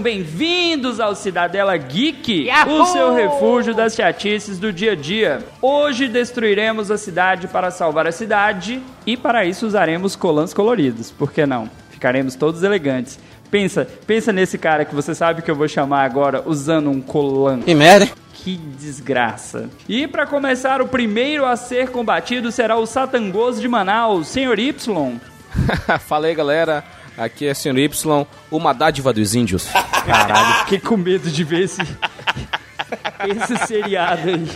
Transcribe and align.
Sejam 0.00 0.02
bem-vindos 0.02 0.98
ao 0.98 1.14
Cidadela 1.14 1.76
Geek, 1.76 2.46
Yahoo! 2.46 2.82
o 2.82 2.86
seu 2.86 3.14
refúgio 3.14 3.74
das 3.74 3.94
chatices 3.94 4.58
do 4.58 4.72
dia 4.72 4.92
a 4.92 4.94
dia. 4.94 5.44
Hoje 5.60 6.08
destruiremos 6.08 6.90
a 6.90 6.96
cidade 6.96 7.46
para 7.46 7.70
salvar 7.70 8.06
a 8.06 8.12
cidade 8.12 8.80
e 9.06 9.14
para 9.14 9.44
isso 9.44 9.66
usaremos 9.66 10.16
colãs 10.16 10.54
coloridos. 10.54 11.10
Por 11.10 11.30
que 11.30 11.44
não? 11.44 11.68
Ficaremos 11.90 12.34
todos 12.34 12.62
elegantes. 12.62 13.18
Pensa, 13.50 13.86
pensa 14.06 14.32
nesse 14.32 14.56
cara 14.56 14.86
que 14.86 14.94
você 14.94 15.14
sabe 15.14 15.42
que 15.42 15.50
eu 15.50 15.56
vou 15.56 15.68
chamar 15.68 16.04
agora 16.04 16.42
usando 16.46 16.88
um 16.88 17.02
colã. 17.02 17.60
Que 17.60 17.74
merda. 17.74 18.08
Que 18.32 18.56
desgraça. 18.56 19.68
E 19.86 20.06
para 20.06 20.26
começar, 20.26 20.80
o 20.80 20.88
primeiro 20.88 21.44
a 21.44 21.56
ser 21.56 21.90
combatido 21.90 22.50
será 22.50 22.76
o 22.76 22.86
Satangoso 22.86 23.60
de 23.60 23.68
Manaus, 23.68 24.28
Senhor 24.28 24.58
Y. 24.58 25.20
Fala 26.00 26.26
aí, 26.26 26.34
galera. 26.34 26.84
Aqui 27.20 27.46
é 27.46 27.52
Sr. 27.52 27.78
Y, 27.78 28.26
uma 28.50 28.72
dádiva 28.72 29.12
dos 29.12 29.34
índios. 29.34 29.66
Caralho, 30.06 30.60
fiquei 30.60 30.80
com 30.80 30.96
medo 30.96 31.30
de 31.30 31.44
ver 31.44 31.64
esse, 31.64 31.82
esse 33.28 33.66
seriado 33.66 34.30
aí. 34.30 34.48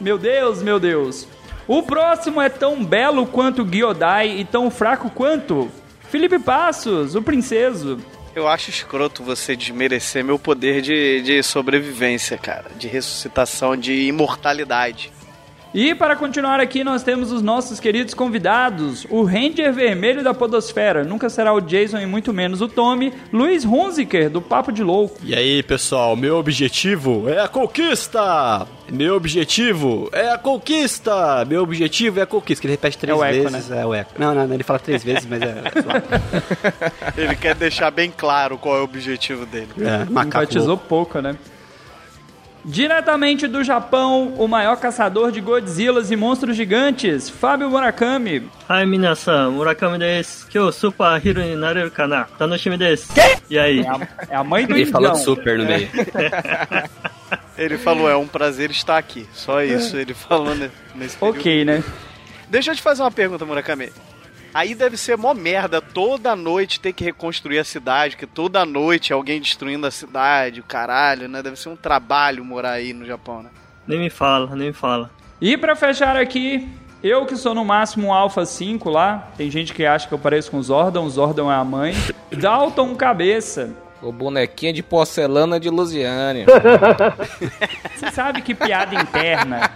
Meu 0.00 0.16
Deus, 0.16 0.62
meu 0.62 0.78
Deus. 0.78 1.26
O 1.66 1.82
próximo 1.82 2.40
é 2.40 2.48
tão 2.48 2.84
belo 2.84 3.26
quanto 3.26 3.64
Gyodai 3.64 4.38
e 4.38 4.44
tão 4.44 4.70
fraco 4.70 5.10
quanto 5.10 5.68
Felipe 6.08 6.38
Passos, 6.38 7.16
o 7.16 7.22
princeso. 7.22 7.98
Eu 8.36 8.46
acho 8.46 8.70
escroto 8.70 9.24
você 9.24 9.56
desmerecer 9.56 10.24
meu 10.24 10.38
poder 10.38 10.80
de, 10.80 11.22
de 11.22 11.42
sobrevivência, 11.42 12.38
cara. 12.38 12.70
De 12.78 12.86
ressuscitação, 12.86 13.76
de 13.76 14.06
imortalidade. 14.06 15.10
E 15.74 15.94
para 15.94 16.16
continuar 16.16 16.60
aqui, 16.60 16.82
nós 16.82 17.02
temos 17.02 17.30
os 17.30 17.42
nossos 17.42 17.78
queridos 17.78 18.14
convidados. 18.14 19.06
O 19.10 19.22
Ranger 19.22 19.70
Vermelho 19.72 20.24
da 20.24 20.32
Podosfera. 20.32 21.04
Nunca 21.04 21.28
será 21.28 21.52
o 21.52 21.60
Jason 21.60 21.98
e 21.98 22.06
muito 22.06 22.32
menos 22.32 22.62
o 22.62 22.68
Tommy. 22.68 23.12
Luiz 23.30 23.66
Hunziker, 23.66 24.30
do 24.30 24.40
Papo 24.40 24.72
de 24.72 24.82
Louco. 24.82 25.18
E 25.22 25.34
aí, 25.34 25.62
pessoal, 25.62 26.16
meu 26.16 26.36
objetivo 26.38 27.28
é 27.28 27.38
a 27.40 27.48
conquista! 27.48 28.66
Meu 28.90 29.16
objetivo 29.16 30.08
é 30.12 30.30
a 30.30 30.38
conquista! 30.38 31.44
Meu 31.44 31.62
objetivo 31.62 32.18
é 32.18 32.22
a 32.22 32.26
conquista. 32.26 32.62
Que 32.62 32.66
ele 32.66 32.72
repete 32.72 32.96
três 32.96 33.14
É 33.14 33.20
o 33.20 33.22
eco, 33.22 33.50
vezes. 33.50 33.70
É 33.70 33.84
o 33.84 33.94
eco. 33.94 34.12
Não, 34.18 34.34
não, 34.34 34.52
ele 34.54 34.62
fala 34.64 34.78
três 34.78 35.04
vezes, 35.04 35.26
mas 35.26 35.42
é. 35.42 35.62
Ele 37.14 37.36
quer 37.36 37.54
deixar 37.54 37.90
bem 37.90 38.10
claro 38.16 38.56
qual 38.56 38.76
é 38.76 38.80
o 38.80 38.84
objetivo 38.84 39.44
dele. 39.44 39.68
é 39.78 40.10
macaco. 40.10 40.44
Enfatizou 40.44 40.78
pouco, 40.78 41.20
né? 41.20 41.36
Diretamente 42.64 43.46
do 43.46 43.62
Japão, 43.62 44.34
o 44.36 44.46
maior 44.48 44.76
caçador 44.76 45.30
de 45.30 45.40
Godzillas 45.40 46.10
e 46.10 46.16
monstros 46.16 46.56
gigantes, 46.56 47.30
Fábio 47.30 47.70
Murakami. 47.70 48.48
Ai, 48.68 48.84
minasan, 48.84 49.50
Murakami 49.50 49.98
desu. 49.98 50.46
o 50.60 50.72
super 50.72 51.24
hero 51.24 51.40
ni 51.40 51.56
Tá 51.56 51.90
kana? 51.90 52.28
Tanoshimi 52.38 52.76
desu. 52.76 53.12
Que? 53.12 53.54
E 53.54 53.58
aí? 53.58 53.80
É 53.80 53.88
a, 53.88 54.08
é 54.30 54.36
a 54.36 54.44
mãe 54.44 54.66
do 54.66 54.76
Ele 54.76 54.86
falou 54.86 55.14
super 55.14 55.56
no 55.58 55.64
meio. 55.64 55.88
ele 57.56 57.78
falou, 57.78 58.08
é 58.08 58.16
um 58.16 58.26
prazer 58.26 58.70
estar 58.70 58.98
aqui. 58.98 59.26
Só 59.32 59.62
isso, 59.62 59.96
ele 59.96 60.12
falou 60.12 60.54
nesse 60.54 61.16
período. 61.16 61.38
Ok, 61.38 61.64
né? 61.64 61.82
Deixa 62.48 62.72
eu 62.72 62.76
te 62.76 62.82
fazer 62.82 63.02
uma 63.02 63.10
pergunta, 63.10 63.44
Murakami. 63.44 63.90
Aí 64.58 64.74
deve 64.74 64.96
ser 64.96 65.16
mó 65.16 65.32
merda 65.34 65.80
toda 65.80 66.34
noite 66.34 66.80
ter 66.80 66.92
que 66.92 67.04
reconstruir 67.04 67.60
a 67.60 67.64
cidade, 67.64 68.16
que 68.16 68.26
toda 68.26 68.66
noite 68.66 69.12
alguém 69.12 69.40
destruindo 69.40 69.86
a 69.86 69.90
cidade, 69.92 70.58
o 70.58 70.64
caralho, 70.64 71.28
né? 71.28 71.40
Deve 71.40 71.54
ser 71.54 71.68
um 71.68 71.76
trabalho 71.76 72.44
morar 72.44 72.72
aí 72.72 72.92
no 72.92 73.06
Japão, 73.06 73.40
né? 73.40 73.50
Nem 73.86 74.00
me 74.00 74.10
fala, 74.10 74.56
nem 74.56 74.66
me 74.66 74.72
fala. 74.72 75.12
E 75.40 75.56
pra 75.56 75.76
fechar 75.76 76.16
aqui, 76.16 76.68
eu 77.04 77.24
que 77.24 77.36
sou 77.36 77.54
no 77.54 77.64
máximo 77.64 78.08
um 78.08 78.12
Alpha 78.12 78.44
5 78.44 78.90
lá, 78.90 79.30
tem 79.36 79.48
gente 79.48 79.72
que 79.72 79.86
acha 79.86 80.08
que 80.08 80.14
eu 80.14 80.18
pareço 80.18 80.50
com 80.50 80.56
o 80.56 80.62
Zordon, 80.64 81.04
o 81.04 81.10
Zordon 81.10 81.52
é 81.52 81.54
a 81.54 81.62
mãe. 81.62 81.94
Dalton 82.36 82.96
Cabeça. 82.96 83.70
O 84.02 84.10
bonequinho 84.10 84.72
de 84.72 84.82
porcelana 84.82 85.60
de 85.60 85.70
Lusiane. 85.70 86.46
Você 87.94 88.10
sabe 88.10 88.42
que 88.42 88.56
piada 88.56 88.96
interna, 88.96 89.70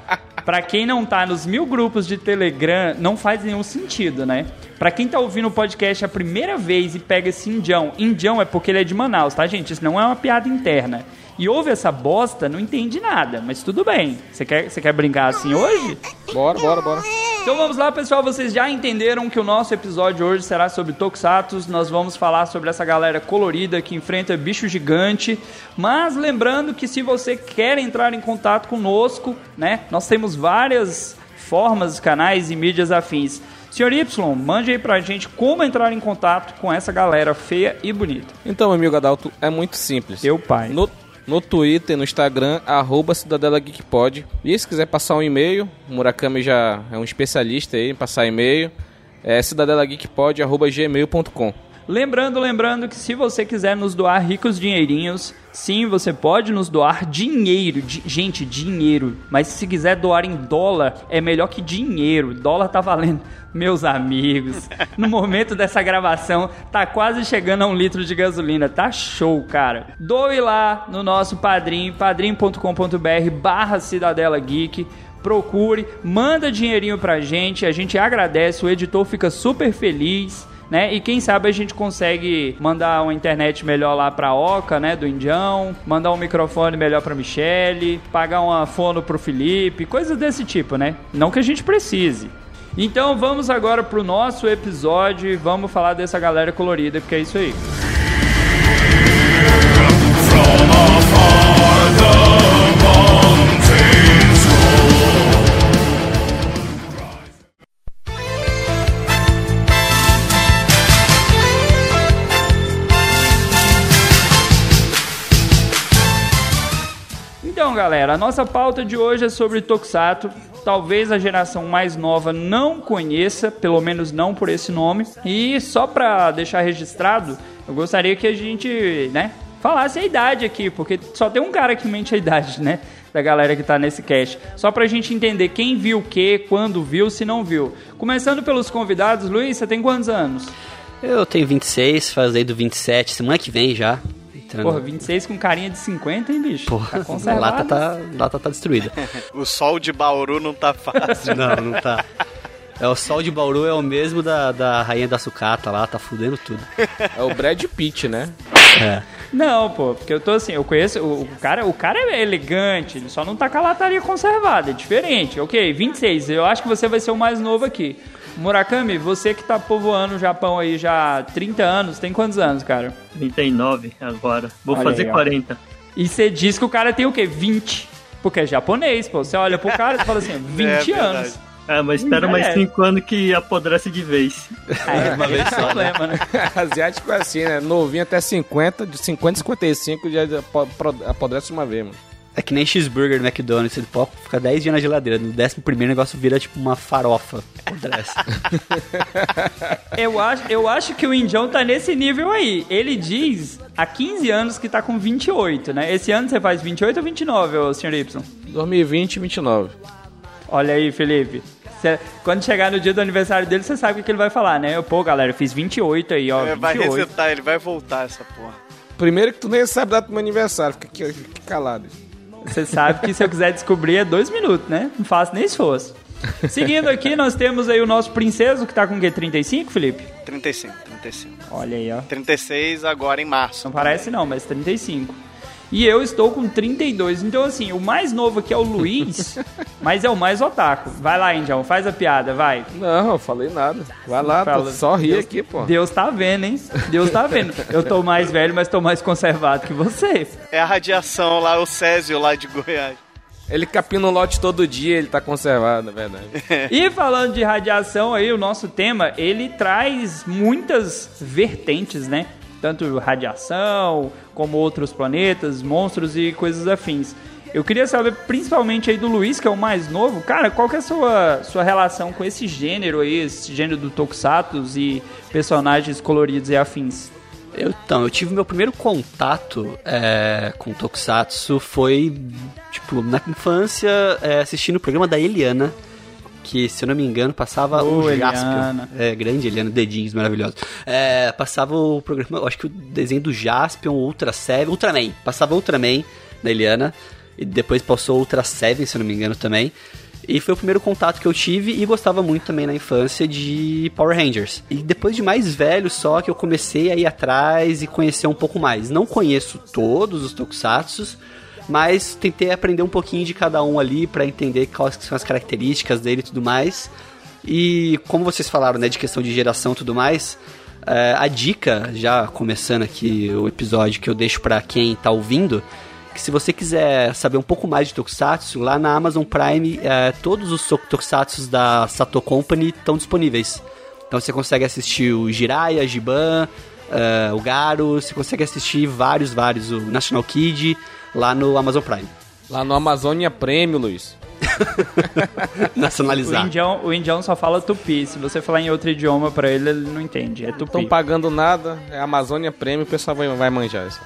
pra 0.44 0.60
quem 0.60 0.86
não 0.86 1.04
tá 1.04 1.24
nos 1.24 1.46
mil 1.46 1.66
grupos 1.66 2.04
de 2.04 2.18
Telegram, 2.18 2.96
não 2.98 3.16
faz 3.16 3.44
nenhum 3.44 3.62
sentido, 3.62 4.26
né? 4.26 4.46
Pra 4.82 4.90
quem 4.90 5.06
tá 5.06 5.20
ouvindo 5.20 5.46
o 5.46 5.50
podcast 5.52 6.04
a 6.04 6.08
primeira 6.08 6.58
vez 6.58 6.96
e 6.96 6.98
pega 6.98 7.28
esse 7.28 7.48
indião, 7.48 7.92
indião 7.96 8.42
é 8.42 8.44
porque 8.44 8.68
ele 8.68 8.80
é 8.80 8.82
de 8.82 8.92
Manaus, 8.92 9.32
tá, 9.32 9.46
gente? 9.46 9.72
Isso 9.72 9.84
não 9.84 10.00
é 10.00 10.04
uma 10.04 10.16
piada 10.16 10.48
interna. 10.48 11.06
E 11.38 11.48
ouve 11.48 11.70
essa 11.70 11.92
bosta, 11.92 12.48
não 12.48 12.58
entende 12.58 12.98
nada, 12.98 13.40
mas 13.40 13.62
tudo 13.62 13.84
bem. 13.84 14.18
Você 14.32 14.44
quer, 14.44 14.68
você 14.68 14.80
quer 14.80 14.92
brincar 14.92 15.28
assim 15.28 15.54
hoje? 15.54 15.96
Bora, 16.32 16.58
bora, 16.58 16.82
bora. 16.82 17.02
Então 17.40 17.56
vamos 17.56 17.76
lá, 17.76 17.92
pessoal. 17.92 18.24
Vocês 18.24 18.52
já 18.52 18.68
entenderam 18.68 19.30
que 19.30 19.38
o 19.38 19.44
nosso 19.44 19.72
episódio 19.72 20.26
hoje 20.26 20.42
será 20.42 20.68
sobre 20.68 20.92
Tokusatsu. 20.94 21.64
Nós 21.68 21.88
vamos 21.88 22.16
falar 22.16 22.46
sobre 22.46 22.68
essa 22.68 22.84
galera 22.84 23.20
colorida 23.20 23.80
que 23.80 23.94
enfrenta 23.94 24.36
bicho 24.36 24.66
gigante. 24.66 25.38
Mas 25.76 26.16
lembrando 26.16 26.74
que 26.74 26.88
se 26.88 27.02
você 27.02 27.36
quer 27.36 27.78
entrar 27.78 28.12
em 28.14 28.20
contato 28.20 28.66
conosco, 28.66 29.36
né? 29.56 29.82
Nós 29.92 30.08
temos 30.08 30.34
várias 30.34 31.16
formas, 31.36 32.00
canais 32.00 32.50
e 32.50 32.56
mídias 32.56 32.90
afins. 32.90 33.40
Senhor 33.72 33.90
Y, 33.90 34.36
mande 34.36 34.70
aí 34.70 34.78
pra 34.78 35.00
gente 35.00 35.26
como 35.30 35.64
entrar 35.64 35.90
em 35.94 35.98
contato 35.98 36.60
com 36.60 36.70
essa 36.70 36.92
galera 36.92 37.32
feia 37.32 37.74
e 37.82 37.90
bonita. 37.90 38.34
Então, 38.44 38.68
meu 38.68 38.74
amigo 38.74 38.94
Adalto, 38.94 39.32
é 39.40 39.48
muito 39.48 39.78
simples. 39.78 40.20
Teu 40.20 40.38
pai. 40.38 40.68
No, 40.68 40.90
no 41.26 41.40
Twitter, 41.40 41.96
no 41.96 42.04
Instagram, 42.04 42.60
arroba 42.66 43.14
Cidadela 43.14 43.58
Geekpod. 43.58 44.26
E 44.44 44.58
se 44.58 44.68
quiser 44.68 44.84
passar 44.84 45.16
um 45.16 45.22
e-mail, 45.22 45.66
o 45.88 45.94
Murakami 45.94 46.42
já 46.42 46.82
é 46.92 46.98
um 46.98 47.04
especialista 47.04 47.78
aí 47.78 47.88
em 47.88 47.94
passar 47.94 48.26
e-mail. 48.26 48.70
É 49.24 49.40
cidadelageekpod.gmail.com 49.40 51.54
Lembrando, 51.88 52.38
lembrando 52.38 52.88
que 52.88 52.94
se 52.94 53.14
você 53.14 53.44
quiser 53.44 53.76
nos 53.76 53.94
doar 53.94 54.18
ricos 54.24 54.58
dinheirinhos, 54.58 55.34
sim, 55.52 55.86
você 55.86 56.12
pode 56.12 56.52
nos 56.52 56.68
doar 56.68 57.04
dinheiro. 57.04 57.82
Di- 57.82 58.02
gente, 58.06 58.44
dinheiro. 58.44 59.16
Mas 59.30 59.48
se 59.48 59.66
quiser 59.66 59.96
doar 59.96 60.24
em 60.24 60.36
dólar, 60.36 60.94
é 61.10 61.20
melhor 61.20 61.48
que 61.48 61.60
dinheiro. 61.60 62.34
Dólar 62.34 62.68
tá 62.68 62.80
valendo. 62.80 63.20
Meus 63.52 63.84
amigos, 63.84 64.66
no 64.96 65.06
momento 65.08 65.54
dessa 65.54 65.82
gravação, 65.82 66.48
tá 66.70 66.86
quase 66.86 67.22
chegando 67.24 67.62
a 67.62 67.66
um 67.66 67.74
litro 67.74 68.02
de 68.02 68.14
gasolina. 68.14 68.66
Tá 68.66 68.90
show, 68.90 69.42
cara. 69.44 69.88
Doe 70.00 70.40
lá 70.40 70.86
no 70.90 71.02
nosso 71.02 71.36
padrinho, 71.36 71.92
padrim.com.br 71.92 73.30
barra 73.42 73.78
Cidadela 73.80 74.38
Geek 74.38 74.86
procure, 75.22 75.86
manda 76.02 76.50
dinheirinho 76.50 76.98
pra 76.98 77.20
gente, 77.20 77.64
a 77.64 77.70
gente 77.70 77.96
agradece, 77.96 78.64
o 78.66 78.68
editor 78.68 79.04
fica 79.04 79.30
super 79.30 79.72
feliz. 79.72 80.48
Né? 80.72 80.94
E 80.94 81.00
quem 81.00 81.20
sabe 81.20 81.50
a 81.50 81.52
gente 81.52 81.74
consegue 81.74 82.56
mandar 82.58 83.02
uma 83.02 83.12
internet 83.12 83.62
melhor 83.62 83.92
lá 83.92 84.10
pra 84.10 84.32
Oca, 84.32 84.80
né, 84.80 84.96
do 84.96 85.06
Indião, 85.06 85.76
mandar 85.86 86.10
um 86.10 86.16
microfone 86.16 86.78
melhor 86.78 87.02
pra 87.02 87.14
Michele, 87.14 88.00
pagar 88.10 88.40
uma 88.40 88.64
fono 88.64 89.02
pro 89.02 89.18
Felipe, 89.18 89.84
coisas 89.84 90.16
desse 90.16 90.46
tipo, 90.46 90.76
né? 90.76 90.94
Não 91.12 91.30
que 91.30 91.38
a 91.38 91.42
gente 91.42 91.62
precise. 91.62 92.30
Então 92.74 93.18
vamos 93.18 93.50
agora 93.50 93.82
pro 93.82 94.02
nosso 94.02 94.48
episódio 94.48 95.28
e 95.28 95.36
vamos 95.36 95.70
falar 95.70 95.92
dessa 95.92 96.18
galera 96.18 96.50
colorida, 96.52 97.02
porque 97.02 97.16
é 97.16 97.20
isso 97.20 97.36
aí. 97.36 97.52
Então, 101.94 102.51
galera, 117.82 118.14
a 118.14 118.18
nossa 118.18 118.46
pauta 118.46 118.84
de 118.84 118.96
hoje 118.96 119.24
é 119.24 119.28
sobre 119.28 119.60
Tokusatsu. 119.60 120.30
Talvez 120.64 121.10
a 121.10 121.18
geração 121.18 121.66
mais 121.66 121.96
nova 121.96 122.32
não 122.32 122.80
conheça, 122.80 123.50
pelo 123.50 123.80
menos 123.80 124.12
não 124.12 124.32
por 124.32 124.48
esse 124.48 124.70
nome. 124.70 125.04
E 125.24 125.60
só 125.60 125.84
pra 125.84 126.30
deixar 126.30 126.60
registrado, 126.60 127.36
eu 127.66 127.74
gostaria 127.74 128.14
que 128.14 128.24
a 128.24 128.32
gente, 128.32 129.10
né, 129.12 129.32
falasse 129.60 129.98
a 129.98 130.04
idade 130.04 130.44
aqui, 130.44 130.70
porque 130.70 131.00
só 131.12 131.28
tem 131.28 131.42
um 131.42 131.50
cara 131.50 131.74
que 131.74 131.88
mente 131.88 132.14
a 132.14 132.18
idade, 132.18 132.62
né? 132.62 132.78
Da 133.12 133.20
galera 133.20 133.56
que 133.56 133.64
tá 133.64 133.80
nesse 133.80 134.00
cast. 134.00 134.38
Só 134.56 134.70
pra 134.70 134.86
gente 134.86 135.12
entender 135.12 135.48
quem 135.48 135.76
viu 135.76 135.98
o 135.98 136.02
que, 136.02 136.38
quando 136.48 136.84
viu, 136.84 137.10
se 137.10 137.24
não 137.24 137.42
viu. 137.42 137.74
Começando 137.98 138.44
pelos 138.44 138.70
convidados, 138.70 139.28
Luiz, 139.28 139.56
você 139.56 139.66
tem 139.66 139.82
quantos 139.82 140.08
anos? 140.08 140.48
Eu 141.02 141.26
tenho 141.26 141.48
26, 141.48 142.12
fazei 142.12 142.44
do 142.44 142.54
27, 142.54 143.12
semana 143.12 143.38
que 143.38 143.50
vem 143.50 143.74
já. 143.74 143.98
Entra, 144.52 144.62
Porra, 144.62 144.80
né? 144.80 144.86
26 144.86 145.26
com 145.26 145.38
carinha 145.38 145.70
de 145.70 145.78
50, 145.78 146.32
hein, 146.32 146.42
bicho? 146.42 146.66
Porra, 146.66 147.04
tá 147.04 147.32
a 147.32 147.38
lata 147.38 147.64
tá, 147.64 147.98
lata 148.14 148.38
tá 148.38 148.50
destruída. 148.50 148.92
O 149.34 149.44
sol 149.44 149.78
de 149.78 149.92
Bauru 149.92 150.40
não 150.40 150.54
tá 150.54 150.74
fácil. 150.74 151.34
não, 151.34 151.56
não 151.56 151.80
tá. 151.80 152.04
É, 152.80 152.88
o 152.88 152.96
sol 152.96 153.22
de 153.22 153.30
Bauru 153.30 153.64
é 153.64 153.72
o 153.72 153.82
mesmo 153.82 154.22
da, 154.22 154.50
da 154.52 154.82
rainha 154.82 155.06
da 155.06 155.18
sucata 155.18 155.70
lá, 155.70 155.86
tá 155.86 155.98
fudendo 155.98 156.36
tudo. 156.36 156.60
É 157.16 157.22
o 157.22 157.32
Brad 157.34 157.62
Pitt, 157.64 158.08
né? 158.08 158.28
É. 158.80 159.02
Não, 159.32 159.70
pô, 159.70 159.94
porque 159.94 160.12
eu 160.12 160.20
tô 160.20 160.32
assim, 160.32 160.52
eu 160.52 160.64
conheço, 160.64 160.98
o, 161.00 161.22
o 161.22 161.28
cara, 161.40 161.64
o 161.64 161.72
cara 161.72 161.98
é 161.98 162.20
elegante, 162.22 162.98
ele 162.98 163.08
só 163.08 163.24
não 163.24 163.36
tá 163.36 163.48
com 163.48 163.58
a 163.58 163.60
lataria 163.60 164.00
conservada, 164.00 164.70
é 164.70 164.74
diferente. 164.74 165.38
Ok, 165.40 165.72
26, 165.72 166.30
eu 166.30 166.44
acho 166.44 166.62
que 166.62 166.68
você 166.68 166.88
vai 166.88 167.00
ser 167.00 167.10
o 167.10 167.16
mais 167.16 167.38
novo 167.40 167.64
aqui. 167.64 167.98
Murakami, 168.36 168.98
você 168.98 169.34
que 169.34 169.42
tá 169.42 169.58
povoando 169.58 170.16
o 170.16 170.18
Japão 170.18 170.58
aí 170.58 170.78
já 170.78 171.18
há 171.18 171.22
30 171.22 171.62
anos, 171.62 171.98
tem 171.98 172.12
quantos 172.12 172.38
anos, 172.38 172.62
cara? 172.62 172.92
39 173.18 173.92
agora. 174.00 174.50
Vou 174.64 174.74
Olha 174.76 174.84
fazer 174.84 175.02
aí, 175.04 175.08
ó. 175.10 175.12
40. 175.12 175.58
E 175.96 176.08
você 176.08 176.30
diz 176.30 176.58
que 176.58 176.64
o 176.64 176.68
cara 176.68 176.92
tem 176.92 177.06
o 177.06 177.12
quê? 177.12 177.26
20. 177.26 177.88
Porque 178.22 178.40
é 178.40 178.46
japonês, 178.46 179.08
pô. 179.08 179.22
Você 179.22 179.36
olha 179.36 179.58
pro 179.58 179.70
cara 179.76 180.02
e 180.02 180.04
fala 180.06 180.18
assim, 180.18 180.38
20 180.38 180.46
verdade. 180.86 180.92
anos. 180.92 181.38
Ah, 181.68 181.82
mas 181.82 182.02
espera 182.02 182.26
mais 182.26 182.46
É. 182.46 182.54
5 182.54 182.82
anos 182.82 183.04
que 183.04 183.32
apodrece 183.34 183.88
de 183.90 184.02
vez. 184.02 184.48
É, 184.68 185.14
uma 185.14 185.28
vez 185.28 185.40
é 185.46 185.50
só, 185.50 185.74
né? 185.74 185.92
problema, 185.92 186.06
né? 186.08 186.18
Asiático 186.56 187.12
é 187.12 187.16
assim, 187.16 187.44
né? 187.44 187.60
Novinho 187.60 188.02
até 188.02 188.20
50, 188.20 188.84
de 188.86 188.98
50 188.98 189.36
a 189.36 189.38
55 189.38 190.10
já 190.10 190.22
apodrece 191.06 191.52
uma 191.52 191.64
vez, 191.64 191.84
mano. 191.84 191.96
É 192.34 192.40
que 192.40 192.54
nem 192.54 192.64
cheeseburger 192.64 193.20
do 193.20 193.26
McDonald's, 193.26 193.74
você 193.74 193.82
pode 193.82 194.10
ficar 194.22 194.38
10 194.40 194.62
dias 194.62 194.72
na 194.74 194.80
geladeira. 194.80 195.18
No 195.18 195.32
décimo 195.32 195.62
primeiro 195.62 195.92
o 195.92 195.94
negócio 195.94 196.18
vira 196.18 196.40
tipo 196.40 196.58
uma 196.58 196.74
farofa. 196.74 197.44
Eu 199.96 200.18
acho, 200.18 200.42
eu 200.48 200.68
acho 200.68 200.94
que 200.94 201.06
o 201.06 201.12
Indião 201.12 201.48
tá 201.48 201.62
nesse 201.62 201.94
nível 201.94 202.30
aí. 202.30 202.66
Ele 202.70 202.96
diz 202.96 203.60
há 203.76 203.84
15 203.84 204.30
anos 204.30 204.58
que 204.58 204.68
tá 204.68 204.80
com 204.80 204.98
28, 204.98 205.72
né? 205.74 205.92
Esse 205.92 206.10
ano 206.10 206.28
você 206.28 206.40
faz 206.40 206.62
28 206.62 206.96
ou 206.96 207.02
29, 207.02 207.56
ô 207.58 207.74
senhor 207.74 207.92
Y? 207.94 208.22
2020 208.48 209.18
29. 209.20 209.70
Olha 210.48 210.74
aí, 210.74 210.90
Felipe. 210.90 211.42
Cê- 211.80 211.98
quando 212.24 212.42
chegar 212.44 212.70
no 212.72 212.80
dia 212.80 212.94
do 212.94 213.00
aniversário 213.00 213.46
dele, 213.46 213.62
você 213.62 213.76
sabe 213.76 214.00
o 214.00 214.04
que 214.04 214.10
ele 214.10 214.18
vai 214.18 214.30
falar, 214.30 214.58
né? 214.60 214.80
Pô, 214.82 215.02
galera, 215.04 215.30
eu 215.32 215.34
fiz 215.34 215.52
28 215.52 216.14
aí, 216.14 216.30
ó. 216.32 216.46
É, 216.46 216.56
vai 216.56 216.74
28. 216.74 216.94
resetar, 216.96 217.30
ele 217.30 217.42
vai 217.42 217.58
voltar 217.58 218.06
essa 218.06 218.24
porra. 218.24 218.54
Primeiro 218.96 219.32
que 219.32 219.40
tu 219.40 219.48
nem 219.48 219.66
sabe 219.66 219.92
a 219.92 219.96
data 219.96 220.06
do 220.08 220.12
meu 220.12 220.20
aniversário, 220.20 220.74
fica 220.74 220.86
aqui, 220.88 221.04
aqui 221.04 221.40
calado. 221.46 221.86
Você 222.46 222.66
sabe 222.66 223.00
que 223.00 223.14
se 223.14 223.22
eu 223.22 223.28
quiser 223.28 223.52
descobrir 223.52 223.96
é 223.96 224.04
dois 224.04 224.30
minutos, 224.30 224.68
né? 224.68 224.90
Não 224.98 225.04
faço 225.04 225.34
nem 225.34 225.44
esforço. 225.44 225.94
Seguindo 226.48 226.88
aqui, 226.88 227.16
nós 227.16 227.34
temos 227.34 227.68
aí 227.68 227.80
o 227.80 227.86
nosso 227.86 228.10
princeso, 228.12 228.66
que 228.66 228.72
tá 228.72 228.86
com 228.86 228.96
o 228.96 229.00
quê? 229.00 229.10
35, 229.10 229.72
Felipe? 229.72 230.04
35, 230.24 230.74
35. 230.84 231.34
Olha 231.50 231.76
aí, 231.76 231.90
ó. 231.92 232.00
36 232.02 232.84
agora 232.84 233.20
em 233.20 233.24
março. 233.24 233.66
Não 233.66 233.72
parece 233.72 234.10
não, 234.10 234.24
mas 234.24 234.44
35. 234.44 235.14
E 235.72 235.86
eu 235.86 236.02
estou 236.02 236.30
com 236.30 236.46
32. 236.46 237.22
Então, 237.22 237.42
assim, 237.44 237.72
o 237.72 237.80
mais 237.80 238.12
novo 238.12 238.40
aqui 238.40 238.52
é 238.52 238.56
o 238.56 238.62
Luiz, 238.62 239.38
mas 239.80 240.04
é 240.04 240.10
o 240.10 240.14
mais 240.14 240.40
otaku. 240.42 240.90
Vai 241.00 241.18
lá, 241.18 241.34
Indião, 241.34 241.64
faz 241.64 241.86
a 241.86 241.92
piada, 241.92 242.34
vai. 242.34 242.64
Não, 242.74 243.12
eu 243.12 243.18
falei 243.18 243.48
nada. 243.48 243.80
Vai 244.06 244.22
lá, 244.22 244.44
Fala. 244.44 244.70
só 244.70 244.94
ri 244.96 245.08
Deus- 245.12 245.24
aqui, 245.24 245.42
pô. 245.42 245.62
Deus 245.62 245.88
tá 245.88 246.10
vendo, 246.10 246.44
hein? 246.44 246.60
Deus 246.90 247.10
tá 247.10 247.26
vendo. 247.26 247.54
Eu 247.70 247.82
tô 247.82 248.02
mais 248.02 248.30
velho, 248.30 248.54
mas 248.54 248.68
tô 248.68 248.80
mais 248.82 249.00
conservado 249.00 249.66
que 249.66 249.72
você. 249.72 250.26
É 250.52 250.60
a 250.60 250.66
radiação 250.66 251.40
lá, 251.40 251.58
o 251.58 251.64
Césio 251.64 252.18
lá 252.18 252.34
de 252.34 252.46
Goiás. 252.48 252.96
Ele 253.50 253.66
capina 253.66 254.06
o 254.06 254.10
lote 254.10 254.40
todo 254.40 254.66
dia, 254.68 254.96
ele 254.96 255.08
tá 255.08 255.20
conservado, 255.20 255.88
é 255.90 255.92
verdade. 255.92 256.24
E 256.70 256.90
falando 256.90 257.34
de 257.34 257.42
radiação 257.42 258.14
aí, 258.14 258.32
o 258.32 258.38
nosso 258.38 258.68
tema, 258.68 259.12
ele 259.18 259.48
traz 259.50 260.24
muitas 260.26 261.08
vertentes, 261.20 262.06
né? 262.08 262.26
Tanto 262.62 262.96
radiação, 262.98 264.12
como 264.34 264.56
outros 264.56 264.92
planetas, 264.92 265.62
monstros 265.62 266.16
e 266.16 266.32
coisas 266.32 266.68
afins. 266.68 267.14
Eu 267.52 267.62
queria 267.62 267.86
saber, 267.86 268.14
principalmente 268.26 268.90
aí 268.90 268.96
do 268.96 269.08
Luiz, 269.08 269.38
que 269.38 269.46
é 269.46 269.50
o 269.50 269.56
mais 269.56 269.90
novo, 269.90 270.22
cara, 270.22 270.50
qual 270.50 270.68
que 270.70 270.76
é 270.76 270.78
a 270.78 270.82
sua, 270.82 271.42
sua 271.44 271.62
relação 271.62 272.12
com 272.12 272.24
esse 272.24 272.46
gênero 272.46 273.00
aí, 273.00 273.16
esse 273.16 273.54
gênero 273.54 273.76
do 273.76 273.90
Tokusatsu 273.90 274.64
e 274.78 275.02
personagens 275.30 276.00
coloridos 276.00 276.48
e 276.48 276.56
afins? 276.56 277.10
Eu, 277.54 277.74
então, 277.84 278.02
eu 278.02 278.08
tive 278.08 278.32
meu 278.32 278.44
primeiro 278.44 278.72
contato 278.72 279.78
é, 279.84 280.54
com 280.56 280.72
Tokusatsu 280.72 281.60
foi, 281.60 282.16
tipo, 282.70 283.02
na 283.02 283.20
infância, 283.28 283.90
é, 284.22 284.40
assistindo 284.40 284.76
o 284.76 284.80
programa 284.80 285.06
da 285.06 285.18
Eliana, 285.18 285.74
que, 286.42 286.68
se 286.68 286.84
eu 286.84 286.88
não 286.88 286.94
me 286.94 287.04
engano, 287.04 287.32
passava 287.32 287.82
Ô, 287.82 288.04
o. 288.04 288.16
Jaspion. 288.16 288.86
É, 288.98 289.14
grande 289.14 289.46
Eliana, 289.46 289.70
dedinhos 289.70 290.12
maravilhosos. 290.14 290.56
É, 290.84 291.32
passava 291.32 291.74
o 291.74 292.02
programa, 292.02 292.38
eu 292.38 292.46
acho 292.46 292.58
que 292.58 292.66
o 292.66 292.68
desenho 292.68 293.20
do 293.20 293.32
Jaspion, 293.32 293.92
Ultra 293.92 294.32
Seven, 294.32 294.68
Ultraman. 294.68 295.10
Passava 295.24 295.54
Ultraman 295.54 296.04
da 296.42 296.50
Eliana, 296.50 296.92
e 297.38 297.44
depois 297.44 297.80
passou 297.82 298.18
Ultra 298.18 298.42
Seven, 298.42 298.84
se 298.84 298.96
eu 298.96 298.98
não 299.00 299.06
me 299.06 299.14
engano, 299.14 299.34
também. 299.34 299.72
E 300.26 300.38
foi 300.38 300.54
o 300.54 300.56
primeiro 300.56 300.80
contato 300.80 301.20
que 301.20 301.26
eu 301.26 301.32
tive 301.32 301.72
e 301.72 301.84
gostava 301.84 302.22
muito 302.22 302.44
também 302.44 302.66
na 302.66 302.74
infância 302.74 303.26
de 303.26 303.90
Power 303.96 304.16
Rangers. 304.16 304.62
E 304.70 304.76
depois 304.76 305.16
de 305.16 305.22
mais 305.22 305.52
velho 305.52 305.90
só 305.90 306.20
que 306.20 306.30
eu 306.30 306.34
comecei 306.34 306.92
a 306.92 306.96
ir 306.96 307.06
atrás 307.06 307.82
e 307.82 307.86
conhecer 307.86 308.28
um 308.28 308.34
pouco 308.34 308.58
mais. 308.58 308.88
Não 308.88 309.04
conheço 309.04 309.58
todos 309.72 310.22
os 310.22 310.32
tokusatsus, 310.32 311.18
mas 311.68 312.14
tentei 312.14 312.50
aprender 312.50 312.82
um 312.82 312.88
pouquinho 312.88 313.24
de 313.24 313.34
cada 313.34 313.62
um 313.62 313.78
ali 313.78 314.06
pra 314.06 314.24
entender 314.26 314.66
quais 314.66 314.98
são 315.00 315.16
as 315.16 315.24
características 315.24 316.00
dele 316.00 316.20
e 316.20 316.24
tudo 316.24 316.42
mais. 316.42 316.90
E 317.44 317.98
como 318.08 318.24
vocês 318.24 318.48
falaram, 318.48 318.78
né, 318.78 318.88
de 318.88 318.98
questão 318.98 319.22
de 319.22 319.32
geração 319.34 319.72
e 319.72 319.74
tudo 319.74 319.94
mais, 319.94 320.38
é, 320.86 321.14
a 321.18 321.26
dica, 321.28 321.90
já 321.94 322.26
começando 322.26 322.82
aqui 322.82 323.30
o 323.34 323.48
episódio 323.48 324.00
que 324.00 324.08
eu 324.08 324.14
deixo 324.14 324.40
pra 324.40 324.60
quem 324.60 324.94
tá 324.96 325.10
ouvindo, 325.10 325.62
que 326.14 326.20
se 326.20 326.30
você 326.30 326.52
quiser 326.52 327.14
saber 327.14 327.38
um 327.38 327.42
pouco 327.42 327.66
mais 327.66 327.88
de 327.88 327.94
Tokusatsu, 327.94 328.60
lá 328.60 328.78
na 328.78 328.94
Amazon 328.94 329.24
Prime, 329.24 329.80
é, 329.82 330.12
todos 330.22 330.52
os 330.52 330.66
to- 330.68 330.78
Tokusatsus 330.90 331.48
da 331.48 331.88
Sato 331.88 332.20
Company 332.20 332.68
estão 332.68 332.96
disponíveis. 332.96 333.62
Então 334.06 334.20
você 334.20 334.32
consegue 334.32 334.64
assistir 334.64 335.12
o 335.14 335.32
Jiraiya, 335.32 335.86
Giban, 335.88 336.46
é, 336.90 337.32
o 337.32 337.40
Garo, 337.40 337.94
você 338.00 338.12
consegue 338.12 338.44
assistir 338.44 338.86
vários, 338.86 339.32
vários, 339.32 339.70
o 339.70 339.80
National 339.80 340.22
Kid, 340.22 340.76
lá 341.14 341.34
no 341.34 341.56
Amazon 341.56 341.82
Prime. 341.82 342.08
Lá 342.50 342.64
no 342.64 342.74
Amazônia 342.74 343.30
Prêmio, 343.30 343.78
Luiz. 343.78 344.16
O 345.76 345.80
Nacionalizar. 345.80 346.46
indião, 346.46 346.80
o 346.84 346.92
indião 346.92 347.22
só 347.22 347.34
fala 347.36 347.60
tupi. 347.60 348.06
Se 348.06 348.18
você 348.18 348.40
falar 348.42 348.60
em 348.60 348.70
outro 348.70 348.90
idioma 348.90 349.30
pra 349.30 349.48
ele, 349.50 349.70
ele 349.70 349.88
não 349.90 350.00
entende. 350.00 350.44
É 350.44 350.48
Não 350.48 350.52
estão 350.54 350.66
tupi. 350.66 350.86
pagando 350.86 351.30
nada, 351.30 351.78
é 351.90 351.98
Amazônia 352.00 352.50
Prêmio, 352.52 352.84
o 352.84 352.88
pessoal 352.88 353.16
vai, 353.16 353.28
vai 353.28 353.50
manjar 353.50 353.86
isso. 353.86 354.00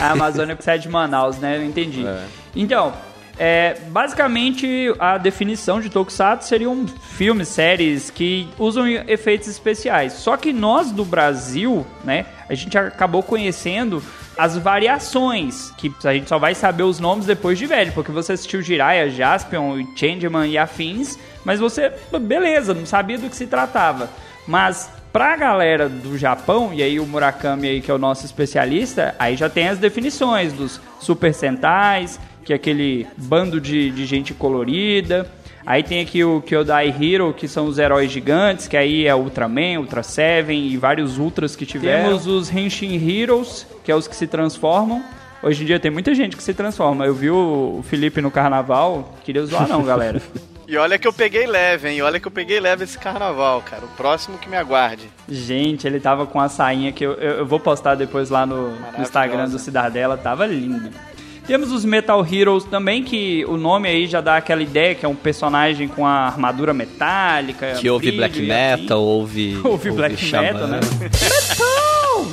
A 0.00 0.10
Amazônia 0.12 0.56
precisa 0.56 0.78
de 0.78 0.88
Manaus, 0.88 1.38
né? 1.38 1.56
Eu 1.58 1.64
entendi. 1.64 2.04
É. 2.04 2.24
Então, 2.56 2.92
é, 3.38 3.76
basicamente 3.88 4.92
a 4.98 5.18
definição 5.18 5.80
de 5.80 5.88
Tokusatsu 5.90 6.48
seriam 6.48 6.86
filmes, 6.86 7.48
séries 7.48 8.10
que 8.10 8.48
usam 8.58 8.86
efeitos 8.88 9.48
especiais. 9.48 10.14
Só 10.14 10.36
que 10.36 10.52
nós 10.52 10.90
do 10.90 11.04
Brasil, 11.04 11.86
né, 12.04 12.26
a 12.48 12.54
gente 12.54 12.76
acabou 12.76 13.22
conhecendo 13.22 14.02
as 14.36 14.56
variações, 14.56 15.70
que 15.76 15.92
a 16.04 16.12
gente 16.12 16.28
só 16.28 16.38
vai 16.38 16.54
saber 16.54 16.82
os 16.82 16.98
nomes 16.98 17.26
depois 17.26 17.58
de 17.58 17.66
velho, 17.66 17.92
porque 17.92 18.10
você 18.10 18.32
assistiu 18.32 18.62
Jiraiya, 18.62 19.10
Jaspion, 19.10 19.84
Changeman 19.96 20.48
e 20.48 20.58
afins, 20.58 21.18
mas 21.44 21.60
você, 21.60 21.92
beleza, 22.20 22.74
não 22.74 22.86
sabia 22.86 23.18
do 23.18 23.28
que 23.28 23.36
se 23.36 23.46
tratava. 23.46 24.10
Mas 24.46 24.90
pra 25.12 25.36
galera 25.36 25.88
do 25.88 26.18
Japão, 26.18 26.72
e 26.74 26.82
aí 26.82 26.98
o 26.98 27.06
Murakami 27.06 27.68
aí 27.68 27.80
que 27.80 27.90
é 27.90 27.94
o 27.94 27.98
nosso 27.98 28.26
especialista, 28.26 29.14
aí 29.18 29.36
já 29.36 29.48
tem 29.48 29.68
as 29.68 29.78
definições 29.78 30.52
dos 30.52 30.80
Super 31.00 31.32
Sentais, 31.32 32.18
que 32.44 32.52
é 32.52 32.56
aquele 32.56 33.06
bando 33.16 33.60
de, 33.60 33.90
de 33.90 34.04
gente 34.04 34.34
colorida. 34.34 35.30
Aí 35.66 35.82
tem 35.82 36.00
aqui 36.00 36.22
o 36.22 36.42
Kyodai 36.42 36.94
Hero, 37.00 37.32
que 37.32 37.48
são 37.48 37.66
os 37.66 37.78
heróis 37.78 38.10
gigantes, 38.10 38.68
que 38.68 38.76
aí 38.76 39.06
é 39.06 39.14
Ultraman, 39.14 39.78
Ultra 39.78 40.02
Seven 40.02 40.66
e 40.66 40.76
vários 40.76 41.18
Ultras 41.18 41.56
que 41.56 41.64
tiveram. 41.64 42.04
Temos 42.04 42.26
os 42.26 42.54
Henshin 42.54 42.94
Heroes, 42.96 43.66
que 43.82 43.90
é 43.90 43.96
os 43.96 44.06
que 44.06 44.14
se 44.14 44.26
transformam. 44.26 45.02
Hoje 45.42 45.62
em 45.62 45.66
dia 45.66 45.80
tem 45.80 45.90
muita 45.90 46.14
gente 46.14 46.36
que 46.36 46.42
se 46.42 46.54
transforma. 46.54 47.06
Eu 47.06 47.14
vi 47.14 47.30
o 47.30 47.82
Felipe 47.84 48.20
no 48.20 48.30
carnaval, 48.30 49.14
queria 49.24 49.44
zoar 49.44 49.68
não, 49.68 49.82
galera. 49.82 50.20
E 50.66 50.78
olha 50.78 50.98
que 50.98 51.06
eu 51.06 51.12
peguei 51.12 51.46
leve, 51.46 51.90
hein? 51.90 52.00
Olha 52.00 52.18
que 52.18 52.26
eu 52.26 52.30
peguei 52.30 52.58
leve 52.58 52.84
esse 52.84 52.98
carnaval, 52.98 53.62
cara. 53.62 53.84
O 53.84 53.88
próximo 53.88 54.38
que 54.38 54.48
me 54.48 54.56
aguarde. 54.56 55.10
Gente, 55.28 55.86
ele 55.86 56.00
tava 56.00 56.26
com 56.26 56.40
a 56.40 56.48
sainha 56.48 56.90
que 56.90 57.04
eu, 57.04 57.12
eu, 57.14 57.32
eu 57.40 57.46
vou 57.46 57.60
postar 57.60 57.94
depois 57.94 58.30
lá 58.30 58.46
no, 58.46 58.70
no 58.70 59.02
Instagram 59.02 59.46
do 59.48 59.58
Cidadela, 59.58 60.16
tava 60.16 60.46
lindo. 60.46 60.88
Temos 61.46 61.70
os 61.72 61.84
Metal 61.84 62.26
Heroes 62.30 62.64
também, 62.64 63.02
que 63.02 63.44
o 63.46 63.56
nome 63.58 63.86
aí 63.88 64.06
já 64.06 64.20
dá 64.22 64.36
aquela 64.38 64.62
ideia 64.62 64.94
que 64.94 65.04
é 65.04 65.08
um 65.08 65.14
personagem 65.14 65.86
com 65.88 66.06
a 66.06 66.26
armadura 66.26 66.72
metálica. 66.72 67.74
Que 67.74 67.90
ouve 67.90 68.12
black 68.12 68.40
metal, 68.40 69.00
ouve, 69.04 69.60
Ouve 69.62 69.90
black 69.90 70.16
xamã. 70.16 70.42
metal, 70.42 70.66
né? 70.68 70.80
Metal! 71.00 72.26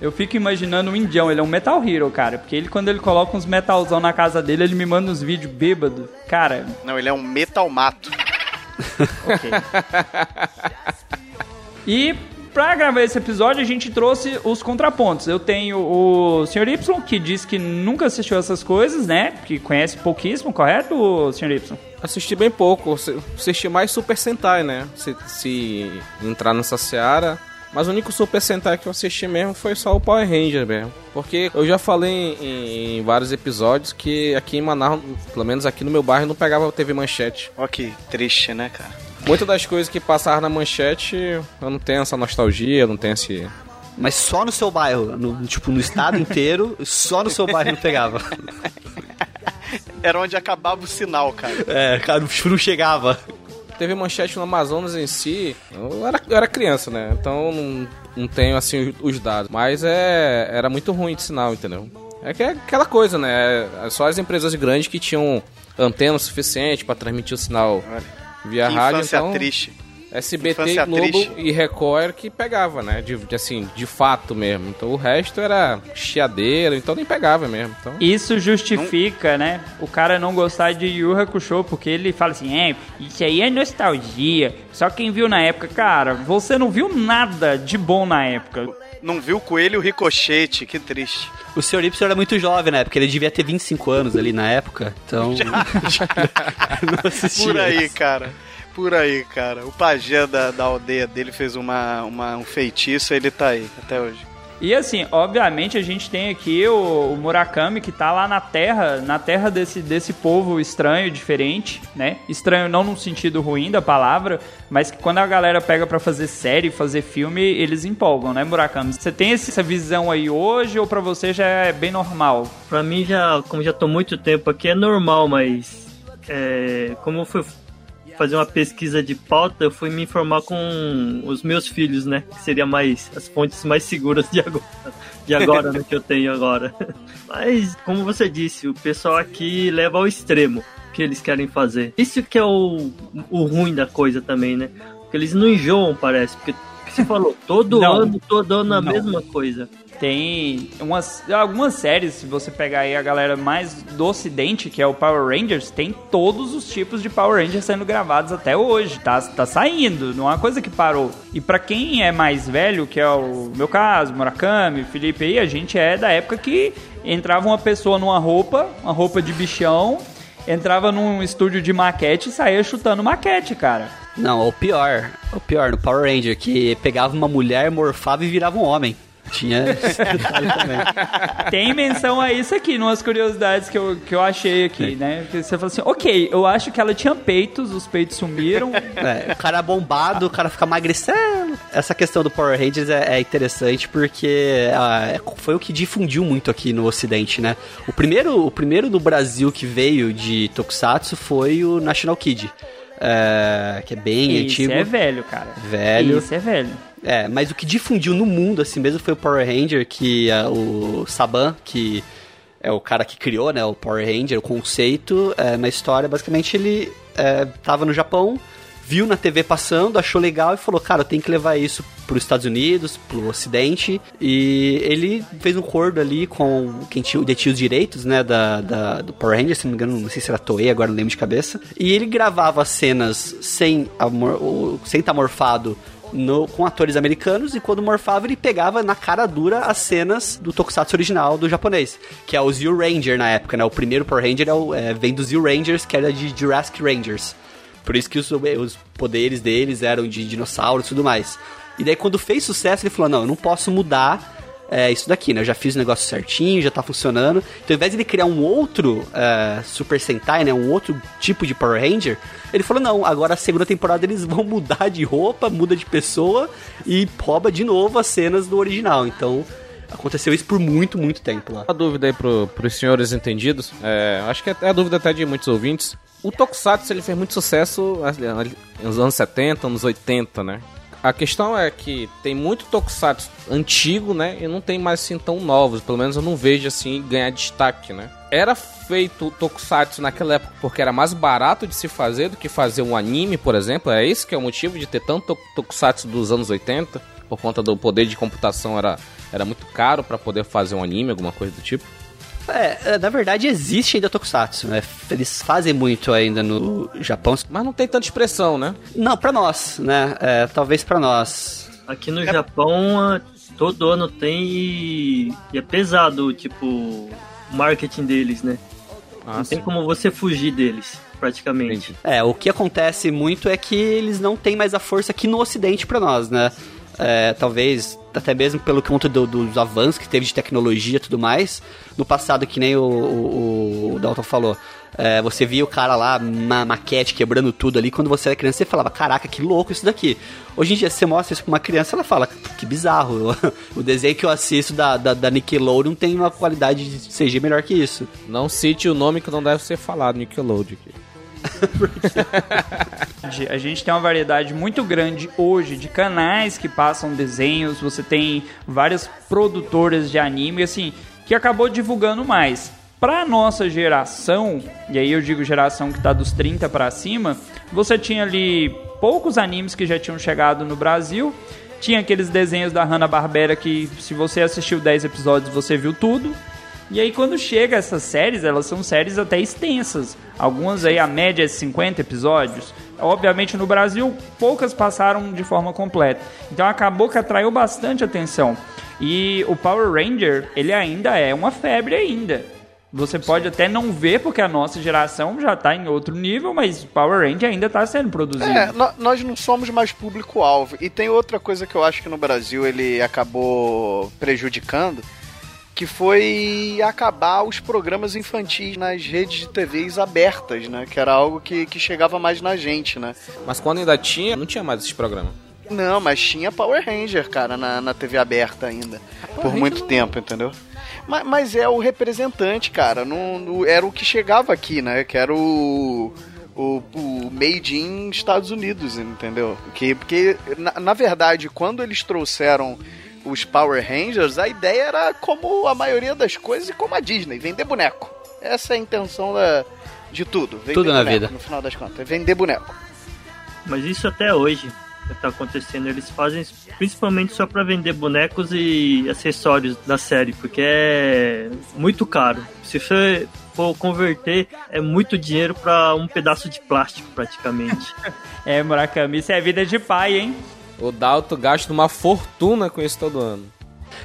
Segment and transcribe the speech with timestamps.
[0.00, 2.38] Eu fico imaginando o Indião, ele é um Metal Hero, cara.
[2.38, 5.50] Porque ele, quando ele coloca uns metalzão na casa dele, ele me manda uns vídeos
[5.52, 6.08] bêbado.
[6.28, 8.10] Cara, Não, ele é um metal mato.
[9.26, 9.50] ok.
[11.86, 12.14] E
[12.54, 15.26] pra gravar esse episódio, a gente trouxe os contrapontos.
[15.26, 16.68] Eu tenho o Sr.
[16.68, 19.34] Y, que diz que nunca assistiu essas coisas, né?
[19.44, 21.50] Que conhece pouquíssimo, correto, Sr.
[21.50, 21.78] Y?
[22.00, 22.94] Assisti bem pouco,
[23.36, 24.86] assisti mais Super Sentai, né?
[24.94, 25.90] Se, se
[26.22, 27.38] entrar nessa seara.
[27.72, 30.92] Mas o único Super Sentai que eu assisti mesmo foi só o Power Ranger mesmo.
[31.12, 35.00] Porque eu já falei em, em vários episódios que aqui em Manaus,
[35.32, 37.50] pelo menos aqui no meu bairro, não pegava TV Manchete.
[37.56, 39.03] Ó que triste, né, cara?
[39.26, 43.14] Muitas das coisas que passaram na manchete, eu não tenho essa nostalgia, eu não tenho
[43.14, 43.48] esse.
[43.96, 47.80] Mas só no seu bairro, no, tipo, no estado inteiro, só no seu bairro não
[47.80, 48.20] pegava.
[50.02, 51.54] Era onde acabava o sinal, cara.
[51.66, 53.18] É, cara, o não chegava.
[53.78, 57.10] Teve manchete no Amazonas em si, eu era, eu era criança, né?
[57.18, 59.50] Então não, não tenho assim os dados.
[59.50, 61.90] Mas é, era muito ruim de sinal, entendeu?
[62.22, 63.68] É que é aquela coisa, né?
[63.84, 65.42] É só as empresas grandes que tinham
[65.76, 67.82] antena suficiente para transmitir o sinal.
[67.92, 68.23] Olha.
[68.44, 69.32] Via rádio, infância então.
[69.32, 69.72] triste.
[70.14, 71.32] SBT, Infância Globo triste.
[71.36, 73.02] e Record que pegava, né?
[73.02, 74.68] De, de, assim, de fato mesmo.
[74.68, 77.74] Então o resto era chiadeira, então nem pegava mesmo.
[77.80, 77.94] Então...
[78.00, 79.60] Isso justifica, né?
[79.80, 83.50] O cara não gostar de Yu Hakusho, porque ele fala assim, é, isso aí é
[83.50, 84.54] nostalgia.
[84.72, 88.68] Só quem viu na época, cara, você não viu nada de bom na época.
[89.02, 91.28] Não viu o coelho ricochete, que triste.
[91.56, 91.84] O Sr.
[91.84, 95.34] Y era muito jovem na época, ele devia ter 25 anos ali na época, então.
[96.82, 97.46] não assistia.
[97.46, 98.32] Por aí, cara.
[98.74, 99.64] Por aí, cara.
[99.64, 104.00] O pajé da, da aldeia dele fez uma, uma, um feitiço ele tá aí até
[104.00, 104.34] hoje.
[104.60, 108.98] E assim, obviamente a gente tem aqui o, o, Murakami que tá lá na terra,
[109.00, 112.18] na terra desse, desse povo estranho, diferente, né?
[112.28, 114.40] Estranho não no sentido ruim da palavra,
[114.70, 118.92] mas que quando a galera pega para fazer série, fazer filme, eles empolgam, né, Murakami?
[118.92, 122.48] Você tem essa visão aí hoje ou para você já é bem normal?
[122.68, 125.88] Pra mim já, como já tô muito tempo aqui, é normal, mas
[126.28, 127.44] é, como eu fui
[128.16, 132.24] fazer uma pesquisa de pauta, eu fui me informar com os meus filhos, né?
[132.30, 134.64] Que seria mais as fontes mais seguras de agora,
[135.26, 136.74] de agora né, que eu tenho agora.
[137.28, 141.92] Mas, como você disse, o pessoal aqui leva ao extremo o que eles querem fazer.
[141.96, 142.90] Isso que é o,
[143.30, 144.70] o ruim da coisa também, né?
[145.00, 146.36] Porque eles não enjoam, parece.
[146.36, 146.54] Porque
[146.88, 147.92] você falou, todo Não.
[148.02, 148.92] ano, todo ano a Não.
[148.92, 149.68] mesma coisa.
[149.98, 154.86] Tem umas, algumas séries, se você pegar aí a galera mais do ocidente, que é
[154.86, 158.98] o Power Rangers, tem todos os tipos de Power Rangers sendo gravados até hoje.
[159.00, 161.10] Tá, tá saindo, não é uma coisa que parou.
[161.32, 165.46] E pra quem é mais velho, que é o meu caso, Murakami, Felipe aí, a
[165.46, 166.72] gente é da época que
[167.04, 169.98] entrava uma pessoa numa roupa, uma roupa de bichão,
[170.46, 173.88] entrava num estúdio de maquete e saía chutando maquete, cara.
[174.16, 178.56] Não, o pior, o pior, no Power Ranger, que pegava uma mulher, morfava e virava
[178.56, 178.96] um homem.
[179.34, 180.78] Tinha esse detalhe também.
[181.50, 185.26] Tem menção a isso aqui, numas curiosidades que eu, que eu achei aqui, né?
[185.30, 188.72] Que você fala assim, ok, eu acho que ela tinha peitos, os peitos sumiram.
[188.74, 191.58] É, o cara bombado, o cara fica magricelo.
[191.72, 196.50] Essa questão do Power Rangers é, é interessante porque ah, foi o que difundiu muito
[196.50, 197.56] aqui no Ocidente, né?
[197.88, 202.50] O primeiro, o primeiro do Brasil que veio de Tokusatsu foi o National Kid.
[203.00, 204.72] é, que é bem Isso antigo.
[204.72, 205.48] é velho, cara.
[205.68, 206.18] Velho.
[206.18, 206.70] Isso é velho.
[207.04, 210.46] É, mas o que difundiu no mundo assim mesmo foi o Power Ranger, que é
[210.48, 212.02] o Saban, que
[212.60, 215.34] é o cara que criou, né, o Power Ranger, o conceito.
[215.36, 218.40] É, na história, basicamente ele é, tava no Japão,
[218.86, 222.16] viu na TV passando, achou legal e falou, cara, eu tenho que levar isso para
[222.16, 227.52] os Estados Unidos, pro Ocidente, e ele fez um acordo ali com quem tinha, detinha
[227.52, 230.30] os direitos, né, da, da- do Power Ranger, se não me engano, não sei se
[230.30, 235.00] era Toei, agora não lembro de cabeça, e ele gravava cenas sem amor, o- sem
[235.00, 235.76] estar morfado
[236.14, 240.52] no- com atores americanos e quando morfava ele pegava na cara dura as cenas do
[240.52, 243.64] Tokusatsu original do japonês, que é o Zio Ranger na época, né?
[243.64, 246.82] O primeiro Power Ranger é o- é, vem dos Zio Rangers, que era de Jurassic
[246.82, 247.34] Rangers.
[247.84, 251.38] Por isso que os, os poderes deles eram de dinossauros e tudo mais.
[251.78, 254.43] E daí quando fez sucesso ele falou, não, eu não posso mudar
[254.74, 255.40] é, isso daqui, né?
[255.40, 257.44] Eu já fiz o negócio certinho, já tá funcionando.
[257.64, 260.52] Então, ao invés de ele criar um outro é, Super Sentai, né?
[260.52, 262.18] Um outro tipo de Power Ranger,
[262.52, 266.50] ele falou, não, agora a segunda temporada eles vão mudar de roupa, muda de pessoa
[266.84, 269.06] e rouba de novo as cenas do original.
[269.06, 269.44] Então,
[269.92, 271.62] aconteceu isso por muito, muito tempo lá.
[271.68, 275.24] Uma dúvida aí pro, pros senhores entendidos, é, acho que é a dúvida até de
[275.24, 275.96] muitos ouvintes.
[276.20, 278.00] O Tokusatsu ele fez muito sucesso
[278.82, 280.60] nos anos 70, anos 80, né?
[281.04, 284.38] A questão é que tem muito Tokusatsu antigo, né?
[284.40, 285.82] E não tem mais assim tão novos.
[285.82, 288.08] Pelo menos eu não vejo assim ganhar destaque, né?
[288.30, 292.80] Era feito Tokusatsu naquela época porque era mais barato de se fazer do que fazer
[292.80, 293.92] um anime, por exemplo.
[293.92, 297.38] É esse que é o motivo de ter tanto to- Tokusatsu dos anos 80, por
[297.38, 298.98] conta do poder de computação era,
[299.30, 301.84] era muito caro para poder fazer um anime, alguma coisa do tipo.
[302.48, 304.82] É, é, na verdade existe ainda Tokusatsu, né?
[305.10, 307.34] Eles fazem muito ainda no Japão.
[307.48, 308.74] Mas não tem tanta expressão, né?
[308.94, 310.16] Não, pra nós, né?
[310.20, 311.70] É, talvez pra nós.
[311.86, 313.20] Aqui no Japão, ah,
[313.56, 317.10] todo ano tem e, e é pesado, tipo, o
[317.52, 318.58] marketing deles, né?
[319.26, 319.64] Ah, não tem sim.
[319.64, 321.94] como você fugir deles, praticamente.
[322.04, 325.40] É, o que acontece muito é que eles não têm mais a força aqui no
[325.40, 326.52] Ocidente pra nós, né?
[326.98, 331.18] É, talvez, até mesmo pelo conta do- dos avanços que teve de tecnologia e tudo
[331.18, 331.62] mais.
[331.96, 334.56] No passado, que nem o, o, o Dalton falou,
[334.96, 337.90] é, você via o cara lá, uma maquete quebrando tudo ali.
[337.90, 340.16] Quando você era criança, você falava: Caraca, que louco isso daqui.
[340.56, 342.28] Hoje em dia, você mostra isso pra uma criança, ela fala:
[342.58, 343.36] Que bizarro.
[343.74, 347.62] o desenho que eu assisto da, da, da Nickelodeon tem uma qualidade de CG melhor
[347.62, 348.06] que isso.
[348.28, 350.76] Não cite o nome que não deve ser falado, Nickelodeon.
[353.48, 358.44] A gente tem uma variedade muito grande hoje de canais que passam desenhos, você tem
[358.66, 360.92] várias produtoras de anime, assim,
[361.26, 362.72] que acabou divulgando mais.
[363.00, 367.36] Pra nossa geração, e aí eu digo geração que tá dos 30 pra cima,
[367.72, 368.70] você tinha ali
[369.00, 371.34] poucos animes que já tinham chegado no Brasil.
[371.80, 376.34] Tinha aqueles desenhos da Hanna-Barbera que se você assistiu 10 episódios, você viu tudo.
[376.94, 380.16] E aí quando chega essas séries, elas são séries até extensas.
[380.38, 382.72] Algumas aí a média é 50 episódios.
[383.00, 386.20] Obviamente no Brasil poucas passaram de forma completa.
[386.52, 388.56] Então acabou que atraiu bastante atenção.
[389.00, 392.44] E o Power Ranger, ele ainda é uma febre ainda.
[392.92, 396.84] Você pode até não ver porque a nossa geração já tá em outro nível, mas
[396.84, 398.48] Power Ranger ainda tá sendo produzido.
[398.48, 400.76] É, nó- nós não somos mais público-alvo.
[400.80, 405.02] E tem outra coisa que eu acho que no Brasil ele acabou prejudicando,
[405.74, 410.86] que foi acabar os programas infantis nas redes de TVs abertas, né?
[410.88, 413.14] Que era algo que, que chegava mais na gente, né?
[413.46, 415.32] Mas quando ainda tinha, não tinha mais esse programa.
[415.70, 419.00] Não, mas tinha Power Ranger, cara, na, na TV aberta ainda.
[419.40, 420.52] por muito tempo, entendeu?
[421.08, 423.04] Mas, mas é o representante, cara.
[423.04, 425.04] Não, não- era o que chegava aqui, né?
[425.04, 426.12] Que era o.
[426.56, 429.58] O, o Made in Estados Unidos, entendeu?
[429.74, 432.78] Que, porque, na, na verdade, quando eles trouxeram
[433.24, 437.38] os Power Rangers, a ideia era como a maioria das coisas e como a Disney,
[437.38, 438.10] vender boneco.
[438.40, 439.64] Essa é a intenção da,
[440.12, 440.58] de tudo.
[440.58, 441.32] Vender Tudo na boneco, vida.
[441.32, 442.74] No final das contas, é vender boneco.
[443.66, 444.70] Mas isso até hoje
[445.06, 445.88] que tá acontecendo.
[445.88, 452.06] Eles fazem isso principalmente só pra vender bonecos e acessórios da série, porque é muito
[452.06, 452.44] caro.
[452.62, 457.94] Se você for converter, é muito dinheiro pra um pedaço de plástico, praticamente.
[458.46, 460.36] É, Murakami, isso é vida de pai, hein?
[460.78, 463.44] O Dalton gasta uma fortuna com isso todo ano.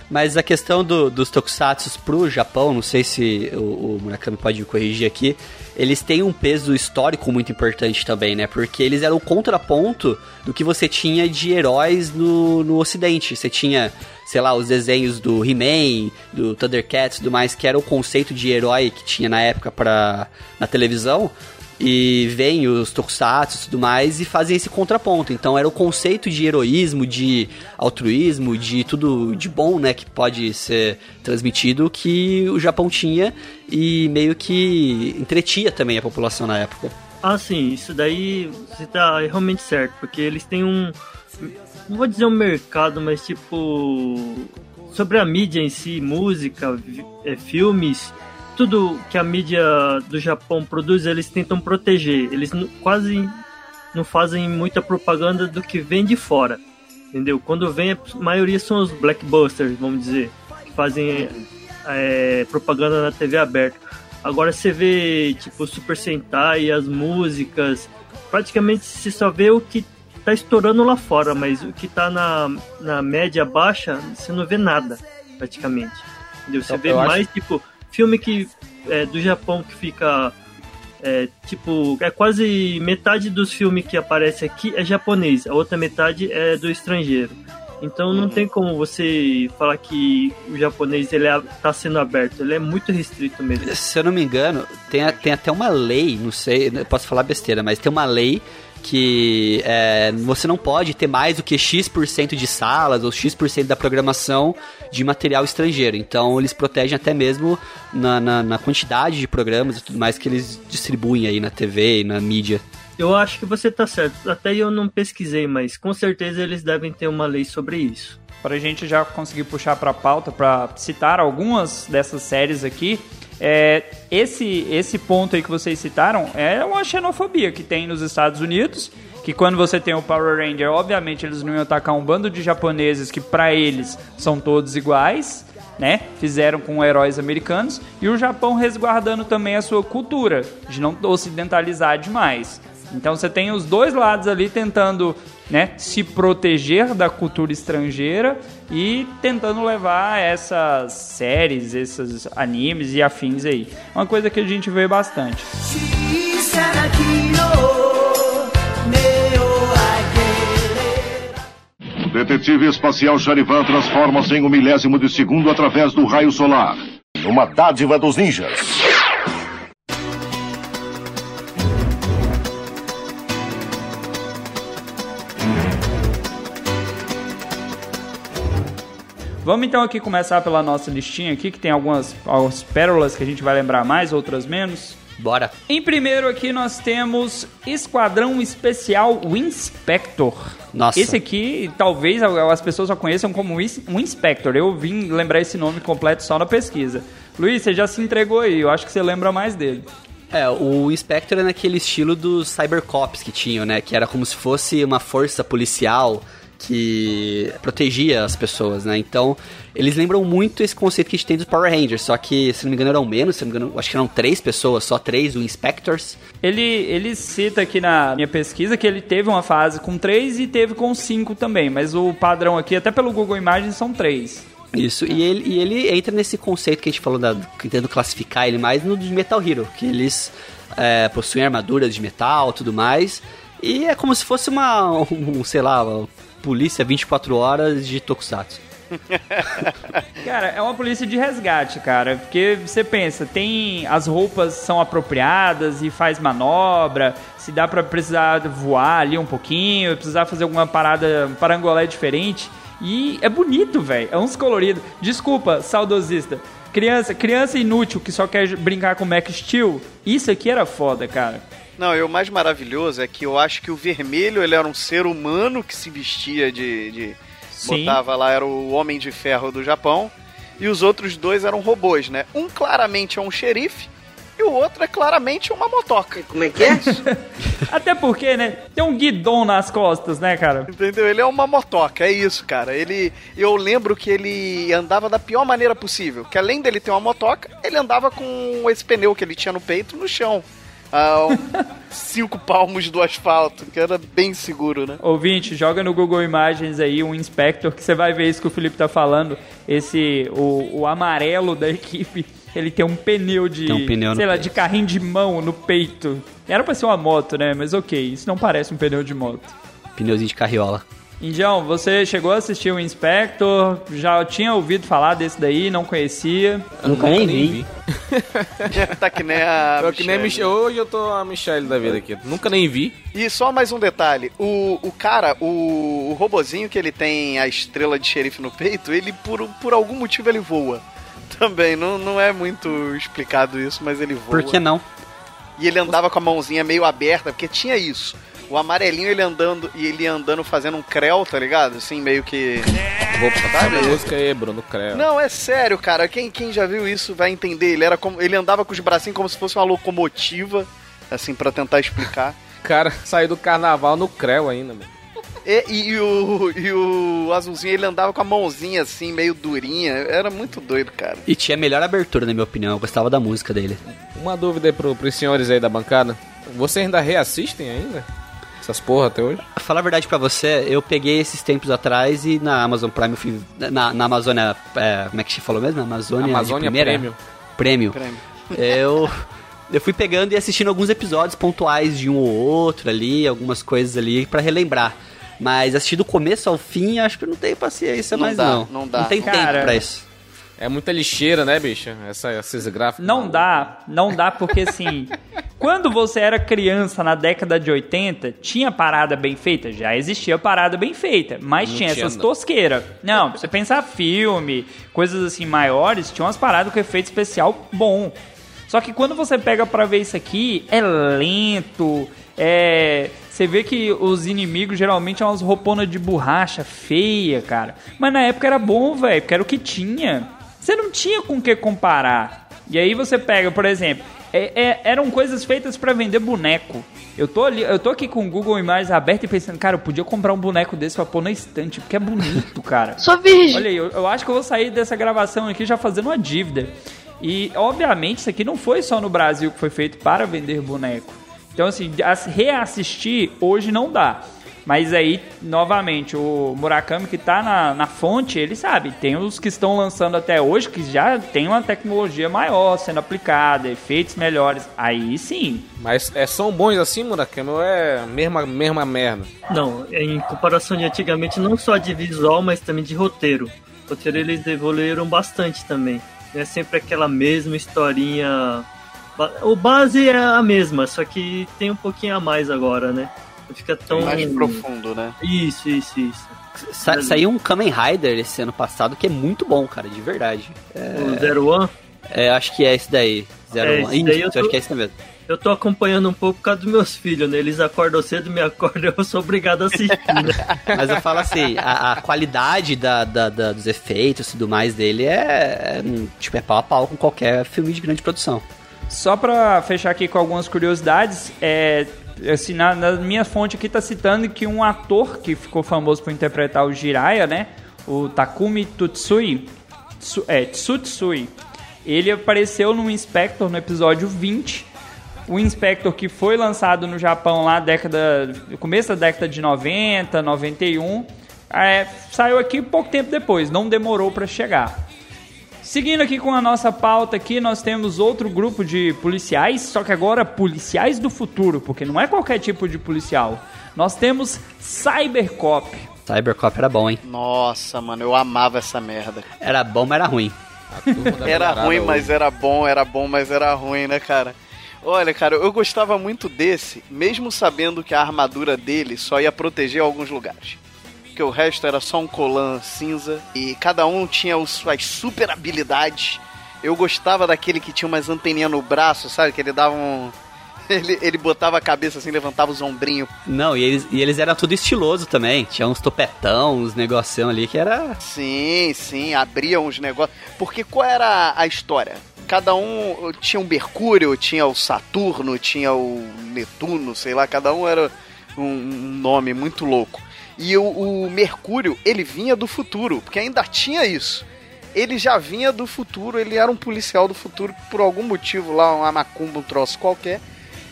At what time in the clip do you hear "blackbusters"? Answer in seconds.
58.92-59.80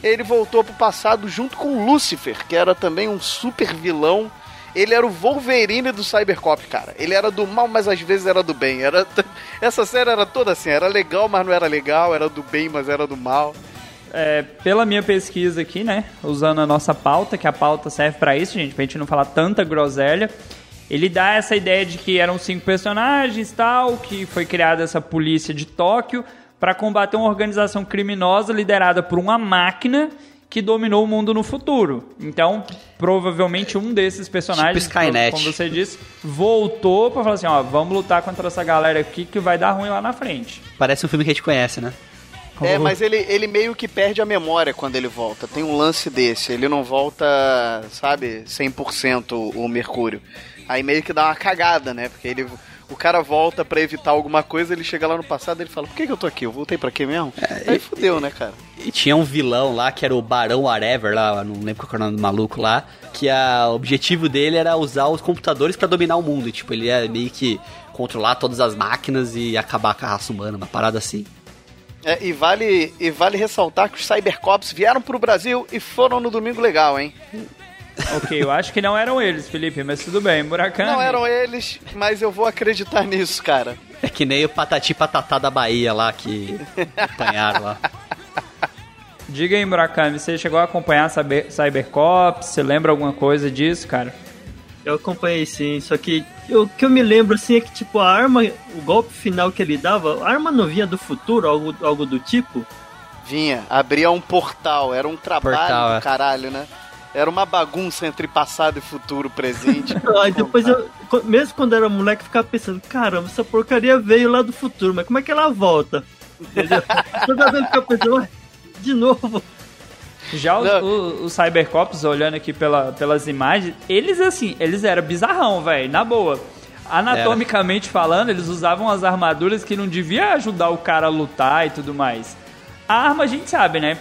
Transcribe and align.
Ele 0.01 0.23
voltou 0.23 0.63
pro 0.63 0.73
passado 0.73 1.27
junto 1.27 1.58
com 1.58 1.86
Lúcifer, 1.86 2.47
que 2.47 2.56
era 2.56 2.73
também 2.73 3.08
um 3.08 3.19
super 3.19 3.75
vilão 3.75 4.32
ele 4.77 4.93
era 4.93 5.06
o 5.06 5.10
Wolverine 5.10 5.91
do 5.91 6.03
Cybercop, 6.03 6.67
cara. 6.67 6.93
Ele 6.99 7.15
era 7.15 7.32
do 7.32 7.47
mal, 7.47 7.67
mas 7.67 7.88
às 7.88 7.99
vezes 7.99 8.27
era 8.27 8.43
do 8.43 8.53
bem. 8.53 8.84
Era 8.84 9.08
Essa 9.60 9.88
série 9.88 10.12
era 10.12 10.23
toda 10.23 10.51
assim, 10.51 10.69
era 10.69 10.88
legal, 10.88 11.27
mas 11.27 11.43
não 11.43 11.51
era 11.51 11.65
legal, 11.65 12.13
era 12.13 12.30
do 12.30 12.43
bem, 12.43 12.69
mas 12.69 12.88
era 12.88 13.08
do 13.08 13.17
mal. 13.17 13.56
É, 14.19 14.41
pela 14.63 14.84
minha 14.84 15.03
pesquisa 15.03 15.62
aqui, 15.62 15.84
né, 15.84 16.06
usando 16.23 16.60
a 16.60 16.65
nossa 16.65 16.91
pauta, 16.91 17.38
que 17.38 17.47
a 17.47 17.53
pauta 17.53 17.88
serve 17.89 18.17
pra 18.17 18.36
isso, 18.36 18.56
gente, 18.56 18.73
pra 18.73 18.84
gente 18.84 18.97
não 18.97 19.06
falar 19.06 19.25
tanta 19.25 19.63
groselha. 19.63 20.27
Ele 20.89 21.08
dá 21.08 21.34
essa 21.34 21.56
ideia 21.56 21.86
de 21.86 21.99
que 21.99 22.17
eram 22.17 22.39
cinco 22.39 22.65
personagens, 22.65 23.51
tal, 23.51 23.97
que 23.97 24.25
foi 24.25 24.43
criada 24.43 24.84
essa 24.84 24.99
polícia 24.99 25.53
de 25.53 25.65
Tóquio 25.67 26.25
pra 26.60 26.73
combater 26.73 27.15
uma 27.15 27.27
organização 27.27 27.86
criminosa 27.86 28.51
liderada 28.51 29.03
por 29.03 29.19
uma 29.19 29.38
máquina 29.38 30.10
que 30.49 30.62
dominou 30.63 31.03
o 31.03 31.08
mundo 31.08 31.32
no 31.34 31.43
futuro. 31.43 32.15
Então, 32.19 32.63
provavelmente 32.97 33.77
um 33.77 33.93
desses 33.93 34.27
personagens, 34.27 34.84
Tipo 34.88 34.97
Skynet. 34.99 35.32
como 35.32 35.53
você 35.53 35.69
disse, 35.69 35.99
voltou 36.23 37.12
pra 37.12 37.21
falar 37.21 37.36
assim, 37.36 37.45
ó, 37.45 37.62
vamos 37.62 37.93
lutar 37.93 38.21
contra 38.23 38.47
essa 38.47 38.63
galera 38.63 38.99
aqui 38.99 39.25
que 39.25 39.39
vai 39.39 39.58
dar 39.60 39.73
ruim 39.73 39.89
lá 39.89 40.01
na 40.01 40.13
frente. 40.13 40.62
Parece 40.77 41.06
um 41.06 41.10
filme 41.10 41.23
que 41.23 41.30
a 41.32 41.34
gente 41.34 41.43
conhece, 41.43 41.82
né? 41.82 41.93
É, 42.61 42.77
mas 42.77 43.01
ele, 43.01 43.17
ele 43.27 43.47
meio 43.47 43.75
que 43.75 43.87
perde 43.87 44.21
a 44.21 44.25
memória 44.25 44.73
quando 44.73 44.95
ele 44.95 45.07
volta. 45.07 45.47
Tem 45.47 45.63
um 45.63 45.77
lance 45.77 46.09
desse. 46.09 46.51
Ele 46.53 46.67
não 46.67 46.83
volta, 46.83 47.25
sabe, 47.91 48.43
100% 48.47 49.33
o, 49.33 49.65
o 49.65 49.67
Mercúrio. 49.67 50.21
Aí 50.67 50.83
meio 50.83 51.03
que 51.03 51.13
dá 51.13 51.25
uma 51.25 51.35
cagada, 51.35 51.93
né? 51.93 52.09
Porque 52.09 52.27
ele, 52.27 52.47
o 52.89 52.95
cara 52.95 53.21
volta 53.21 53.63
pra 53.63 53.81
evitar 53.81 54.11
alguma 54.11 54.43
coisa, 54.43 54.73
ele 54.73 54.83
chega 54.83 55.07
lá 55.07 55.17
no 55.17 55.23
passado 55.23 55.59
e 55.59 55.63
ele 55.63 55.69
fala: 55.69 55.87
Por 55.87 55.95
que, 55.95 56.05
que 56.05 56.11
eu 56.11 56.17
tô 56.17 56.27
aqui? 56.27 56.45
Eu 56.45 56.51
voltei 56.51 56.77
pra 56.77 56.91
quê 56.91 57.05
mesmo? 57.05 57.33
Aí 57.67 57.79
fudeu, 57.79 58.19
né, 58.19 58.31
cara? 58.31 58.53
E 58.77 58.91
tinha 58.91 59.15
um 59.15 59.23
vilão 59.23 59.75
lá, 59.75 59.91
que 59.91 60.05
era 60.05 60.15
o 60.15 60.21
Barão 60.21 60.63
Whatever, 60.63 61.13
lá, 61.13 61.43
não 61.43 61.61
lembro 61.61 61.87
qual 61.87 61.95
era 61.95 62.03
o 62.03 62.05
nome 62.05 62.17
do 62.17 62.21
maluco 62.21 62.61
lá, 62.61 62.85
que 63.13 63.29
a, 63.29 63.67
o 63.69 63.75
objetivo 63.75 64.27
dele 64.27 64.57
era 64.57 64.75
usar 64.75 65.07
os 65.07 65.21
computadores 65.21 65.75
pra 65.75 65.87
dominar 65.87 66.17
o 66.17 66.21
mundo. 66.21 66.47
E, 66.49 66.51
tipo, 66.51 66.73
ele 66.73 66.85
ia 66.85 67.07
meio 67.07 67.29
que 67.29 67.59
controlar 67.93 68.35
todas 68.35 68.59
as 68.59 68.75
máquinas 68.75 69.35
e 69.35 69.57
acabar 69.57 69.93
com 69.95 70.05
a 70.05 70.09
raça 70.09 70.31
humana, 70.31 70.57
uma 70.57 70.67
parada 70.67 70.97
assim. 70.97 71.25
É, 72.03 72.23
e, 72.23 72.31
vale, 72.31 72.93
e 72.99 73.10
vale 73.10 73.38
ressaltar 73.38 73.89
que 73.89 73.97
os 73.97 74.05
Cybercops 74.05 74.71
vieram 74.71 75.01
pro 75.01 75.19
Brasil 75.19 75.67
e 75.71 75.79
foram 75.79 76.19
no 76.19 76.29
Domingo 76.29 76.62
Legal, 76.62 76.99
hein? 76.99 77.13
ok, 78.15 78.43
eu 78.43 78.51
acho 78.51 78.71
que 78.71 78.81
não 78.81 78.97
eram 78.97 79.21
eles, 79.21 79.49
Felipe, 79.49 79.83
mas 79.83 80.03
tudo 80.03 80.21
bem. 80.21 80.43
Murakami. 80.43 80.89
Não 80.89 81.01
eram 81.01 81.27
eles, 81.27 81.79
mas 81.95 82.21
eu 82.21 82.31
vou 82.31 82.45
acreditar 82.45 83.03
nisso, 83.03 83.41
cara. 83.43 83.77
É 84.01 84.07
que 84.07 84.25
nem 84.25 84.45
o 84.45 84.49
Patati 84.49 84.93
Patatá 84.93 85.39
da 85.39 85.49
Bahia 85.49 85.91
lá, 85.93 86.13
que 86.13 86.60
apanharam 86.95 87.63
lá. 87.63 87.77
Diga 89.29 89.57
aí, 89.57 89.65
Murakami, 89.65 90.19
você 90.19 90.38
chegou 90.38 90.57
a 90.57 90.63
acompanhar 90.63 91.10
Cyber, 91.10 91.51
Cybercops? 91.51 92.47
Você 92.47 92.63
lembra 92.63 92.91
alguma 92.91 93.12
coisa 93.12 93.51
disso, 93.51 93.88
cara? 93.88 94.13
Eu 94.88 94.95
acompanhei 94.95 95.45
sim, 95.45 95.82
só 95.82 95.97
que 95.97 96.23
o 96.50 96.65
que 96.65 96.86
eu 96.86 96.89
me 96.89 97.04
lembro 97.04 97.36
assim 97.36 97.58
é 97.58 97.60
que 97.60 97.69
tipo 97.73 98.00
a 98.00 98.10
arma, 98.10 98.41
o 98.73 98.82
golpe 98.84 99.13
final 99.13 99.52
que 99.52 99.62
ele 99.62 99.78
dava, 99.78 100.23
a 100.26 100.30
arma 100.30 100.50
não 100.50 100.65
vinha 100.65 100.88
do 100.88 100.97
futuro, 100.97 101.45
algo, 101.45 101.76
algo 101.82 102.06
do 102.06 102.17
tipo? 102.19 102.65
Vinha, 103.26 103.65
abria 103.69 104.10
um 104.10 104.21
portal, 104.21 104.93
era 104.93 105.06
um 105.06 105.17
trabalho 105.17 105.58
Portal, 105.58 105.89
do 105.89 105.95
é. 105.95 106.00
caralho, 106.00 106.52
né? 106.52 106.65
Era 107.13 107.30
uma 107.30 107.45
bagunça 107.45 108.08
entre 108.08 108.30
passado 108.30 108.78
e 108.78 108.82
futuro 108.82 109.30
presente. 109.30 109.93
Aí 110.23 110.32
depois 110.32 110.65
eu, 110.65 110.89
mesmo 111.26 111.54
quando 111.54 111.76
era 111.76 111.89
moleque, 111.89 112.21
eu 112.21 112.28
ficava 112.28 112.47
pensando, 112.47 112.80
caramba, 112.88 113.28
essa 113.28 113.43
porcaria 113.43 114.00
veio 114.00 114.32
lá 114.32 114.41
do 114.41 114.54
futuro, 114.54 114.93
mas 114.93 115.06
como 115.06 115.19
é 115.19 115.21
que 115.21 115.32
ela 115.32 115.50
volta? 115.50 116.02
Entendeu? 116.39 116.82
Toda 117.28 117.52
vez 117.52 117.62
eu 117.62 117.65
ficava 117.65 117.86
pensando, 117.86 118.15
"Ué, 118.15 118.30
de 118.80 118.93
novo. 118.93 119.43
Já 120.33 120.59
os, 120.59 120.67
o- 120.83 121.23
os 121.25 121.33
Cybercops, 121.33 122.03
olhando 122.03 122.35
aqui 122.35 122.51
pela, 122.53 122.91
pelas 122.91 123.27
imagens, 123.27 123.73
eles 123.87 124.19
assim, 124.19 124.55
eles 124.59 124.83
eram 124.83 125.01
bizarrão, 125.03 125.61
velho, 125.63 125.89
na 125.89 126.03
boa. 126.03 126.39
Anatomicamente 126.89 127.89
falando, 127.89 128.29
eles 128.29 128.47
usavam 128.47 128.89
as 128.89 129.03
armaduras 129.03 129.63
que 129.63 129.75
não 129.75 129.87
devia 129.87 130.33
ajudar 130.33 130.69
o 130.69 130.77
cara 130.77 131.07
a 131.07 131.09
lutar 131.09 131.67
e 131.67 131.69
tudo 131.69 131.93
mais. 131.93 132.35
A 132.87 132.95
arma 133.09 133.23
a 133.25 133.27
gente 133.27 133.49
sabe, 133.49 133.79
né? 133.79 133.97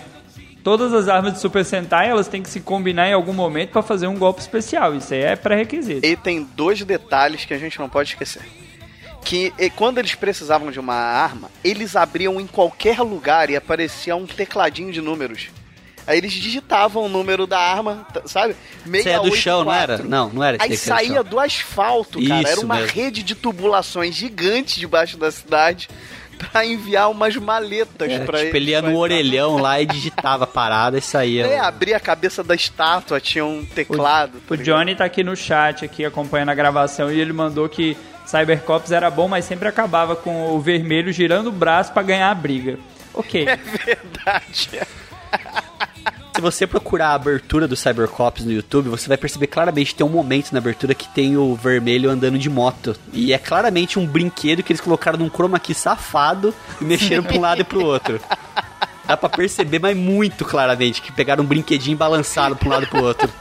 Todas 0.62 0.92
as 0.92 1.08
armas 1.08 1.34
de 1.34 1.38
Super 1.40 1.64
Sentai, 1.64 2.08
elas 2.08 2.26
têm 2.26 2.42
que 2.42 2.48
se 2.50 2.60
combinar 2.60 3.08
em 3.08 3.12
algum 3.12 3.32
momento 3.32 3.70
pra 3.70 3.82
fazer 3.82 4.06
um 4.08 4.16
golpe 4.16 4.40
especial. 4.40 4.94
Isso 4.94 5.14
aí 5.14 5.20
é 5.22 5.36
pré-requisito. 5.36 6.04
e 6.06 6.16
tem 6.16 6.42
dois 6.56 6.82
detalhes 6.82 7.44
que 7.44 7.54
a 7.54 7.58
gente 7.58 7.78
não 7.78 7.88
pode 7.88 8.10
esquecer. 8.10 8.42
Que 9.24 9.52
e, 9.58 9.68
quando 9.70 9.98
eles 9.98 10.14
precisavam 10.14 10.70
de 10.70 10.78
uma 10.78 10.94
arma, 10.94 11.50
eles 11.64 11.96
abriam 11.96 12.40
em 12.40 12.46
qualquer 12.46 13.00
lugar 13.00 13.50
e 13.50 13.56
aparecia 13.56 14.14
um 14.16 14.26
tecladinho 14.26 14.92
de 14.92 15.00
números. 15.00 15.48
Aí 16.06 16.18
eles 16.18 16.32
digitavam 16.32 17.04
o 17.04 17.08
número 17.08 17.46
da 17.46 17.58
arma, 17.58 18.06
sabe? 18.26 18.54
Isso 18.86 19.08
é 19.08 19.18
do 19.18 19.34
chão, 19.34 19.64
não 19.64 19.72
era? 19.72 19.96
684. 19.96 20.08
Não, 20.08 20.28
não 20.30 20.44
era. 20.44 20.56
Aí 20.60 20.68
era 20.70 20.78
saía 20.78 21.22
do 21.22 21.30
do 21.30 21.40
asfalto, 21.40 22.20
cara. 22.26 22.40
Era 22.42 22.52
Isso 22.52 22.64
uma 22.64 22.76
mesmo. 22.76 22.92
rede 22.92 23.22
de 23.22 23.34
tubulações 23.34 24.14
gigantes 24.14 24.76
debaixo 24.76 25.16
da 25.16 25.30
cidade 25.32 25.88
pra 26.52 26.64
enviar 26.64 27.10
umas 27.10 27.34
maletas 27.36 28.08
Era, 28.10 28.24
pra 28.24 28.38
tipo, 28.44 28.56
ele 28.56 28.70
ia 28.70 28.80
pra- 28.82 28.90
no 28.90 28.98
orelhão 28.98 29.56
lá 29.56 29.80
e 29.80 29.86
digitava 29.86 30.44
a 30.44 30.46
parada 30.46 30.96
e 30.98 31.00
saía. 31.02 31.46
É, 31.46 31.58
abria 31.58 31.96
a 31.96 32.00
cabeça 32.00 32.44
da 32.44 32.54
estátua, 32.54 33.20
tinha 33.20 33.44
um 33.44 33.64
teclado. 33.64 34.38
tá 34.46 34.54
O 34.54 34.56
Johnny 34.56 34.94
tá 34.94 35.04
aqui 35.06 35.24
no 35.24 35.34
chat, 35.34 35.84
aqui 35.84 36.04
acompanhando 36.04 36.50
a 36.50 36.54
gravação, 36.54 37.10
e 37.10 37.18
ele 37.18 37.32
mandou 37.32 37.68
que 37.68 37.96
Cybercops 38.26 38.92
era 38.92 39.10
bom, 39.10 39.26
mas 39.28 39.44
sempre 39.44 39.66
acabava 39.68 40.14
com 40.14 40.54
o 40.54 40.60
vermelho 40.60 41.10
girando 41.12 41.48
o 41.48 41.52
braço 41.52 41.92
pra 41.92 42.02
ganhar 42.02 42.30
a 42.30 42.34
briga. 42.34 42.78
Ok. 43.14 43.44
Verdade. 43.84 44.68
Se 46.36 46.42
você 46.42 46.66
procurar 46.66 47.08
a 47.08 47.14
abertura 47.14 47.66
do 47.66 47.74
Cybercops 47.74 48.44
no 48.44 48.52
YouTube, 48.52 48.90
você 48.90 49.08
vai 49.08 49.16
perceber 49.16 49.46
claramente 49.46 49.92
que 49.92 49.94
tem 49.94 50.06
um 50.06 50.10
momento 50.10 50.52
na 50.52 50.58
abertura 50.58 50.94
que 50.94 51.08
tem 51.08 51.34
o 51.34 51.54
vermelho 51.54 52.10
andando 52.10 52.38
de 52.38 52.50
moto. 52.50 52.94
E 53.10 53.32
é 53.32 53.38
claramente 53.38 53.98
um 53.98 54.06
brinquedo 54.06 54.62
que 54.62 54.70
eles 54.70 54.82
colocaram 54.82 55.18
num 55.18 55.30
chroma 55.30 55.58
key 55.58 55.72
safado 55.72 56.54
e 56.78 56.84
mexeram 56.84 57.22
pra 57.22 57.36
um 57.36 57.40
lado 57.40 57.62
e 57.62 57.64
pro 57.64 57.82
outro. 57.82 58.20
Dá 59.06 59.16
pra 59.16 59.30
perceber, 59.30 59.78
mas 59.78 59.96
muito 59.96 60.44
claramente, 60.44 61.00
que 61.00 61.10
pegaram 61.10 61.42
um 61.42 61.46
brinquedinho 61.46 61.94
e 61.94 61.96
balançaram 61.96 62.54
pra 62.54 62.68
um 62.68 62.72
lado 62.72 62.84
e 62.84 62.86
pro 62.86 63.02
outro. 63.02 63.32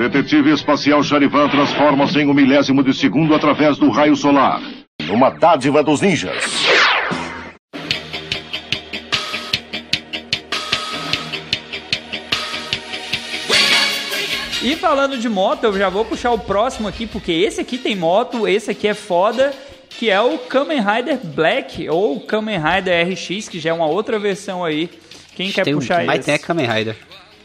Detetive 0.00 0.50
espacial 0.50 1.02
Charivan 1.02 1.48
transforma-se 1.48 2.18
em 2.18 2.26
um 2.26 2.32
milésimo 2.32 2.82
de 2.82 2.94
segundo 2.94 3.34
através 3.34 3.76
do 3.76 3.90
raio 3.90 4.16
solar. 4.16 4.62
Numa 5.06 5.28
dádiva 5.28 5.82
dos 5.82 6.00
ninjas. 6.00 6.42
E 14.62 14.76
falando 14.76 15.18
de 15.18 15.28
moto, 15.28 15.64
eu 15.64 15.78
já 15.78 15.88
vou 15.88 16.04
puxar 16.04 16.30
o 16.32 16.38
próximo 16.38 16.88
aqui, 16.88 17.06
porque 17.06 17.32
esse 17.32 17.60
aqui 17.60 17.76
tem 17.76 17.94
moto, 17.96 18.48
esse 18.48 18.70
aqui 18.70 18.88
é 18.88 18.94
foda, 18.94 19.52
que 19.90 20.08
é 20.08 20.20
o 20.20 20.38
Kamen 20.38 20.80
Rider 20.80 21.18
Black, 21.22 21.88
ou 21.88 22.20
Kamen 22.20 22.58
Rider 22.58 23.06
RX, 23.08 23.48
que 23.48 23.58
já 23.58 23.70
é 23.70 23.72
uma 23.72 23.86
outra 23.86 24.18
versão 24.18 24.64
aí. 24.64 24.88
Quem 25.34 25.50
quer 25.50 25.64
tem, 25.64 25.74
puxar 25.74 26.04
mas 26.04 26.20
esse? 26.20 26.26
tem 26.26 26.34
a 26.34 26.38
Kamen 26.38 26.66
Rider. 26.66 26.96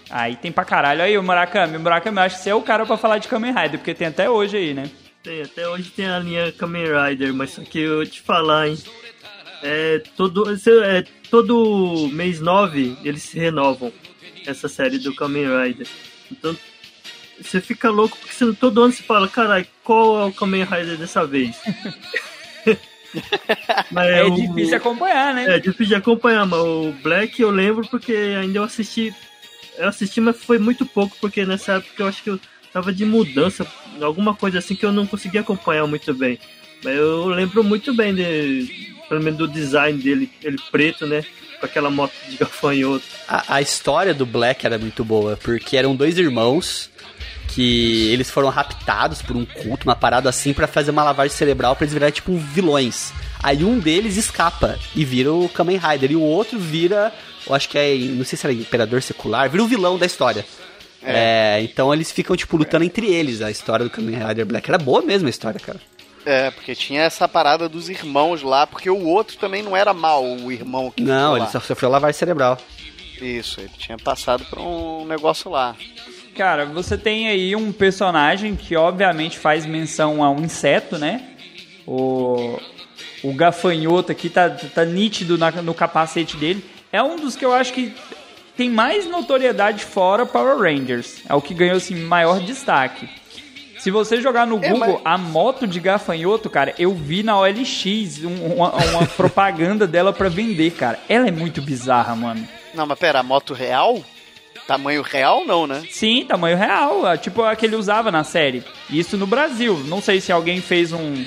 Aí 0.09 0.35
tem 0.35 0.51
pra 0.51 0.63
caralho. 0.65 1.01
Aí 1.01 1.17
o 1.17 1.23
Murakami, 1.23 1.77
o 1.77 1.79
Murakami, 1.79 2.17
eu 2.17 2.23
acho 2.23 2.37
que 2.37 2.43
você 2.43 2.49
é 2.51 2.55
o 2.55 2.61
cara 2.61 2.85
pra 2.85 2.97
falar 2.97 3.17
de 3.17 3.27
Kamen 3.27 3.51
Rider, 3.53 3.79
porque 3.79 3.93
tem 3.93 4.07
até 4.07 4.29
hoje 4.29 4.55
aí, 4.57 4.73
né? 4.73 4.89
Tem, 5.23 5.41
até 5.41 5.67
hoje 5.67 5.89
tem 5.89 6.05
a 6.07 6.19
linha 6.19 6.51
Kamen 6.51 6.85
Rider, 6.85 7.33
mas 7.33 7.51
só 7.51 7.63
que 7.63 7.79
eu 7.79 7.95
vou 7.97 8.05
te 8.05 8.21
falar, 8.21 8.67
hein? 8.69 8.77
É, 9.63 10.01
todo, 10.15 10.45
é, 10.83 11.03
todo 11.31 12.07
mês 12.13 12.39
9 12.39 12.95
eles 13.03 13.23
se 13.23 13.39
renovam 13.39 13.91
essa 14.45 14.67
série 14.67 14.99
do 14.99 15.15
Kamen 15.15 15.45
Rider. 15.47 15.87
Então 16.31 16.55
você 17.41 17.59
fica 17.59 17.89
louco 17.89 18.15
porque 18.17 18.33
você, 18.33 18.53
todo 18.53 18.83
ano 18.83 18.93
você 18.93 19.01
fala, 19.01 19.27
caralho, 19.27 19.65
qual 19.83 20.21
é 20.21 20.25
o 20.25 20.31
Kamen 20.33 20.63
Rider 20.65 20.97
dessa 20.97 21.25
vez? 21.25 21.55
Mas 23.91 24.07
É, 24.09 24.23
o- 24.23 24.35
difícil 24.35 24.77
acompanhar, 24.77 25.33
né? 25.33 25.55
é 25.55 25.59
difícil 25.59 25.85
de 25.87 25.95
acompanhar, 25.95 26.45
mas 26.45 26.59
o 26.59 26.93
Black 27.01 27.41
eu 27.41 27.49
lembro 27.49 27.87
porque 27.87 28.11
ainda 28.13 28.59
eu 28.59 28.63
assisti. 28.63 29.13
Eu 29.77 29.87
assisti, 29.87 30.21
mas 30.21 30.37
foi 30.37 30.57
muito 30.57 30.85
pouco, 30.85 31.15
porque 31.19 31.45
nessa 31.45 31.73
época 31.73 32.03
eu 32.03 32.07
acho 32.07 32.23
que 32.23 32.29
eu 32.29 32.39
tava 32.71 32.93
de 32.93 33.05
mudança, 33.05 33.65
alguma 34.01 34.35
coisa 34.35 34.59
assim 34.59 34.75
que 34.75 34.85
eu 34.85 34.91
não 34.91 35.07
conseguia 35.07 35.41
acompanhar 35.41 35.87
muito 35.87 36.13
bem. 36.13 36.39
Mas 36.83 36.95
eu 36.95 37.27
lembro 37.27 37.63
muito 37.63 37.93
bem 37.93 38.13
de, 38.13 38.93
pelo 39.07 39.23
menos 39.23 39.39
do 39.39 39.47
design 39.47 40.01
dele, 40.01 40.29
ele 40.43 40.57
preto, 40.71 41.05
né? 41.07 41.23
Com 41.59 41.65
aquela 41.65 41.89
moto 41.89 42.13
de 42.29 42.37
gafanhoto. 42.37 43.05
A, 43.27 43.55
a 43.55 43.61
história 43.61 44.13
do 44.13 44.25
Black 44.25 44.65
era 44.65 44.77
muito 44.77 45.03
boa, 45.03 45.37
porque 45.41 45.77
eram 45.77 45.95
dois 45.95 46.17
irmãos 46.17 46.89
que 47.47 48.09
eles 48.11 48.29
foram 48.29 48.49
raptados 48.49 49.21
por 49.21 49.35
um 49.35 49.45
culto, 49.45 49.87
uma 49.87 49.95
parada 49.95 50.29
assim, 50.29 50.53
pra 50.53 50.67
fazer 50.67 50.91
uma 50.91 51.03
lavagem 51.03 51.35
cerebral 51.35 51.75
pra 51.75 51.85
eles 51.85 51.93
virarem 51.93 52.13
tipo 52.13 52.37
vilões. 52.37 53.13
Aí 53.41 53.63
um 53.63 53.79
deles 53.79 54.17
escapa 54.17 54.77
e 54.95 55.05
vira 55.05 55.31
o 55.31 55.47
Kamen 55.47 55.77
Rider, 55.77 56.11
e 56.11 56.15
o 56.15 56.21
outro 56.21 56.59
vira, 56.59 57.13
eu 57.47 57.55
acho 57.55 57.69
que 57.69 57.77
é, 57.77 57.95
não 57.95 58.23
sei 58.25 58.37
se 58.37 58.45
era 58.45 58.53
Imperador 58.53 59.01
Secular, 59.01 59.49
vira 59.49 59.63
o 59.63 59.67
vilão 59.67 59.97
da 59.97 60.05
história. 60.05 60.45
É, 61.03 61.59
então 61.61 61.93
eles 61.93 62.11
ficam, 62.11 62.35
tipo, 62.35 62.57
lutando 62.57 62.83
entre 62.83 63.07
eles, 63.13 63.41
a 63.41 63.51
história 63.51 63.85
do 63.85 63.91
Kamen 63.91 64.15
Rider 64.27 64.45
Black. 64.45 64.67
Era 64.69 64.77
boa 64.79 65.01
mesmo 65.03 65.27
a 65.27 65.29
história, 65.29 65.59
cara. 65.59 65.79
É, 66.25 66.49
porque 66.49 66.73
tinha 66.73 67.03
essa 67.03 67.27
parada 67.27 67.69
dos 67.69 67.87
irmãos 67.89 68.41
lá, 68.41 68.65
porque 68.65 68.89
o 68.89 69.05
outro 69.07 69.37
também 69.37 69.61
não 69.61 69.77
era 69.77 69.93
mal, 69.93 70.23
o 70.25 70.51
irmão 70.51 70.89
que 70.89 71.03
Não, 71.03 71.33
ele 71.35 71.45
lá. 71.45 71.51
só 71.51 71.59
sofreu 71.59 71.89
lavagem 71.91 72.17
cerebral. 72.17 72.57
Isso, 73.21 73.59
ele 73.61 73.69
tinha 73.77 73.97
passado 73.99 74.43
por 74.45 74.57
um 74.59 75.05
negócio 75.05 75.51
lá. 75.51 75.75
Cara, 76.35 76.65
você 76.65 76.97
tem 76.97 77.27
aí 77.27 77.55
um 77.55 77.71
personagem 77.71 78.55
que 78.55 78.75
obviamente 78.75 79.37
faz 79.37 79.65
menção 79.67 80.23
a 80.23 80.29
um 80.31 80.41
inseto, 80.43 80.97
né? 80.97 81.21
O, 81.87 82.59
o 83.23 83.31
gafanhoto 83.33 84.11
aqui 84.11 84.27
tá, 84.27 84.49
tá 84.49 84.83
nítido 84.83 85.37
na- 85.37 85.51
no 85.51 85.73
capacete 85.75 86.35
dele. 86.37 86.65
É 86.95 87.03
um 87.03 87.15
dos 87.17 87.35
que 87.35 87.43
eu 87.43 87.51
acho 87.53 87.73
que 87.73 87.93
tem 88.55 88.69
mais 88.69 89.05
notoriedade 89.07 89.83
fora 89.83 90.25
Power 90.25 90.57
Rangers. 90.57 91.17
É 91.27 91.33
o 91.33 91.41
que 91.41 91.53
ganhou 91.53 91.75
assim, 91.77 91.95
maior 91.95 92.39
destaque. 92.39 93.09
Se 93.79 93.91
você 93.91 94.21
jogar 94.21 94.47
no 94.47 94.63
É, 94.63 94.69
Google 94.69 95.01
mas- 95.03 95.13
a 95.13 95.17
moto 95.17 95.67
de 95.67 95.79
gafanhoto, 95.79 96.49
cara, 96.49 96.73
eu 96.79 96.93
vi 96.93 97.21
na 97.21 97.37
OLX 97.37 98.23
um- 98.23 98.53
uma, 98.55 98.71
uma 98.73 99.05
propaganda 99.17 99.85
dela 99.85 100.13
pra 100.13 100.29
vender, 100.29 100.71
cara. 100.71 100.97
Ela 101.09 101.27
é 101.27 101.31
muito 101.31 101.61
bizarra, 101.61 102.15
mano. 102.15 102.47
Não, 102.73 102.85
mas 102.87 102.97
pera, 102.97 103.19
a 103.19 103.23
moto 103.23 103.53
real? 103.53 104.01
Tamanho 104.65 105.01
real 105.03 105.45
não, 105.45 105.67
né? 105.67 105.83
Sim, 105.91 106.25
tamanho 106.25 106.57
real, 106.57 107.07
é 107.07 107.17
tipo 107.17 107.43
a 107.43 107.55
que 107.55 107.65
ele 107.65 107.75
usava 107.75 108.09
na 108.11 108.23
série. 108.23 108.63
Isso 108.89 109.17
no 109.17 109.27
Brasil. 109.27 109.77
Não 109.85 110.01
sei 110.01 110.19
se 110.21 110.31
alguém 110.31 110.61
fez 110.61 110.91
um, 110.93 111.23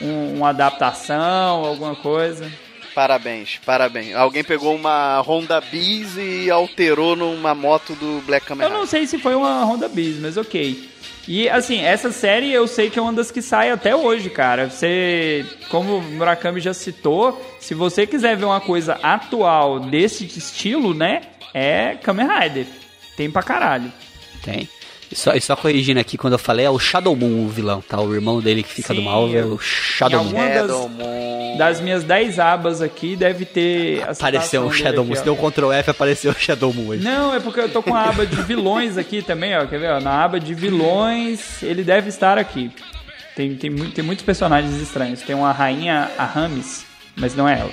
um- 0.00 0.38
uma 0.38 0.48
adaptação, 0.48 1.64
alguma 1.64 1.94
coisa. 1.94 2.50
Parabéns, 2.94 3.60
parabéns. 3.66 4.14
Alguém 4.14 4.44
pegou 4.44 4.74
uma 4.74 5.20
Honda 5.20 5.60
Bis 5.60 6.16
e 6.16 6.48
alterou 6.48 7.16
numa 7.16 7.54
moto 7.54 7.94
do 7.94 8.22
Black 8.24 8.46
Kamen 8.46 8.64
Eu 8.64 8.72
não 8.72 8.86
sei 8.86 9.06
se 9.06 9.18
foi 9.18 9.34
uma 9.34 9.64
Honda 9.64 9.88
Bis, 9.88 10.18
mas 10.20 10.36
ok. 10.36 10.88
E 11.26 11.48
assim, 11.48 11.80
essa 11.80 12.12
série 12.12 12.52
eu 12.52 12.68
sei 12.68 12.90
que 12.90 12.98
é 12.98 13.02
uma 13.02 13.12
das 13.12 13.30
que 13.30 13.42
sai 13.42 13.70
até 13.70 13.96
hoje, 13.96 14.30
cara. 14.30 14.70
Você, 14.70 15.44
como 15.70 15.96
o 15.96 16.02
Murakami 16.02 16.60
já 16.60 16.74
citou, 16.74 17.40
se 17.58 17.74
você 17.74 18.06
quiser 18.06 18.36
ver 18.36 18.44
uma 18.44 18.60
coisa 18.60 18.98
atual 19.02 19.80
desse 19.80 20.24
estilo, 20.26 20.94
né? 20.94 21.22
É 21.52 21.96
Kamen 21.96 22.28
Rider. 22.28 22.66
Tem 23.16 23.30
pra 23.30 23.42
caralho. 23.42 23.92
Tem. 24.42 24.68
E 25.10 25.14
só, 25.16 25.32
e 25.34 25.40
só 25.40 25.54
corrigindo 25.54 26.00
aqui, 26.00 26.16
quando 26.16 26.32
eu 26.32 26.38
falei, 26.38 26.66
é 26.66 26.70
o 26.70 26.78
Shadow 26.78 27.14
Moon 27.14 27.44
o 27.44 27.48
vilão, 27.48 27.80
tá? 27.80 28.00
O 28.00 28.12
irmão 28.14 28.40
dele 28.40 28.62
que 28.62 28.68
fica 28.72 28.88
Sim, 28.94 29.00
do 29.00 29.02
mal 29.02 29.28
é 29.34 29.44
o 29.44 29.58
Shadow 29.58 30.24
Moon. 30.24 30.32
das- 30.32 30.54
Shadow 30.56 30.88
Moon. 30.88 31.56
Das 31.56 31.80
minhas 31.80 32.02
10 32.02 32.38
abas 32.40 32.82
aqui, 32.82 33.14
deve 33.14 33.44
ter. 33.44 34.02
Apareceu 34.08 34.62
um 34.62 34.68
dele 34.68 34.78
Shadow 34.82 35.00
aqui, 35.02 35.08
Moon. 35.10 35.12
ó. 35.12 35.18
Se 35.18 35.24
deu 35.24 35.34
um 35.34 35.50
Ctrl 35.50 35.72
F, 35.72 35.90
apareceu 35.90 36.32
o 36.32 36.34
Shadow 36.34 36.72
Moon 36.72 36.92
aí. 36.92 36.98
Não, 37.00 37.32
é 37.34 37.38
porque 37.38 37.60
eu 37.60 37.68
tô 37.68 37.80
com 37.82 37.94
a 37.94 38.02
aba 38.08 38.26
de 38.26 38.42
vilões 38.42 38.98
aqui 38.98 39.22
também, 39.22 39.56
ó. 39.56 39.64
Quer 39.66 39.78
ver? 39.78 39.90
ó? 39.92 40.00
Na 40.00 40.24
aba 40.24 40.40
de 40.40 40.52
vilões, 40.54 41.62
ele 41.62 41.84
deve 41.84 42.08
estar 42.08 42.38
aqui. 42.38 42.70
Tem, 43.36 43.54
tem, 43.56 43.72
tem 43.90 44.04
muitos 44.04 44.24
personagens 44.24 44.80
estranhos. 44.80 45.20
Tem 45.22 45.34
uma 45.36 45.52
rainha, 45.52 46.10
a 46.18 46.24
Rames, 46.24 46.84
mas 47.16 47.34
não 47.36 47.48
é 47.48 47.60
ela. 47.60 47.70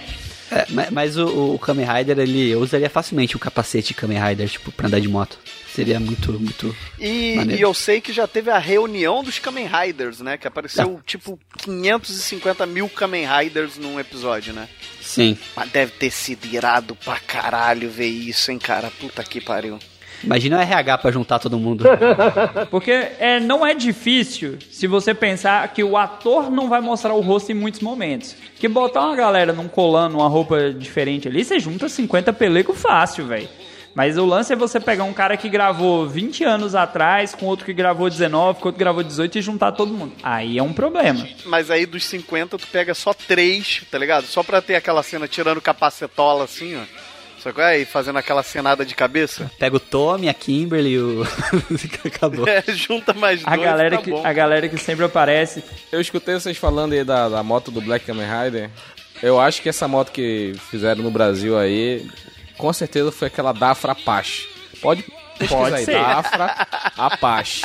É, 0.52 0.66
ma- 0.70 0.88
mas 0.92 1.18
o, 1.18 1.54
o 1.56 1.60
Kamen 1.60 1.86
Rider, 1.86 2.20
ele 2.20 2.50
eu 2.50 2.60
usaria 2.60 2.90
facilmente 2.90 3.36
o 3.36 3.40
capacete 3.40 3.94
Kamen 3.94 4.20
Rider, 4.22 4.50
tipo, 4.50 4.72
pra 4.72 4.88
andar 4.88 5.00
de 5.00 5.08
moto. 5.08 5.40
Seria 5.74 5.97
muito, 6.02 6.34
muito. 6.34 6.76
E, 6.99 7.38
e 7.56 7.62
eu 7.62 7.74
sei 7.74 8.02
que 8.02 8.12
já 8.12 8.28
teve 8.28 8.52
a 8.52 8.58
reunião 8.58 9.24
dos 9.24 9.39
Kamen 9.39 9.68
Riders, 9.68 10.20
né? 10.20 10.38
Que 10.38 10.45
apareceu 10.45 10.99
tipo 11.06 11.39
550 11.64 12.66
mil 12.66 12.89
Kamen 12.89 13.26
Riders 13.26 13.78
num 13.78 13.97
episódio, 13.99 14.54
né? 14.54 14.68
Sim. 15.02 15.38
Mas 15.56 15.70
deve 15.72 15.93
ter 15.93 16.12
sido 16.12 16.45
irado 16.45 16.95
pra 16.95 17.18
caralho 17.20 17.89
ver 17.89 18.08
isso, 18.08 18.52
hein, 18.52 18.60
cara? 18.60 18.91
Puta 18.99 19.24
que 19.24 19.39
pariu. 19.39 19.80
Imagina 20.24 20.57
o 20.57 20.61
RH 20.61 20.97
pra 20.97 21.11
juntar 21.11 21.39
todo 21.39 21.59
mundo. 21.59 21.86
Porque 22.69 22.91
é, 22.91 23.39
não 23.39 23.65
é 23.65 23.74
difícil 23.74 24.57
se 24.69 24.88
você 24.88 25.13
pensar 25.13 25.67
que 25.69 25.84
o 25.84 25.97
ator 25.97 26.49
não 26.49 26.69
vai 26.69 26.82
mostrar 26.82 27.13
o 27.13 27.22
rosto 27.22 27.51
em 27.51 27.55
muitos 27.55 27.82
momentos. 27.82 28.36
Que 28.59 28.67
botar 28.67 29.05
uma 29.05 29.15
galera 29.15 29.53
num 29.53 29.67
colando, 29.67 30.17
uma 30.17 30.28
roupa 30.28 30.72
diferente 30.72 31.28
ali, 31.28 31.43
você 31.43 31.59
junta 31.59 31.89
50 31.89 32.32
pelecos 32.34 32.80
fácil, 32.80 33.26
velho. 33.26 33.49
Mas 33.93 34.17
o 34.17 34.26
lance 34.26 34.53
é 34.53 34.55
você 34.55 34.80
pegar 34.80 35.03
um 35.03 35.13
cara 35.13 35.36
que 35.36 35.49
gravou 35.49 36.07
20 36.07 36.43
anos 36.45 36.76
atrás, 36.76 37.36
com 37.36 37.45
outro 37.45 37.65
que 37.65 37.74
gravou 37.74 38.09
19, 38.09 38.59
com 38.59 38.67
outro 38.67 38.78
que 38.78 38.80
gravou 38.80 39.03
18 39.03 39.38
e 39.38 39.41
juntar 39.41 39.74
todo 39.74 39.93
mundo. 39.93 40.13
Aí 40.24 40.57
é 40.57 40.63
um 40.63 40.72
problema. 40.72 41.28
Mas 41.45 41.69
aí 41.69 41.86
dos 41.86 42.05
50 42.05 42.57
tu 42.57 42.67
pega 42.67 42.93
só 42.93 43.13
três, 43.13 43.84
tá 43.91 43.97
ligado? 43.97 44.26
Só 44.26 44.43
pra 44.43 44.61
ter 44.61 44.76
aquela 44.76 45.03
cena 45.03 45.28
tirando 45.28 45.59
capacetola 45.59 46.45
assim, 46.45 46.78
ó. 46.78 47.11
Só 47.42 47.52
que 47.52 47.60
aí, 47.60 47.86
fazendo 47.86 48.20
aquela 48.20 48.44
cenada 48.44 48.86
de 48.86 48.94
cabeça. 48.94 49.50
Pega 49.58 49.76
o 49.76 49.80
Tommy, 49.80 50.30
a 50.30 50.34
Kimberly 50.34 50.92
e 50.92 51.00
o. 51.00 51.24
Acabou. 52.06 52.48
É, 52.48 52.64
junta 52.68 53.14
mais 53.14 53.42
A 53.46 53.56
dois, 53.56 53.68
galera, 53.68 53.98
tá 53.98 54.04
que, 54.04 54.12
bom. 54.12 54.22
a 54.26 54.32
galera 54.34 54.70
que 54.70 54.78
sempre 54.78 55.06
aparece. 55.06 55.64
Eu 55.92 56.00
escutei 56.00 56.36
vocês 56.36 56.58
falando 56.58 56.94
aí 56.94 57.04
da, 57.04 57.28
da 57.30 57.42
moto 57.42 57.72
do 57.72 57.82
Black 57.82 58.06
Kamen 58.06 58.28
Rider. 58.28 58.70
Eu 59.24 59.39
acho 59.39 59.62
que 59.62 59.70
essa 59.70 59.88
moto 59.88 60.12
que 60.12 60.54
fizeram 60.70 61.04
no 61.04 61.10
Brasil 61.10 61.58
aí, 61.58 62.08
com 62.58 62.72
certeza 62.72 63.12
foi 63.12 63.28
aquela 63.28 63.54
Dafra 63.54 63.94
Apache. 63.94 64.48
Pode 64.82 65.04
Pode 65.48 65.76
aí, 65.76 65.86
ser. 65.86 65.94
Dafra 65.94 66.68
Apache. 66.98 67.64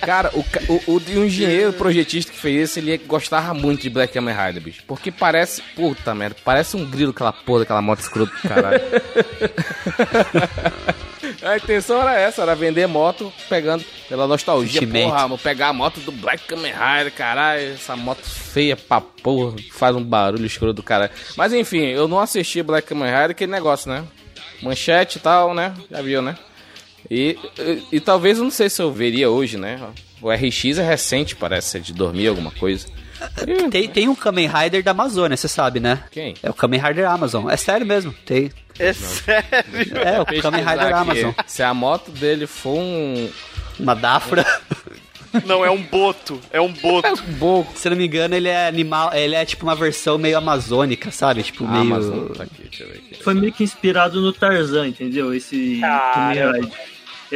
Cara, 0.00 0.30
o, 0.34 0.44
o, 0.68 0.96
o, 0.96 1.24
engenheiro 1.24 1.72
projetista 1.72 2.30
que 2.30 2.38
fez 2.38 2.70
isso, 2.70 2.78
ele 2.78 2.98
gostava 2.98 3.54
muito 3.54 3.82
de 3.82 3.90
Black 3.90 4.12
Kamen 4.12 4.34
Rider, 4.34 4.62
bicho. 4.62 4.82
Porque 4.86 5.10
parece, 5.10 5.62
puta 5.74 6.14
merda, 6.14 6.36
parece 6.44 6.76
um 6.76 6.84
grilo 6.84 7.10
aquela 7.10 7.32
porra 7.32 7.60
daquela 7.60 7.80
moto 7.80 8.00
escrota 8.00 8.32
do 8.34 8.48
caralho. 8.48 8.80
A 11.42 11.56
intenção 11.56 12.00
era 12.00 12.18
essa, 12.18 12.42
era 12.42 12.54
vender 12.54 12.86
moto 12.86 13.32
pegando 13.48 13.84
pela 14.08 14.26
nostalgia. 14.26 14.80
Sentimento. 14.80 15.10
Porra, 15.10 15.28
vou 15.28 15.38
pegar 15.38 15.68
a 15.68 15.72
moto 15.72 16.00
do 16.00 16.12
Black 16.12 16.44
Kamen 16.44 16.72
Rider, 16.72 17.12
caralho. 17.12 17.74
Essa 17.74 17.96
moto 17.96 18.22
feia 18.22 18.76
pra 18.76 19.00
porra, 19.00 19.56
faz 19.72 19.94
um 19.94 20.02
barulho 20.02 20.46
escuro 20.46 20.72
do 20.72 20.82
caralho. 20.82 21.10
Mas 21.36 21.52
enfim, 21.52 21.86
eu 21.86 22.08
não 22.08 22.18
assisti 22.18 22.62
Black 22.62 22.88
Kamen 22.88 23.10
Rider, 23.10 23.30
aquele 23.30 23.52
negócio, 23.52 23.90
né? 23.90 24.04
Manchete 24.62 25.18
e 25.18 25.20
tal, 25.20 25.54
né? 25.54 25.74
Já 25.90 26.00
viu, 26.00 26.22
né? 26.22 26.36
E, 27.10 27.38
e, 27.58 27.82
e 27.96 28.00
talvez, 28.00 28.38
eu 28.38 28.44
não 28.44 28.50
sei 28.50 28.68
se 28.70 28.80
eu 28.80 28.90
veria 28.92 29.30
hoje, 29.30 29.56
né? 29.56 29.80
O 30.22 30.30
RX 30.30 30.78
é 30.78 30.86
recente, 30.86 31.36
parece, 31.36 31.76
é 31.76 31.80
de 31.80 31.92
dormir 31.92 32.28
alguma 32.28 32.50
coisa. 32.50 32.86
E- 33.46 33.68
Tem, 33.70 33.88
tem 33.88 34.08
um 34.08 34.14
Kamen 34.14 34.48
Rider 34.48 34.82
da 34.82 34.90
Amazônia, 34.92 35.36
você 35.36 35.48
sabe, 35.48 35.80
né? 35.80 36.02
Quem? 36.10 36.34
É 36.42 36.50
o 36.50 36.54
Kamen 36.54 36.80
Rider 36.80 37.08
Amazon. 37.10 37.48
É 37.50 37.56
sério 37.56 37.86
mesmo, 37.86 38.12
tem. 38.24 38.50
É 38.78 38.92
sério. 38.92 39.44
É, 40.04 40.20
o 40.20 40.42
Kamen 40.42 40.64
Rider 40.64 40.94
Amazon. 40.96 41.30
Se 41.46 41.62
a 41.62 41.72
moto 41.74 42.10
dele 42.10 42.46
for 42.46 42.76
um. 42.78 43.28
Uma 43.78 43.94
Dafra. 43.94 44.44
Não, 45.44 45.64
é 45.64 45.70
um 45.70 45.82
boto. 45.82 46.40
É 46.52 46.60
um 46.60 46.72
boto. 46.72 47.20
Boco. 47.38 47.76
Se 47.76 47.88
eu 47.88 47.90
não 47.90 47.96
me 47.98 48.06
engano, 48.06 48.34
ele 48.36 48.48
é 48.48 48.68
animal. 48.68 49.12
Ele 49.12 49.34
é 49.34 49.44
tipo 49.44 49.64
uma 49.66 49.74
versão 49.74 50.16
meio 50.16 50.38
amazônica, 50.38 51.10
sabe? 51.10 51.42
Tipo, 51.42 51.66
meio. 51.66 51.82
Amazon, 51.82 52.28
tá 52.28 52.44
aqui, 52.44 52.62
deixa 52.62 52.84
eu 52.84 52.88
ver 52.88 52.98
aqui. 52.98 53.22
Foi 53.22 53.34
meio 53.34 53.52
que 53.52 53.64
inspirado 53.64 54.20
no 54.20 54.32
Tarzan, 54.32 54.86
entendeu? 54.88 55.34
Esse. 55.34 55.80
Rider. 55.80 56.70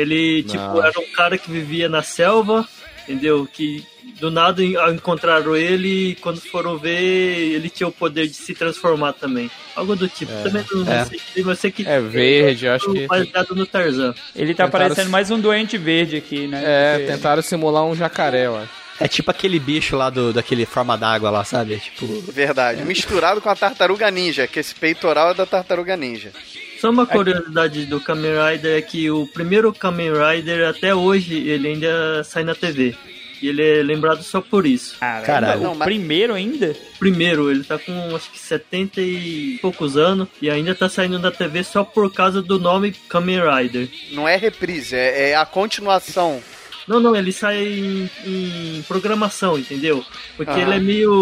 Ele, 0.00 0.42
tipo, 0.42 0.56
Não. 0.62 0.84
era 0.84 0.98
um 1.00 1.12
cara 1.12 1.36
que 1.36 1.50
vivia 1.50 1.88
na 1.88 2.02
selva, 2.02 2.66
entendeu? 3.02 3.48
Que 3.52 3.84
do 4.20 4.30
nada 4.30 4.62
en- 4.64 4.74
encontraram 4.94 5.54
ele 5.56 6.10
e 6.10 6.14
quando 6.16 6.40
foram 6.40 6.76
ver, 6.78 7.52
ele 7.54 7.68
tinha 7.68 7.86
o 7.88 7.92
poder 7.92 8.26
de 8.26 8.34
se 8.34 8.54
transformar 8.54 9.12
também. 9.12 9.50
Algo 9.76 9.94
do 9.94 10.08
tipo. 10.08 10.32
Também 10.42 10.64
não 10.72 10.90
É. 10.92 11.04
sei, 11.04 11.20
mas 11.36 11.46
eu 11.46 11.56
sei 11.56 11.70
que 11.70 11.86
É 11.86 12.00
verde, 12.00 12.66
eu 12.66 12.72
acho 12.72 12.92
que- 12.92 13.06
baseado 13.06 13.54
no 13.54 13.66
Tarzan. 13.66 14.14
Ele 14.34 14.54
tá 14.54 14.64
Tentaram 14.64 14.84
parecendo 14.88 15.10
mais 15.10 15.30
um 15.30 15.38
doente 15.40 15.76
verde 15.76 16.16
aqui, 16.16 16.46
né? 16.46 16.62
É, 16.64 16.98
Porque- 16.98 17.12
tentaram 17.12 17.42
simular 17.42 17.84
um 17.84 17.94
jacaré, 17.94 18.46
eu 18.46 18.56
acho. 18.56 18.77
É 19.00 19.06
tipo 19.06 19.30
aquele 19.30 19.58
bicho 19.58 19.96
lá 19.96 20.10
do, 20.10 20.32
daquele 20.32 20.66
forma 20.66 20.96
d'água 20.96 21.30
lá, 21.30 21.44
sabe? 21.44 21.78
Tipo. 21.78 22.06
Verdade. 22.32 22.82
Misturado 22.84 23.40
com 23.40 23.48
a 23.48 23.56
tartaruga 23.56 24.10
ninja, 24.10 24.46
que 24.46 24.58
esse 24.58 24.74
peitoral 24.74 25.30
é 25.30 25.34
da 25.34 25.46
tartaruga 25.46 25.96
ninja. 25.96 26.32
Só 26.80 26.90
uma 26.90 27.06
curiosidade 27.06 27.86
do 27.86 28.00
Kamen 28.00 28.32
Rider 28.52 28.78
é 28.78 28.82
que 28.82 29.10
o 29.10 29.26
primeiro 29.26 29.72
Kamen 29.72 30.12
Rider, 30.12 30.68
até 30.68 30.94
hoje, 30.94 31.36
ele 31.48 31.68
ainda 31.68 32.22
sai 32.22 32.44
na 32.44 32.54
TV. 32.54 32.94
E 33.40 33.48
ele 33.48 33.62
é 33.62 33.82
lembrado 33.82 34.22
só 34.22 34.40
por 34.40 34.66
isso. 34.66 34.96
Caralho. 34.98 35.70
o 35.70 35.74
mas- 35.74 35.86
primeiro 35.86 36.34
ainda? 36.34 36.74
Primeiro, 36.98 37.50
ele 37.50 37.62
tá 37.62 37.78
com 37.78 38.14
acho 38.14 38.30
que 38.30 38.38
70 38.38 39.00
e 39.00 39.58
poucos 39.62 39.96
anos 39.96 40.28
e 40.42 40.50
ainda 40.50 40.74
tá 40.74 40.88
saindo 40.88 41.18
da 41.18 41.30
TV 41.30 41.62
só 41.62 41.84
por 41.84 42.12
causa 42.12 42.42
do 42.42 42.58
nome 42.58 42.92
Kamen 43.08 43.40
Rider. 43.40 43.88
Não 44.12 44.28
é 44.28 44.36
reprise, 44.36 44.96
é, 44.96 45.30
é 45.30 45.36
a 45.36 45.46
continuação. 45.46 46.42
Não, 46.88 46.98
não, 47.00 47.14
ele 47.14 47.32
sai 47.32 47.62
em, 47.64 48.10
em 48.24 48.82
programação, 48.88 49.58
entendeu? 49.58 50.04
Porque 50.36 50.50
Aham. 50.52 50.60
ele 50.62 50.74
é 50.74 50.80
meio 50.80 51.12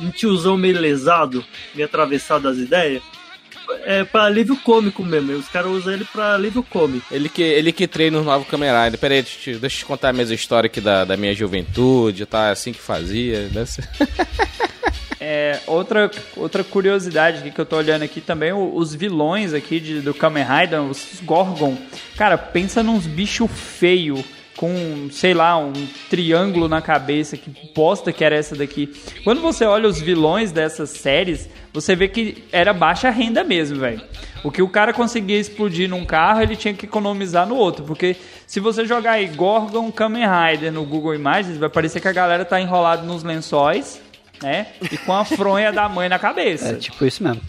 um 0.00 0.10
tiozão 0.14 0.56
meio 0.56 0.78
lesado, 0.80 1.44
meio 1.74 1.86
atravessado 1.86 2.42
das 2.44 2.56
ideias. 2.58 3.02
É 3.84 4.02
pra 4.02 4.24
alívio 4.24 4.56
cômico 4.56 5.04
mesmo, 5.04 5.32
os 5.34 5.46
caras 5.48 5.70
usam 5.70 5.92
ele 5.92 6.04
pra 6.04 6.34
alívio 6.34 6.60
cômico. 6.62 7.06
Ele 7.10 7.28
que, 7.28 7.40
ele 7.42 7.70
que 7.72 7.86
treina 7.86 8.18
os 8.18 8.24
novos 8.24 8.48
Kamen 8.48 8.68
Rider. 8.70 8.98
Pera 8.98 9.14
aí, 9.14 9.22
deixa, 9.22 9.50
eu- 9.50 9.58
deixa 9.60 9.76
eu 9.76 9.78
te 9.80 9.84
contar 9.84 10.08
a 10.08 10.12
minha 10.12 10.24
história 10.34 10.66
aqui 10.66 10.80
da, 10.80 11.04
da 11.04 11.16
minha 11.16 11.32
juventude, 11.34 12.26
tá? 12.26 12.48
É 12.48 12.50
Assim 12.50 12.72
que 12.72 12.80
fazia. 12.80 13.48
Ser... 13.66 13.88
É, 15.22 15.60
outra, 15.66 16.10
outra 16.34 16.64
curiosidade 16.64 17.38
aqui 17.40 17.50
que 17.50 17.60
eu 17.60 17.66
tô 17.66 17.76
olhando 17.76 18.02
aqui 18.02 18.22
também, 18.22 18.52
os 18.54 18.94
vilões 18.94 19.52
aqui 19.52 19.78
de, 19.78 20.00
do 20.00 20.14
Kamen 20.14 20.42
Rider, 20.44 20.80
os 20.82 21.20
Gorgon. 21.22 21.76
Cara, 22.16 22.38
pensa 22.38 22.82
nos 22.82 23.06
bichos 23.06 23.50
feios 23.50 24.24
com, 24.60 25.08
sei 25.10 25.32
lá, 25.32 25.56
um 25.56 25.72
triângulo 26.10 26.68
na 26.68 26.82
cabeça. 26.82 27.34
Que 27.34 27.50
bosta 27.74 28.12
que 28.12 28.22
era 28.22 28.36
essa 28.36 28.54
daqui. 28.54 28.92
Quando 29.24 29.40
você 29.40 29.64
olha 29.64 29.88
os 29.88 29.98
vilões 29.98 30.52
dessas 30.52 30.90
séries, 30.90 31.48
você 31.72 31.96
vê 31.96 32.08
que 32.08 32.44
era 32.52 32.74
baixa 32.74 33.08
renda 33.08 33.42
mesmo, 33.42 33.80
velho. 33.80 34.02
O 34.44 34.50
que 34.50 34.60
o 34.60 34.68
cara 34.68 34.92
conseguia 34.92 35.38
explodir 35.38 35.88
num 35.88 36.04
carro, 36.04 36.42
ele 36.42 36.56
tinha 36.56 36.74
que 36.74 36.84
economizar 36.84 37.46
no 37.46 37.56
outro. 37.56 37.84
Porque 37.86 38.14
se 38.46 38.60
você 38.60 38.84
jogar 38.84 39.12
aí 39.12 39.28
Gorgon 39.28 39.90
Kamen 39.90 40.24
Rider 40.26 40.70
no 40.70 40.84
Google 40.84 41.14
Imagens, 41.14 41.56
vai 41.56 41.70
parecer 41.70 41.98
que 42.00 42.08
a 42.08 42.12
galera 42.12 42.44
tá 42.44 42.60
enrolada 42.60 43.02
nos 43.02 43.22
lençóis, 43.22 43.98
né? 44.42 44.66
E 44.92 44.98
com 44.98 45.14
a 45.14 45.24
fronha 45.24 45.72
da 45.72 45.88
mãe 45.88 46.06
na 46.10 46.18
cabeça. 46.18 46.68
É 46.68 46.74
tipo 46.74 47.02
isso 47.06 47.22
mesmo. 47.22 47.40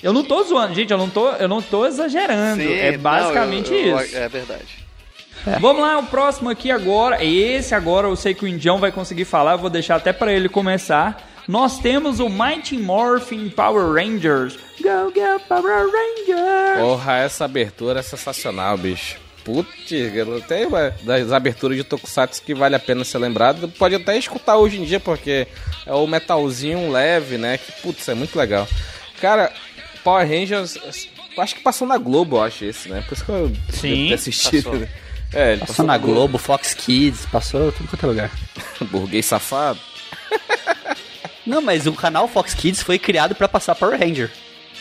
Eu 0.00 0.12
não 0.12 0.22
tô 0.22 0.44
zoando, 0.44 0.74
gente, 0.74 0.92
eu 0.92 0.98
não 0.98 1.08
tô, 1.10 1.28
eu 1.30 1.48
não 1.48 1.60
tô 1.60 1.86
exagerando. 1.86 2.62
Sim, 2.62 2.72
é 2.72 2.92
não, 2.92 2.98
basicamente 3.00 3.72
eu- 3.72 3.78
eu- 3.96 4.00
isso. 4.04 4.16
É 4.16 4.28
verdade. 4.28 4.85
Vamos 5.60 5.82
lá, 5.82 5.98
o 5.98 6.06
próximo 6.06 6.50
aqui 6.50 6.70
agora. 6.70 7.24
Esse 7.24 7.74
agora 7.74 8.08
eu 8.08 8.16
sei 8.16 8.34
que 8.34 8.44
o 8.44 8.48
Indião 8.48 8.78
vai 8.78 8.90
conseguir 8.90 9.24
falar, 9.24 9.52
eu 9.52 9.58
vou 9.58 9.70
deixar 9.70 9.96
até 9.96 10.12
pra 10.12 10.32
ele 10.32 10.48
começar. 10.48 11.24
Nós 11.46 11.78
temos 11.78 12.18
o 12.18 12.28
Mighty 12.28 12.76
Morphin 12.76 13.48
Power 13.48 13.92
Rangers. 13.92 14.56
Go, 14.80 15.12
go, 15.14 15.40
Power 15.48 15.86
Rangers! 15.86 16.80
Porra, 16.80 17.18
essa 17.18 17.44
abertura 17.44 18.00
é 18.00 18.02
sensacional, 18.02 18.76
bicho. 18.76 19.16
Putz, 19.44 19.68
tem 20.48 20.66
uma 20.66 20.92
das 21.04 21.30
aberturas 21.30 21.76
de 21.76 21.84
Tokusatsu 21.84 22.42
que 22.42 22.52
vale 22.52 22.74
a 22.74 22.80
pena 22.80 23.04
ser 23.04 23.18
lembrado. 23.18 23.68
Pode 23.68 23.94
até 23.94 24.18
escutar 24.18 24.56
hoje 24.56 24.80
em 24.80 24.84
dia, 24.84 24.98
porque 24.98 25.46
é 25.86 25.94
o 25.94 26.04
metalzinho 26.08 26.90
leve, 26.90 27.38
né? 27.38 27.56
Que, 27.56 27.70
putz, 27.80 28.08
é 28.08 28.14
muito 28.14 28.36
legal. 28.36 28.66
Cara, 29.20 29.52
Power 30.02 30.28
Rangers, 30.28 30.74
eu 31.36 31.42
acho 31.42 31.54
que 31.54 31.62
passou 31.62 31.86
na 31.86 31.96
Globo, 31.96 32.38
eu 32.38 32.42
acho 32.42 32.64
esse, 32.64 32.88
né? 32.88 33.04
Por 33.06 33.14
isso 33.14 33.24
que 33.24 33.30
eu 33.30 33.52
Sim, 33.70 33.88
devo 33.94 34.08
ter 34.08 34.14
assistido. 34.14 34.70
passou. 34.70 34.88
É, 35.32 35.52
ele 35.52 35.60
Passou 35.60 35.84
na 35.84 35.98
Globo, 35.98 36.38
Fox 36.38 36.74
Kids, 36.74 37.26
passou 37.26 37.72
tudo 37.72 37.88
quanto 37.88 38.04
é 38.04 38.08
lugar. 38.08 38.30
Burguês 38.90 39.26
safado. 39.26 39.78
Não, 41.46 41.60
mas 41.60 41.86
o 41.86 41.92
canal 41.92 42.26
Fox 42.26 42.54
Kids 42.54 42.82
foi 42.82 42.98
criado 42.98 43.34
pra 43.34 43.48
passar 43.48 43.74
Power 43.74 43.98
Ranger. 43.98 44.30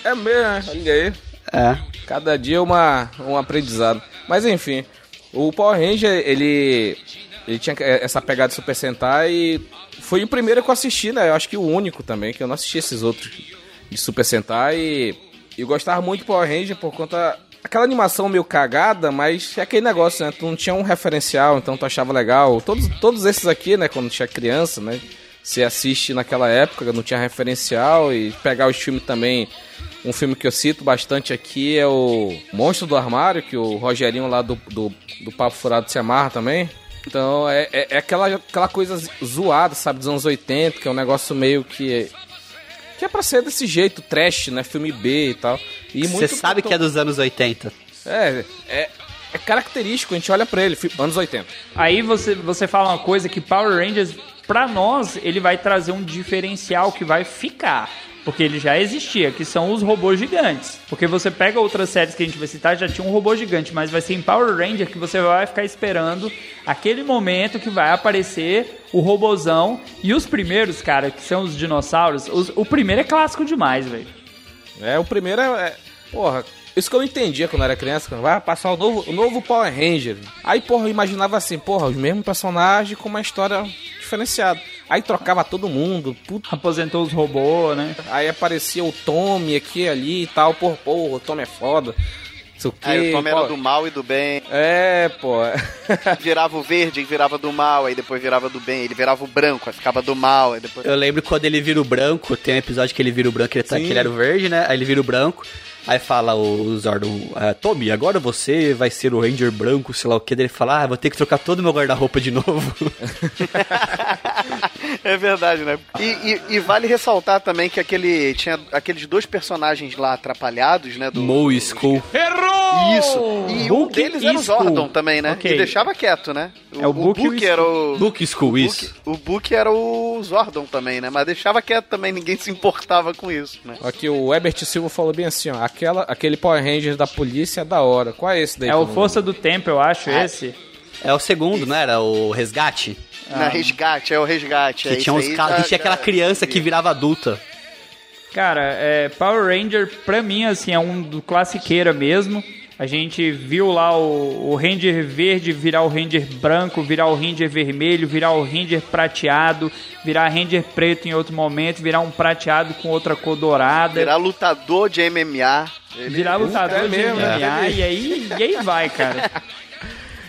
É 0.03 0.13
mesmo, 0.15 0.41
né? 0.41 0.63
olha 0.67 0.93
aí. 0.93 1.13
É. 1.53 1.77
Cada 2.05 2.37
dia 2.37 2.61
uma, 2.61 3.09
um 3.19 3.37
aprendizado. 3.37 4.01
Mas 4.27 4.45
enfim, 4.45 4.83
o 5.33 5.51
Power 5.51 5.79
Ranger, 5.79 6.23
ele, 6.25 6.97
ele 7.47 7.59
tinha 7.59 7.75
essa 7.79 8.21
pegada 8.21 8.49
de 8.49 8.55
Super 8.55 8.75
Sentai 8.75 9.31
e 9.31 9.61
foi 9.99 10.23
o 10.23 10.27
primeiro 10.27 10.63
que 10.63 10.69
eu 10.69 10.73
assisti, 10.73 11.11
né? 11.11 11.29
Eu 11.29 11.33
acho 11.33 11.49
que 11.49 11.57
o 11.57 11.61
único 11.61 12.01
também, 12.01 12.33
que 12.33 12.41
eu 12.41 12.47
não 12.47 12.55
assisti 12.55 12.77
esses 12.77 13.03
outros 13.03 13.31
de 13.89 13.97
Super 13.97 14.23
Sentai. 14.23 14.77
E 14.77 15.15
eu 15.57 15.67
gostava 15.67 16.01
muito 16.01 16.21
do 16.21 16.25
Power 16.25 16.47
Ranger 16.47 16.75
por 16.75 16.91
conta... 16.93 17.37
Aquela 17.65 17.83
animação 17.83 18.29
meio 18.29 18.43
cagada, 18.43 19.11
mas 19.11 19.57
é 19.57 19.61
aquele 19.63 19.83
negócio, 19.83 20.23
né? 20.23 20.31
Tu 20.31 20.45
não 20.45 20.55
tinha 20.55 20.75
um 20.75 20.83
referencial, 20.83 21.57
então 21.57 21.75
tu 21.75 21.83
achava 21.83 22.13
legal. 22.13 22.61
Todos, 22.61 22.87
todos 23.01 23.25
esses 23.25 23.47
aqui, 23.47 23.75
né? 23.75 23.87
Quando 23.87 24.07
tinha 24.07 24.27
criança, 24.27 24.79
né? 24.79 25.01
Você 25.41 25.63
assiste 25.63 26.13
naquela 26.13 26.47
época, 26.47 26.93
não 26.93 27.01
tinha 27.01 27.19
referencial. 27.19 28.13
E 28.13 28.31
pegar 28.43 28.67
os 28.67 28.77
filmes 28.77 29.01
também... 29.01 29.49
Um 30.05 30.13
filme 30.13 30.35
que 30.35 30.45
eu 30.45 30.51
cito 30.51 30.83
bastante 30.83 31.33
aqui 31.33 31.75
é 31.79 31.87
o 31.87 32.37
Monstro 32.53 32.85
do 32.85 32.95
Armário, 32.95 33.41
que 33.41 33.57
o 33.57 33.77
Rogerinho 33.77 34.27
lá 34.27 34.43
do, 34.43 34.53
do, 34.69 34.93
do 35.21 35.31
Papo 35.31 35.55
Furado 35.55 35.89
se 35.89 35.97
amarra 35.97 36.29
também. 36.29 36.69
Então 37.07 37.49
é, 37.49 37.67
é, 37.73 37.87
é 37.89 37.97
aquela, 37.97 38.27
aquela 38.27 38.67
coisa 38.67 39.01
zoada, 39.23 39.73
sabe, 39.73 39.97
dos 39.97 40.07
anos 40.07 40.23
80, 40.23 40.79
que 40.79 40.87
é 40.87 40.91
um 40.91 40.93
negócio 40.93 41.35
meio 41.35 41.63
que. 41.63 42.11
que 42.99 43.05
é 43.05 43.07
pra 43.07 43.23
ser 43.23 43.41
desse 43.41 43.65
jeito, 43.65 44.03
trash, 44.03 44.49
né? 44.49 44.63
Filme 44.63 44.91
B 44.91 45.31
e 45.31 45.33
tal. 45.33 45.59
E 45.95 46.07
Você 46.07 46.27
sabe 46.27 46.61
que 46.61 46.73
é 46.73 46.77
dos 46.77 46.95
anos 46.97 47.17
80. 47.17 47.71
É, 48.05 48.45
é, 48.67 48.89
é 49.33 49.37
característico, 49.37 50.13
a 50.13 50.17
gente 50.17 50.31
olha 50.31 50.45
pra 50.45 50.61
ele, 50.63 50.77
anos 50.99 51.17
80. 51.17 51.45
Aí 51.75 52.01
você, 52.01 52.35
você 52.35 52.67
fala 52.67 52.89
uma 52.89 52.99
coisa 52.99 53.27
que 53.29 53.41
Power 53.41 53.77
Rangers, 53.77 54.13
pra 54.47 54.67
nós, 54.67 55.17
ele 55.23 55.39
vai 55.39 55.57
trazer 55.57 55.91
um 55.91 56.03
diferencial 56.03 56.91
que 56.91 57.03
vai 57.03 57.23
ficar. 57.23 57.89
Porque 58.23 58.41
ele 58.41 58.57
já 58.57 58.79
existia, 58.79 59.29
que 59.31 59.45
são 59.45 59.71
os 59.71 59.83
robôs 59.83 60.17
gigantes. 60.19 60.79
Porque 60.89 61.05
você 61.05 61.29
pega 61.29 61.59
outras 61.59 61.89
séries 61.91 62.15
que 62.15 62.23
a 62.23 62.25
gente 62.25 62.39
vai 62.39 62.47
citar, 62.47 62.75
já 62.75 62.87
tinha 62.89 63.07
um 63.07 63.11
robô 63.11 63.35
gigante, 63.35 63.71
mas 63.71 63.91
vai 63.91 64.01
ser 64.01 64.15
em 64.15 64.21
Power 64.21 64.55
Ranger 64.57 64.87
que 64.87 64.97
você 64.97 65.21
vai 65.21 65.45
ficar 65.45 65.63
esperando 65.63 66.31
aquele 66.65 67.03
momento 67.03 67.59
que 67.59 67.69
vai 67.69 67.91
aparecer 67.91 68.83
o 68.91 68.99
robozão. 68.99 69.79
E 70.03 70.11
os 70.11 70.25
primeiros, 70.25 70.81
cara, 70.81 71.11
que 71.11 71.21
são 71.21 71.43
os 71.43 71.55
dinossauros, 71.55 72.27
os- 72.27 72.51
o 72.55 72.65
primeiro 72.65 73.01
é 73.01 73.03
clássico 73.03 73.45
demais, 73.45 73.85
velho. 73.87 74.07
É, 74.81 74.97
o 74.99 75.03
primeiro 75.05 75.41
é. 75.41 75.67
é- 75.67 75.75
porra, 76.11 76.43
Isso 76.75 76.89
que 76.89 76.95
eu 76.95 76.99
não 76.99 77.05
entendia 77.07 77.47
quando 77.47 77.61
eu 77.61 77.65
era 77.65 77.75
criança, 77.75 78.09
quando 78.09 78.21
vai 78.21 78.39
passar 78.41 78.71
o 78.73 78.77
novo, 78.77 79.09
o 79.09 79.13
novo 79.13 79.41
Power 79.41 79.73
Ranger. 79.73 80.17
Aí, 80.43 80.59
porra, 80.59 80.83
eu 80.85 80.89
imaginava 80.89 81.37
assim, 81.37 81.57
porra, 81.57 81.87
os 81.87 81.95
mesmos 81.95 82.25
personagens 82.25 82.99
com 82.99 83.07
uma 83.07 83.21
história 83.21 83.63
diferenciada. 83.99 84.59
Aí 84.89 85.01
trocava 85.01 85.43
todo 85.43 85.69
mundo, 85.69 86.15
puta. 86.27 86.49
Aposentou 86.51 87.03
os 87.03 87.13
robôs, 87.13 87.77
né? 87.77 87.95
Aí 88.11 88.27
aparecia 88.27 88.83
o 88.83 88.91
Tommy 88.91 89.55
aqui 89.55 89.87
ali 89.87 90.23
e 90.23 90.27
tal, 90.27 90.53
porra, 90.53 90.75
porra, 90.83 91.15
o 91.15 91.19
Tommy 91.19 91.43
é 91.43 91.45
foda. 91.45 91.95
Não 92.55 92.61
sei 92.61 92.69
o 92.69 92.73
quê. 92.73 92.89
Aí 92.89 93.09
o 93.09 93.11
Tom 93.11 93.27
era 93.27 93.47
do 93.47 93.57
mal 93.57 93.87
e 93.87 93.91
do 93.91 94.01
bem. 94.01 94.41
É, 94.49 95.09
pô. 95.21 95.39
Virava 96.19 96.57
o 96.57 96.63
verde 96.63 97.01
e 97.01 97.03
virava 97.03 97.37
do 97.37 97.51
mal, 97.51 97.85
aí 97.85 97.93
depois 97.93 98.21
virava 98.21 98.49
do 98.49 98.59
bem. 98.59 98.83
Ele 98.83 98.95
virava 98.95 99.23
o 99.23 99.27
branco, 99.27 99.69
aí 99.69 99.73
ficava 99.73 100.01
do 100.01 100.15
mal, 100.15 100.53
aí 100.53 100.59
depois. 100.59 100.85
Eu 100.85 100.95
lembro 100.95 101.21
quando 101.21 101.45
ele 101.45 101.61
vira 101.61 101.79
o 101.79 101.83
branco, 101.83 102.35
tem 102.35 102.55
um 102.55 102.57
episódio 102.57 102.95
que 102.95 103.01
ele 103.01 103.11
vira 103.11 103.29
o 103.29 103.31
branco, 103.31 103.57
ele 103.57 103.63
tá, 103.63 103.77
Sim. 103.77 103.85
que 103.85 103.91
ele 103.91 103.99
era 103.99 104.09
o 104.09 104.13
verde, 104.13 104.49
né? 104.49 104.65
Aí 104.67 104.77
ele 104.77 104.85
vira 104.85 105.01
o 105.01 105.03
branco. 105.03 105.45
Aí 105.87 105.99
fala 105.99 106.33
o 106.35 106.77
Zordon, 106.79 107.19
ah, 107.35 107.53
Tommy, 107.53 107.91
agora 107.91 108.19
você 108.19 108.73
vai 108.73 108.89
ser 108.89 109.13
o 109.13 109.21
Ranger 109.21 109.51
branco, 109.51 109.93
sei 109.93 110.09
lá 110.09 110.15
o 110.15 110.19
que. 110.19 110.35
Daí 110.35 110.45
ele 110.45 110.49
fala, 110.53 110.81
ah, 110.83 110.87
vou 110.87 110.97
ter 110.97 111.09
que 111.09 111.17
trocar 111.17 111.37
todo 111.37 111.59
o 111.59 111.63
meu 111.63 111.71
guarda-roupa 111.71 112.19
de 112.19 112.31
novo. 112.31 112.61
É 115.03 115.17
verdade, 115.17 115.63
né? 115.63 115.77
E, 115.99 116.03
e- 116.03 116.41
e 116.55 116.59
vale 116.59 116.87
ressaltar 116.87 117.39
também 117.41 117.69
que 117.69 117.79
aquele 117.79 118.33
tinha 118.33 118.59
aqueles 118.71 119.05
dois 119.05 119.25
personagens 119.25 119.95
lá 119.95 120.13
atrapalhados, 120.13 120.97
né? 120.97 121.09
Do, 121.11 121.21
Mo 121.21 121.51
e 121.51 121.57
Skull. 121.57 122.01
Isso. 122.99 123.19
E 123.49 123.71
um 123.71 123.85
Book 123.85 123.93
deles 123.93 124.21
e 124.21 124.27
era 124.27 124.37
o 124.37 124.41
Zordon 124.41 124.87
também, 124.89 125.21
né? 125.21 125.31
Ok. 125.33 125.51
E 125.53 125.57
deixava 125.57 125.93
quieto, 125.93 126.33
né? 126.33 126.51
É 126.77 126.85
o 126.87 126.93
Book 126.93 127.21
e 127.21 127.27
o 127.27 127.31
Book 127.31 127.45
era 127.45 127.61
o. 127.63 127.97
Book 127.97 128.23
Skull, 128.23 128.57
isso. 128.57 128.93
O 129.05 129.15
Book 129.17 129.53
era 129.53 129.71
o 129.71 130.19
Zordon 130.23 130.65
também, 130.65 130.99
né? 131.01 131.09
Mas 131.09 131.25
deixava 131.25 131.61
quieto 131.61 131.85
também, 131.85 132.11
ninguém 132.11 132.37
se 132.37 132.51
importava 132.51 133.13
com 133.13 133.31
isso, 133.31 133.59
né? 133.63 133.77
Aqui 133.83 134.09
o 134.09 134.33
Herbert 134.33 134.57
Silva 134.65 134.89
falou 134.89 135.13
bem 135.13 135.25
assim, 135.25 135.49
ó. 135.51 135.63
Aquela, 135.75 136.03
aquele 136.03 136.37
Power 136.37 136.63
Ranger 136.63 136.95
da 136.95 137.05
polícia 137.05 137.61
é 137.61 137.65
da 137.65 137.81
hora. 137.81 138.13
Qual 138.13 138.31
é 138.31 138.39
esse 138.39 138.57
daí? 138.59 138.69
É 138.69 138.75
o 138.75 138.87
Força 138.87 139.21
do 139.21 139.33
Tempo, 139.33 139.69
eu 139.69 139.79
acho, 139.79 140.09
Ah. 140.09 140.23
esse. 140.23 140.55
É 141.03 141.13
o 141.13 141.19
segundo, 141.19 141.65
não 141.65 141.75
era? 141.75 141.99
O 141.99 142.31
Resgate? 142.31 142.97
Na 143.29 143.47
resgate, 143.49 144.13
é 144.13 144.19
o 144.19 144.23
resgate. 144.23 144.83
Que 144.87 144.93
é 144.93 144.97
tinha, 144.97 145.17
isso 145.19 145.27
uns 145.27 145.31
aí 145.31 145.35
ca- 145.35 145.55
que 145.55 145.63
tinha 145.67 145.75
aquela 145.77 145.95
já- 145.95 146.01
criança 146.01 146.47
que 146.47 146.59
virava 146.61 146.89
adulta. 146.91 147.39
Cara, 148.33 148.61
é, 148.61 149.09
Power 149.09 149.45
Ranger, 149.47 149.89
pra 150.05 150.21
mim, 150.21 150.45
assim, 150.45 150.71
é 150.73 150.79
um 150.79 151.01
do 151.01 151.21
classiqueira 151.21 151.91
mesmo. 151.91 152.43
A 152.77 152.85
gente 152.85 153.31
viu 153.31 153.71
lá 153.71 153.97
o, 153.97 154.49
o 154.51 154.55
Ranger 154.55 155.03
verde 155.05 155.53
virar 155.53 155.81
o 155.83 155.87
Ranger 155.87 156.25
branco, 156.41 156.83
virar 156.83 157.05
o 157.07 157.15
Ranger 157.15 157.49
vermelho, 157.49 158.05
virar 158.05 158.31
o 158.31 158.43
Ranger 158.43 158.81
prateado, 158.81 159.71
virar 160.03 160.27
Ranger 160.27 160.61
preto 160.75 161.07
em 161.07 161.13
outro 161.13 161.33
momento, 161.33 161.81
virar 161.81 162.01
um 162.01 162.11
prateado 162.11 162.73
com 162.75 162.89
outra 162.89 163.15
cor 163.15 163.37
dourada, 163.37 163.93
Virar 163.99 164.17
lutador 164.17 164.89
de 164.89 165.01
MMA. 165.09 165.65
Ele- 165.95 166.09
virar 166.15 166.35
lutador 166.35 166.79
É 166.79 166.87
de 166.87 166.89
mesmo, 166.97 167.15
MMA, 167.15 167.65
é. 167.65 167.71
e, 167.71 167.83
aí, 167.83 168.27
e 168.37 168.43
aí 168.43 168.57
vai, 168.63 168.89
cara. 168.89 169.31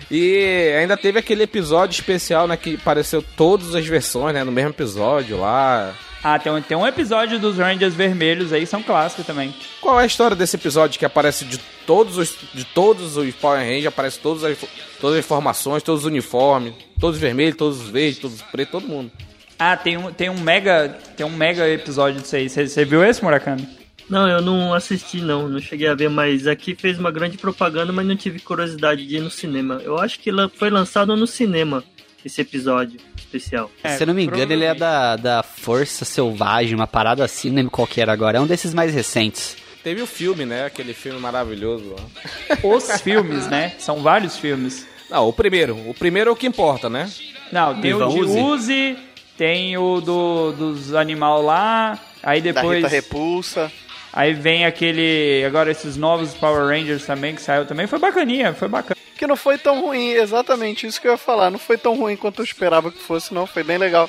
E 0.09 0.73
ainda 0.81 0.97
teve 0.97 1.19
aquele 1.19 1.43
episódio 1.43 1.95
especial, 1.95 2.47
né? 2.47 2.57
Que 2.57 2.77
apareceu 2.77 3.21
todas 3.37 3.75
as 3.75 3.85
versões, 3.85 4.33
né? 4.35 4.45
No 4.45 4.53
mesmo 4.53 4.71
episódio 4.71 5.37
lá. 5.41 5.93
Ah, 6.23 6.39
tem 6.39 6.53
um, 6.53 6.61
tem 6.61 6.77
um 6.77 6.87
episódio 6.87 7.39
dos 7.39 7.59
Rangers 7.59 7.95
vermelhos 7.95 8.53
aí, 8.53 8.67
são 8.67 8.83
clássicos 8.83 9.27
também. 9.27 9.55
Qual 9.81 10.01
é 10.01 10.03
a 10.03 10.07
história 10.07 10.37
desse 10.37 10.57
episódio 10.57 10.99
que 10.99 11.05
aparece 11.05 11.45
de 11.45 11.59
todos 11.87 12.19
os, 12.19 12.37
de 12.53 12.65
todos 12.65 13.17
os 13.17 13.35
Power 13.35 13.61
Rangers, 13.61 13.87
aparece 13.87 14.19
todas 14.19 14.43
as, 14.43 14.59
todas 15.01 15.19
as 15.19 15.25
formações, 15.25 15.83
todos 15.83 16.01
os 16.03 16.07
uniformes, 16.07 16.75
todos 16.99 17.17
os 17.17 17.23
vermelhos, 17.23 17.57
todos 17.57 17.81
os 17.81 17.89
verdes, 17.89 18.19
todos 18.19 18.37
os 18.37 18.43
pretos, 18.43 18.73
todo 18.73 18.89
mundo. 18.89 19.11
Ah, 19.59 19.77
tem 19.77 19.97
um, 19.97 20.13
tem 20.13 20.29
um 20.29 20.39
mega 20.39 20.99
tem 21.17 21.25
um 21.25 21.31
mega 21.31 21.69
episódio 21.69 22.21
disso 22.21 22.37
aí. 22.37 22.49
Você 22.49 22.85
viu 22.85 23.05
esse, 23.05 23.23
Murakami? 23.23 23.67
Não, 24.09 24.29
eu 24.29 24.41
não 24.41 24.73
assisti 24.73 25.21
não, 25.21 25.49
não 25.49 25.59
cheguei 25.59 25.89
a 25.89 25.95
ver, 25.95 26.09
mas 26.09 26.47
aqui 26.47 26.75
fez 26.75 26.99
uma 26.99 27.11
grande 27.11 27.39
propaganda, 27.39 27.93
mas 27.93 28.07
não 28.07 28.17
tive 28.17 28.39
curiosidade 28.39 29.07
de 29.07 29.17
ir 29.17 29.21
no 29.21 29.31
cinema. 29.31 29.81
Eu 29.83 29.99
acho 29.99 30.21
que 30.21 30.31
foi 30.55 30.71
lançado 30.71 31.17
no 31.17 31.27
cinema 31.27 31.83
esse 32.27 32.41
episódio 32.41 32.99
especial. 33.17 33.71
É, 33.83 33.97
Se 33.97 34.03
eu 34.03 34.09
não 34.09 34.15
me 34.15 34.25
engano, 34.25 34.53
ele 34.53 34.65
é 34.65 34.75
da, 34.75 35.17
da 35.17 35.43
Força 35.43 36.05
Selvagem, 36.05 36.75
uma 36.75 36.87
parada 36.87 37.25
assim, 37.25 37.49
não 37.49 37.57
lembro 37.57 37.71
qual 37.71 37.87
que 37.87 38.01
era 38.01 38.13
agora. 38.13 38.39
É 38.39 38.41
um 38.41 38.47
desses 38.47 38.75
mais 38.75 38.93
recentes. 38.93 39.57
Teve 39.83 40.03
o 40.03 40.07
filme, 40.07 40.45
né? 40.45 40.67
Aquele 40.67 40.93
filme 40.93 41.21
maravilhoso 41.21 41.95
lá. 41.95 42.57
Os 42.63 43.01
filmes, 43.01 43.47
né? 43.47 43.75
São 43.79 44.03
vários 44.03 44.37
filmes. 44.37 44.87
Não, 45.09 45.29
o 45.29 45.33
primeiro. 45.33 45.77
O 45.89 45.95
primeiro 45.95 46.31
é 46.31 46.33
o 46.33 46.37
que 46.37 46.49
importa, 46.49 46.91
né? 46.91 47.09
Não, 47.53 47.81
tem 47.81 47.93
Ivan 47.93 48.09
o 48.09 48.13
de 48.13 48.21
Uzi? 48.21 48.39
Uzi, 48.41 48.99
tem 49.39 49.79
o 49.79 50.01
do, 50.01 50.51
dos 50.51 50.95
animal 50.95 51.41
lá, 51.41 51.97
aí 52.21 52.41
Da 52.41 52.51
depois... 52.51 52.79
Rita 52.83 52.89
Repulsa. 52.89 53.71
Aí 54.13 54.33
vem 54.33 54.65
aquele... 54.65 55.45
Agora 55.47 55.71
esses 55.71 55.97
novos 55.97 56.35
Power 56.35 56.67
Rangers 56.67 57.07
também, 57.07 57.37
que 57.37 57.43
saiu 57.43 57.65
também. 57.67 57.87
Foi 57.87 58.01
bacaninha, 58.01 58.53
foi 58.55 58.67
bacana. 58.67 58.97
Que 59.17 59.27
não 59.27 59.37
foi 59.37 59.57
tão 59.59 59.81
ruim, 59.81 60.11
exatamente 60.11 60.87
isso 60.87 61.01
que 61.01 61.07
eu 61.09 61.13
ia 61.13 61.17
falar. 61.19 61.51
Não 61.51 61.59
foi 61.59 61.79
tão 61.79 61.97
ruim 61.97 62.17
quanto 62.17 62.41
eu 62.41 62.45
esperava 62.45 62.91
que 62.91 62.99
fosse, 62.99 63.33
não. 63.33 63.47
Foi 63.47 63.63
bem 63.63 63.79
legal. 63.79 64.09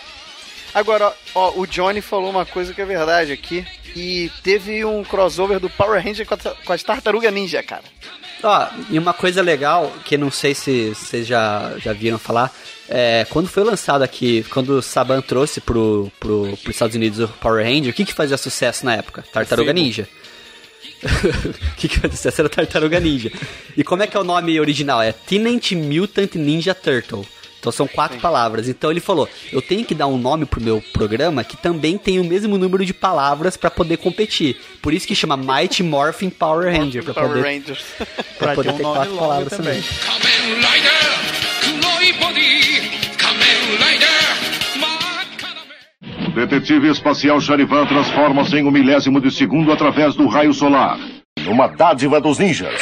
Agora, 0.73 1.13
ó, 1.33 1.53
o 1.55 1.65
Johnny 1.65 2.01
falou 2.01 2.29
uma 2.29 2.45
coisa 2.45 2.73
que 2.73 2.81
é 2.81 2.85
verdade 2.85 3.31
aqui. 3.31 3.65
E 3.95 4.29
teve 4.43 4.83
um 4.85 5.03
crossover 5.03 5.59
do 5.59 5.69
Power 5.69 6.03
Ranger 6.03 6.25
com, 6.27 6.33
a- 6.35 6.55
com 6.65 6.73
as 6.73 6.83
Tartaruga 6.83 7.31
Ninja, 7.31 7.63
cara. 7.63 7.83
Ó, 8.43 8.67
e 8.91 8.99
uma 8.99 9.13
coisa 9.13 9.41
legal, 9.41 9.91
que 10.05 10.15
não 10.17 10.29
sei 10.29 10.53
se 10.53 10.89
vocês 10.93 11.25
já, 11.25 11.73
já 11.79 11.93
viram 11.93 12.19
falar, 12.19 12.53
é, 12.87 13.25
quando 13.31 13.47
foi 13.47 13.63
lançado 13.63 14.03
aqui, 14.03 14.43
quando 14.51 14.71
o 14.77 14.81
Saban 14.83 15.21
trouxe 15.21 15.59
pro, 15.59 16.11
pro, 16.19 16.55
pros 16.61 16.75
Estados 16.75 16.95
Unidos 16.95 17.19
o 17.19 17.27
Power 17.27 17.65
Ranger, 17.65 17.89
o 17.89 17.93
que 17.93 18.05
que 18.05 18.13
fazia 18.13 18.37
sucesso 18.37 18.85
na 18.85 18.93
época? 18.93 19.23
Tartaruga. 19.33 19.73
Ninja. 19.73 20.07
O 21.03 21.75
que 21.77 21.87
que 21.87 21.99
fazia 21.99 22.15
sucesso 22.17 22.41
era 22.41 22.49
Tartaruga 22.49 22.99
Ninja. 22.99 23.31
E 23.75 23.83
como 23.83 24.03
é 24.03 24.07
que 24.07 24.17
é 24.17 24.19
o 24.19 24.23
nome 24.23 24.59
original? 24.59 25.01
É 25.01 25.11
Teenage 25.11 25.75
Mutant 25.75 26.35
Ninja 26.35 26.73
Turtle. 26.73 27.25
Então 27.59 27.71
são 27.71 27.87
quatro 27.87 28.19
palavras. 28.19 28.67
Então 28.69 28.89
ele 28.91 28.99
falou: 28.99 29.27
eu 29.51 29.61
tenho 29.61 29.83
que 29.83 29.93
dar 29.95 30.07
um 30.07 30.17
nome 30.17 30.45
pro 30.45 30.61
meu 30.61 30.81
programa 30.93 31.43
que 31.43 31.57
também 31.57 31.97
tem 31.97 32.19
o 32.19 32.23
mesmo 32.23 32.57
número 32.57 32.85
de 32.85 32.93
palavras 32.93 33.57
pra 33.57 33.69
poder 33.69 33.97
competir. 33.97 34.57
Por 34.81 34.93
isso 34.93 35.07
que 35.07 35.15
chama 35.15 35.35
Mighty 35.35 35.83
Morphin 35.83 36.29
Power 36.29 36.71
Ranger. 36.71 37.03
Pra 37.03 37.13
Power 37.13 37.29
poder, 37.29 37.41
Rangers. 37.43 37.83
pra 37.97 38.05
Pra 38.37 38.53
poder 38.55 38.69
ter 38.69 38.73
um 38.73 38.77
ter 38.77 38.83
quatro 38.83 39.15
palavras 39.15 39.49
também. 39.57 39.81
também. 39.81 40.57
Detetive 46.38 46.88
espacial 46.89 47.41
Charivan 47.41 47.88
transforma-se 47.88 48.55
em 48.57 48.63
um 48.63 48.69
milésimo 48.69 49.19
de 49.19 49.31
segundo 49.31 49.71
através 49.71 50.13
do 50.13 50.27
raio 50.27 50.53
solar. 50.53 50.99
Numa 51.43 51.67
dádiva 51.67 52.21
dos 52.21 52.38
ninjas. 52.38 52.75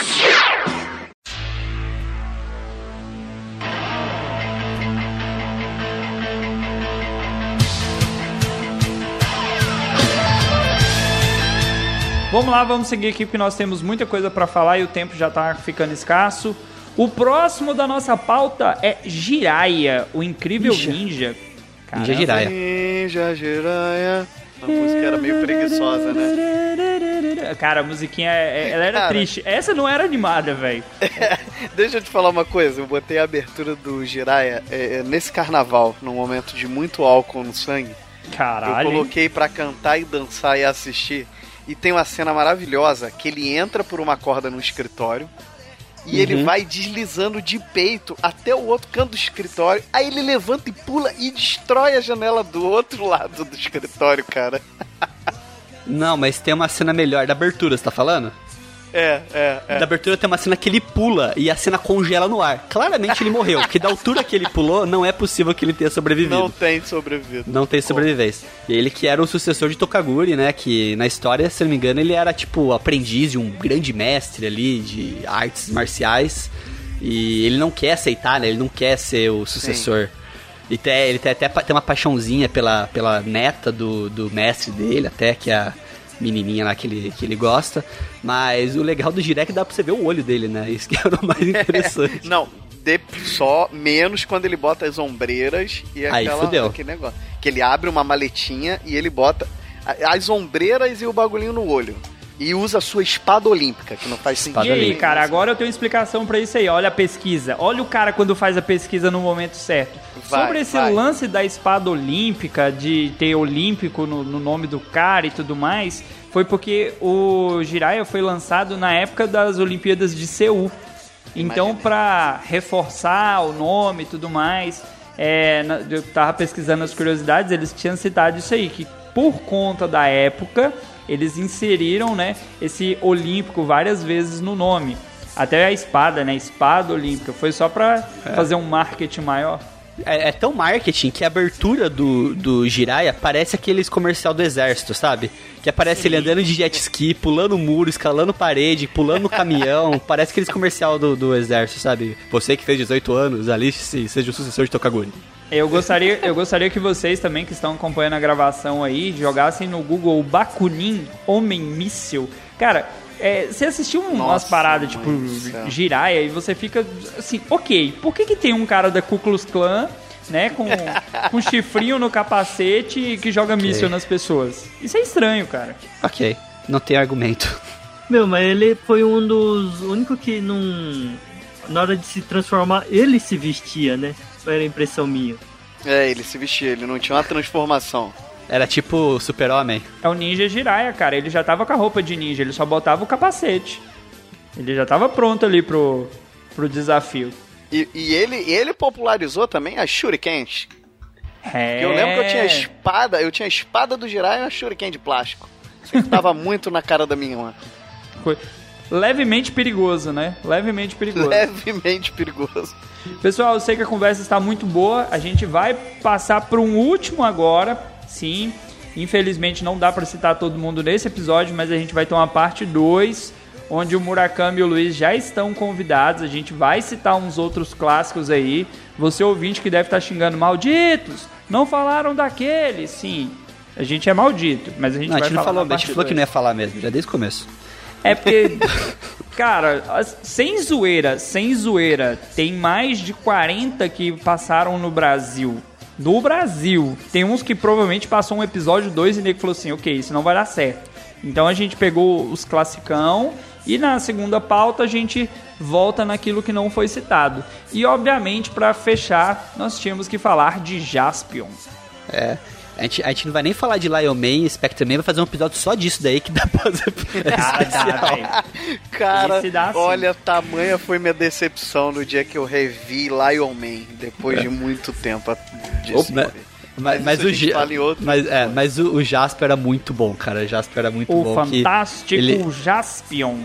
Vamos 12.29 12.51
lá, 12.51 12.65
vamos 12.65 12.87
seguir 12.89 13.07
aqui 13.07 13.25
porque 13.25 13.37
nós 13.37 13.55
temos 13.55 13.81
muita 13.81 14.05
coisa 14.05 14.29
pra 14.29 14.45
falar 14.45 14.79
e 14.79 14.83
o 14.83 14.87
tempo 14.87 15.15
já 15.15 15.29
tá 15.29 15.55
ficando 15.55 15.93
escasso. 15.93 16.53
O 16.97 17.07
próximo 17.07 17.73
da 17.73 17.87
nossa 17.87 18.17
pauta 18.17 18.77
é 18.81 18.97
Jiraiya, 19.05 20.07
o 20.13 20.21
incrível 20.21 20.73
Ninja. 20.73 20.91
ninja. 20.91 21.35
Ninja 21.95 22.13
Jiraiya. 22.13 22.49
Ninja 22.49 23.35
Jiraiya. 23.35 24.27
A 24.61 24.67
música 24.67 24.99
era 24.99 25.17
meio 25.17 25.41
preguiçosa, 25.41 26.13
né? 26.13 27.55
Cara, 27.59 27.81
a 27.81 27.83
musiquinha, 27.83 28.31
é- 28.31 28.69
ela 28.71 28.85
era 28.85 28.99
Cara. 28.99 29.09
triste. 29.09 29.41
Essa 29.45 29.73
não 29.73 29.87
era 29.87 30.03
animada, 30.03 30.53
velho. 30.55 30.83
Deixa 31.75 31.97
eu 31.97 32.01
te 32.01 32.09
falar 32.09 32.29
uma 32.29 32.45
coisa. 32.45 32.81
Eu 32.81 32.87
botei 32.87 33.17
a 33.19 33.23
abertura 33.23 33.75
do 33.75 34.03
Jiraiya 34.05 34.63
é, 34.71 34.97
é, 34.97 35.03
nesse 35.03 35.31
carnaval, 35.31 35.95
num 36.01 36.15
momento 36.15 36.55
de 36.55 36.67
muito 36.67 37.03
álcool 37.03 37.43
no 37.43 37.53
sangue. 37.53 37.91
Caralho. 38.35 38.87
Eu 38.87 38.91
coloquei 38.91 39.29
pra 39.29 39.47
cantar 39.47 39.99
e 39.99 40.05
dançar 40.05 40.57
e 40.57 40.63
assistir. 40.63 41.27
E 41.67 41.75
tem 41.75 41.91
uma 41.91 42.05
cena 42.05 42.33
maravilhosa 42.33 43.11
que 43.11 43.27
ele 43.27 43.55
entra 43.55 43.83
por 43.83 43.99
uma 43.99 44.17
corda 44.17 44.49
no 44.49 44.59
escritório 44.59 45.29
e 46.05 46.19
ele 46.19 46.43
vai 46.43 46.63
deslizando 46.63 47.41
de 47.41 47.59
peito 47.59 48.17
até 48.21 48.53
o 48.53 48.65
outro 48.65 48.87
canto 48.91 49.11
do 49.11 49.15
escritório. 49.15 49.83
Aí 49.91 50.07
ele 50.07 50.21
levanta 50.21 50.69
e 50.69 50.73
pula 50.73 51.11
e 51.17 51.31
destrói 51.31 51.93
a 51.95 52.01
janela 52.01 52.43
do 52.43 52.65
outro 52.65 53.05
lado 53.05 53.43
do 53.43 53.55
escritório, 53.55 54.23
cara. 54.23 54.61
Não, 55.85 56.17
mas 56.17 56.39
tem 56.39 56.53
uma 56.53 56.67
cena 56.67 56.93
melhor. 56.93 57.27
Da 57.27 57.33
abertura, 57.33 57.77
você 57.77 57.83
tá 57.83 57.91
falando? 57.91 58.31
É, 58.97 59.21
é, 59.33 59.61
é. 59.67 59.77
Da 59.77 59.83
abertura 59.83 60.15
tem 60.15 60.25
uma 60.25 60.37
cena 60.37 60.55
que 60.55 60.69
ele 60.69 60.79
pula 60.79 61.33
e 61.35 61.51
a 61.51 61.55
cena 61.57 61.77
congela 61.77 62.29
no 62.29 62.41
ar. 62.41 62.65
Claramente 62.69 63.21
ele 63.21 63.29
morreu, 63.29 63.59
porque 63.59 63.77
da 63.77 63.89
altura 63.89 64.23
que 64.23 64.33
ele 64.33 64.47
pulou, 64.47 64.85
não 64.85 65.05
é 65.05 65.11
possível 65.11 65.53
que 65.53 65.65
ele 65.65 65.73
tenha 65.73 65.89
sobrevivido. 65.89 66.33
Não 66.33 66.43
Não, 66.43 66.49
tem 66.49 66.81
sobrevivido. 66.81 67.67
tem 67.67 67.81
sobrevivência. 67.81 68.47
E 68.69 68.73
ele 68.73 68.89
que 68.89 69.05
era 69.05 69.21
o 69.21 69.27
sucessor 69.27 69.67
de 69.67 69.75
Tokaguri, 69.75 70.37
né? 70.37 70.53
Que 70.53 70.95
na 70.95 71.05
história, 71.05 71.49
se 71.49 71.61
não 71.63 71.71
me 71.71 71.75
engano, 71.75 71.99
ele 71.99 72.13
era 72.13 72.31
tipo 72.31 72.71
aprendiz 72.71 73.31
de 73.31 73.37
um 73.37 73.49
grande 73.49 73.91
mestre 73.91 74.45
ali 74.47 74.79
de 74.79 75.17
artes 75.27 75.69
marciais. 75.69 76.49
E 77.01 77.45
ele 77.45 77.57
não 77.57 77.69
quer 77.69 77.91
aceitar, 77.91 78.39
né? 78.39 78.47
Ele 78.47 78.57
não 78.57 78.69
quer 78.69 78.97
ser 78.97 79.29
o 79.29 79.45
sucessor. 79.45 80.07
E 80.69 80.77
tem, 80.77 81.09
ele 81.09 81.19
tem 81.19 81.31
até 81.31 81.47
tem 81.49 81.75
uma 81.75 81.81
paixãozinha 81.81 82.47
pela, 82.49 82.87
pela 82.87 83.21
neta 83.21 83.71
do, 83.71 84.09
do 84.09 84.31
mestre 84.31 84.71
dele, 84.71 85.07
até 85.07 85.35
que 85.35 85.51
é 85.51 85.55
a, 85.55 85.73
menininha 86.19 86.65
lá 86.65 86.73
que 86.75 86.87
ele, 86.87 87.11
que 87.17 87.25
ele 87.25 87.35
gosta. 87.35 87.83
Mas 88.23 88.75
o 88.75 88.83
legal 88.83 89.11
do 89.11 89.21
Jiré 89.21 89.41
é 89.41 89.45
que 89.45 89.53
dá 89.53 89.63
pra 89.65 89.73
você 89.73 89.83
ver 89.83 89.91
o 89.91 90.03
olho 90.05 90.23
dele, 90.23 90.47
né? 90.47 90.69
Isso 90.69 90.87
que 90.89 90.97
era 90.97 91.15
o 91.15 91.25
mais 91.25 91.41
interessante. 91.47 92.27
Não, 92.27 92.47
de- 92.83 92.99
só 93.25 93.69
menos 93.71 94.25
quando 94.25 94.45
ele 94.45 94.55
bota 94.57 94.85
as 94.85 94.97
ombreiras 94.97 95.83
e 95.95 96.05
Aí 96.05 96.25
aquela, 96.27 96.43
fudeu. 96.45 96.65
aquele 96.67 96.87
negócio. 96.91 97.19
Que 97.41 97.49
ele 97.49 97.61
abre 97.61 97.89
uma 97.89 98.03
maletinha 98.03 98.79
e 98.85 98.95
ele 98.95 99.09
bota 99.09 99.47
as 100.07 100.29
ombreiras 100.29 101.01
e 101.01 101.05
o 101.05 101.13
bagulhinho 101.13 101.53
no 101.53 101.67
olho. 101.67 101.95
E 102.39 102.53
usa 102.53 102.79
a 102.79 102.81
sua 102.81 103.01
espada 103.01 103.47
olímpica, 103.47 103.95
que 103.95 104.09
não 104.09 104.17
faz 104.17 104.39
sentido. 104.39 104.63
Espada 104.63 104.77
E 104.77 104.85
aí, 104.85 104.95
cara, 104.95 105.23
agora 105.23 105.51
eu 105.51 105.55
tenho 105.55 105.69
explicação 105.69 106.25
pra 106.25 106.37
isso 106.37 106.57
aí. 106.57 106.67
Olha 106.67 106.89
a 106.89 106.91
pesquisa. 106.91 107.55
Olha 107.59 107.81
o 107.81 107.85
cara 107.85 108.11
quando 108.11 108.35
faz 108.35 108.57
a 108.57 108.61
pesquisa 108.61 109.09
no 109.09 109.21
momento 109.21 109.55
certo. 109.55 109.97
Vai, 110.29 110.41
Sobre 110.41 110.59
esse 110.59 110.73
vai. 110.73 110.91
lance 110.91 111.27
da 111.27 111.43
espada 111.45 111.89
olímpica, 111.89 112.71
de 112.71 113.13
ter 113.17 113.35
olímpico 113.35 114.05
no, 114.05 114.23
no 114.23 114.39
nome 114.39 114.67
do 114.67 114.79
cara 114.79 115.27
e 115.27 115.31
tudo 115.31 115.55
mais, 115.55 116.03
foi 116.31 116.43
porque 116.43 116.93
o 116.99 117.63
Jiraiya 117.63 118.03
foi 118.03 118.21
lançado 118.21 118.75
na 118.77 118.93
época 118.93 119.25
das 119.25 119.57
Olimpíadas 119.57 120.13
de 120.13 120.27
Seul. 120.27 120.69
Então, 121.33 121.75
pra 121.75 122.41
reforçar 122.45 123.41
o 123.41 123.53
nome 123.53 124.03
e 124.03 124.05
tudo 124.05 124.29
mais, 124.29 124.83
é, 125.17 125.65
eu 125.89 126.01
tava 126.01 126.33
pesquisando 126.33 126.83
as 126.83 126.93
curiosidades, 126.93 127.51
eles 127.51 127.73
tinham 127.73 127.95
citado 127.95 128.37
isso 128.37 128.53
aí, 128.53 128.69
que 128.69 128.85
por 129.13 129.39
conta 129.41 129.87
da 129.87 130.07
época, 130.07 130.73
eles 131.07 131.37
inseriram, 131.37 132.15
né, 132.15 132.35
esse 132.61 132.97
olímpico 133.01 133.63
várias 133.63 134.03
vezes 134.03 134.41
no 134.41 134.55
nome. 134.55 134.97
Até 135.35 135.65
a 135.65 135.71
espada, 135.71 136.23
né, 136.23 136.35
espada 136.35 136.93
olímpica, 136.93 137.33
foi 137.33 137.51
só 137.51 137.67
pra 137.67 138.01
fazer 138.35 138.55
um 138.55 138.63
marketing 138.63 139.21
maior. 139.21 139.59
É, 140.05 140.29
é 140.29 140.31
tão 140.31 140.51
marketing 140.51 141.09
que 141.09 141.23
a 141.23 141.27
abertura 141.27 141.89
do, 141.89 142.35
do 142.35 142.67
Jiraiya 142.67 143.13
parece 143.13 143.55
aqueles 143.55 143.87
comercial 143.87 144.33
do 144.33 144.41
exército, 144.41 144.93
sabe? 144.93 145.31
Que 145.63 145.69
aparece 145.69 146.07
ele 146.07 146.17
andando 146.17 146.43
de 146.43 146.53
jet 146.53 146.75
ski, 146.77 147.13
pulando 147.13 147.57
muro, 147.57 147.89
escalando 147.89 148.33
parede, 148.33 148.87
pulando 148.87 149.29
caminhão. 149.29 149.97
parece 150.05 150.31
aqueles 150.31 150.49
comercial 150.49 150.99
do, 150.99 151.15
do 151.15 151.35
exército, 151.35 151.79
sabe? 151.79 152.17
Você 152.29 152.57
que 152.57 152.65
fez 152.65 152.77
18 152.77 153.13
anos, 153.13 153.49
aliste-se, 153.49 154.09
seja 154.09 154.31
o 154.31 154.33
sucessor 154.33 154.65
de 154.65 154.71
Tokaguri. 154.71 155.13
Eu 155.51 155.69
gostaria, 155.69 156.19
eu 156.23 156.33
gostaria 156.33 156.69
que 156.69 156.79
vocês 156.79 157.19
também, 157.19 157.45
que 157.45 157.53
estão 157.53 157.75
acompanhando 157.75 158.13
a 158.13 158.19
gravação 158.19 158.83
aí, 158.83 159.15
jogassem 159.17 159.67
no 159.67 159.81
Google 159.81 160.21
Bakunin 160.23 161.07
Homem 161.27 161.61
Míssil. 161.61 162.27
Cara, 162.57 162.89
é, 163.19 163.47
você 163.47 163.65
assistiu 163.65 164.01
umas 164.01 164.43
paradas 164.43 164.89
tipo. 164.89 165.09
Jiraiya 165.69 166.21
e 166.21 166.29
você 166.29 166.53
fica 166.53 166.85
assim, 167.17 167.41
ok, 167.49 167.93
por 168.01 168.13
que, 168.13 168.25
que 168.25 168.35
tem 168.35 168.53
um 168.53 168.65
cara 168.65 168.89
da 168.89 169.01
Ku 169.01 169.17
Klux 169.17 169.45
Klan, 169.45 169.89
né, 170.29 170.49
com, 170.49 170.67
com 171.31 171.41
chifrinho 171.41 171.99
no 171.99 172.09
capacete 172.09 172.99
e 172.99 173.17
que 173.17 173.31
joga 173.31 173.55
míssil 173.55 173.89
nas 173.89 174.05
pessoas? 174.05 174.65
Isso 174.81 174.97
é 174.97 175.01
estranho, 175.01 175.47
cara. 175.47 175.75
Ok, 176.03 176.35
não 176.67 176.79
tem 176.79 176.97
argumento. 176.97 177.59
Meu, 178.09 178.27
mas 178.27 178.45
ele 178.45 178.75
foi 178.75 179.03
um 179.03 179.25
dos 179.25 179.81
únicos 179.81 180.19
que 180.19 180.39
não. 180.39 181.15
Na 181.67 181.81
hora 181.81 181.97
de 181.97 182.05
se 182.05 182.21
transformar, 182.21 182.85
ele 182.89 183.19
se 183.19 183.35
vestia, 183.35 183.97
né? 183.97 184.13
Era 184.45 184.63
impressão 184.63 185.07
minha. 185.07 185.35
É, 185.83 186.09
ele 186.11 186.23
se 186.23 186.37
vestia, 186.37 186.69
ele 186.69 186.85
não 186.85 186.99
tinha 186.99 187.15
uma 187.15 187.23
transformação. 187.23 188.13
Era 188.47 188.67
tipo 188.67 189.19
super-homem. 189.19 189.81
É 190.03 190.09
o 190.09 190.13
ninja 190.13 190.47
Jiraiya, 190.47 190.93
cara. 190.93 191.15
Ele 191.15 191.29
já 191.29 191.43
tava 191.43 191.65
com 191.65 191.73
a 191.73 191.75
roupa 191.75 192.01
de 192.01 192.15
ninja, 192.15 192.43
ele 192.43 192.53
só 192.53 192.65
botava 192.65 193.03
o 193.03 193.07
capacete. 193.07 193.81
Ele 194.57 194.75
já 194.75 194.85
tava 194.85 195.09
pronto 195.09 195.45
ali 195.45 195.61
pro, 195.61 196.07
pro 196.55 196.69
desafio. 196.69 197.31
E, 197.71 197.87
e 197.93 198.13
ele, 198.13 198.35
ele 198.49 198.73
popularizou 198.73 199.47
também 199.47 199.77
as 199.77 199.89
shurikens. 199.89 200.67
É. 201.53 201.83
Eu 201.83 201.89
lembro 201.89 202.15
que 202.15 202.19
eu 202.21 202.29
tinha 202.29 202.43
a 202.43 202.45
espada, 202.45 203.21
eu 203.21 203.31
tinha 203.31 203.45
a 203.45 203.49
espada 203.49 203.97
do 203.97 204.07
Jiraiya 204.07 204.39
e 204.39 204.43
uma 204.43 204.49
shuriken 204.49 204.91
de 204.91 204.97
plástico. 204.97 205.49
Isso 205.83 205.91
que 205.91 206.03
tava 206.03 206.33
muito 206.35 206.71
na 206.71 206.81
cara 206.81 207.05
da 207.05 207.15
minha 207.15 207.31
irmã. 207.31 207.53
Foi 208.23 208.37
levemente 208.89 209.51
perigoso, 209.51 210.11
né? 210.11 210.37
Levemente 210.43 210.95
perigoso. 210.95 211.27
Levemente 211.27 212.11
perigoso. 212.11 212.75
Pessoal, 213.21 213.53
eu 213.55 213.59
sei 213.59 213.75
que 213.75 213.83
a 213.83 213.85
conversa 213.85 214.21
está 214.21 214.39
muito 214.39 214.65
boa. 214.65 215.07
A 215.11 215.19
gente 215.19 215.45
vai 215.45 215.73
passar 216.01 216.41
para 216.41 216.59
um 216.59 216.77
último 216.77 217.23
agora. 217.23 217.94
Sim. 218.15 218.53
Infelizmente 218.95 219.61
não 219.61 219.77
dá 219.77 219.91
para 219.91 220.05
citar 220.05 220.39
todo 220.39 220.57
mundo 220.57 220.81
nesse 220.81 221.07
episódio, 221.07 221.53
mas 221.53 221.69
a 221.69 221.75
gente 221.75 221.93
vai 221.93 222.05
ter 222.05 222.13
uma 222.13 222.27
parte 222.27 222.65
2, 222.65 223.33
onde 223.69 223.93
o 223.93 223.99
Murakami 223.99 224.61
e 224.61 224.63
o 224.63 224.67
Luiz 224.67 224.95
já 224.95 225.13
estão 225.13 225.53
convidados. 225.53 226.21
A 226.21 226.27
gente 226.27 226.53
vai 226.53 226.81
citar 226.81 227.15
uns 227.17 227.37
outros 227.37 227.73
clássicos 227.73 228.29
aí. 228.29 228.65
Você 228.97 229.21
ouvinte 229.21 229.59
que 229.59 229.69
deve 229.69 229.87
estar 229.87 229.99
xingando 229.99 230.37
malditos, 230.37 231.27
não 231.49 231.65
falaram 231.65 232.15
daquele. 232.15 232.87
Sim, 232.87 233.31
a 233.75 233.83
gente 233.83 234.09
é 234.09 234.13
maldito, 234.13 234.71
mas 234.79 234.95
a 234.95 234.99
gente 234.99 235.09
Não, 235.09 235.17
a 235.17 235.19
vai 235.19 235.27
gente 235.27 235.35
não 235.35 235.43
falar 235.43 235.59
falou, 235.59 235.73
a 235.73 235.77
gente 235.77 235.91
falou 235.91 236.05
que 236.05 236.13
não 236.13 236.21
ia 236.21 236.27
falar 236.27 236.53
mesmo, 236.53 236.79
já 236.79 236.89
desde 236.89 237.09
o 237.09 237.11
começo. 237.11 237.45
É 238.01 238.15
porque, 238.15 238.57
cara, 239.35 239.83
sem 240.23 240.61
zoeira, 240.61 241.19
sem 241.19 241.53
zoeira, 241.53 242.17
tem 242.33 242.53
mais 242.53 242.99
de 242.99 243.11
40 243.11 243.89
que 243.89 244.13
passaram 244.13 244.79
no 244.79 244.89
Brasil. 244.89 245.61
No 245.97 246.21
Brasil. 246.21 246.97
Tem 247.11 247.23
uns 247.23 247.41
que 247.41 247.55
provavelmente 247.55 248.07
passou 248.07 248.37
um 248.37 248.43
episódio 248.43 248.91
2 248.91 249.17
e 249.17 249.19
o 249.21 249.23
nego 249.23 249.39
falou 249.39 249.51
assim, 249.51 249.71
ok, 249.71 249.93
isso 249.93 250.13
não 250.13 250.21
vai 250.21 250.35
dar 250.35 250.45
certo. 250.45 250.89
Então 251.23 251.47
a 251.47 251.53
gente 251.53 251.75
pegou 251.75 252.25
os 252.25 252.45
classicão 252.45 253.33
e 253.65 253.77
na 253.77 253.99
segunda 253.99 254.39
pauta 254.39 254.83
a 254.83 254.87
gente 254.87 255.29
volta 255.59 256.05
naquilo 256.05 256.43
que 256.43 256.53
não 256.53 256.69
foi 256.69 256.87
citado. 256.87 257.43
E 257.71 257.85
obviamente, 257.85 258.49
pra 258.49 258.73
fechar, 258.73 259.53
nós 259.57 259.79
tínhamos 259.79 260.07
que 260.07 260.17
falar 260.17 260.59
de 260.59 260.79
Jaspion. 260.79 261.47
É. 262.11 262.37
A 262.77 262.81
gente, 262.83 263.03
a 263.03 263.07
gente 263.09 263.25
não 263.27 263.33
vai 263.33 263.41
nem 263.43 263.53
falar 263.53 263.77
de 263.77 263.87
Lion 263.87 264.13
Man 264.13 264.27
e 264.45 264.49
Spectre 264.49 264.85
Man, 264.85 264.95
vai 264.95 265.03
fazer 265.03 265.21
um 265.21 265.23
episódio 265.23 265.57
só 265.57 265.73
disso 265.75 266.03
daí 266.03 266.19
que 266.19 266.31
dá 266.31 266.45
pra 266.47 266.63
fazer. 266.71 266.83
Ah, 267.37 267.63
dá. 267.63 268.43
Cara, 268.91 269.41
dá 269.51 269.71
sim. 269.71 269.77
olha, 269.79 270.13
tamanha 270.13 270.77
foi 270.77 270.99
minha 270.99 271.13
decepção 271.13 271.91
no 271.91 272.05
dia 272.05 272.23
que 272.23 272.37
eu 272.37 272.43
revi 272.45 273.07
Lion 273.09 273.53
Man, 273.53 273.83
depois 273.99 274.41
de 274.41 274.49
muito 274.49 274.91
tempo 274.93 275.35
disso. 275.85 276.11
Opa, 276.11 276.31
Mas, 276.77 277.01
mas 277.01 277.19
o, 277.23 277.27
mas, 278.01 278.27
é, 278.27 278.47
mas 278.47 278.77
o, 278.77 278.95
o 278.95 279.03
Jasper 279.03 279.45
era 279.45 279.55
muito 279.55 279.93
bom, 279.93 280.13
cara. 280.13 280.41
O 280.41 280.47
Jasper 280.47 280.79
era 280.79 280.91
muito 280.91 281.09
O 281.13 281.23
bom. 281.23 281.45
que 281.45 281.57
fantástico 281.63 282.13
ele- 282.13 282.45
Jaspion. 282.51 283.37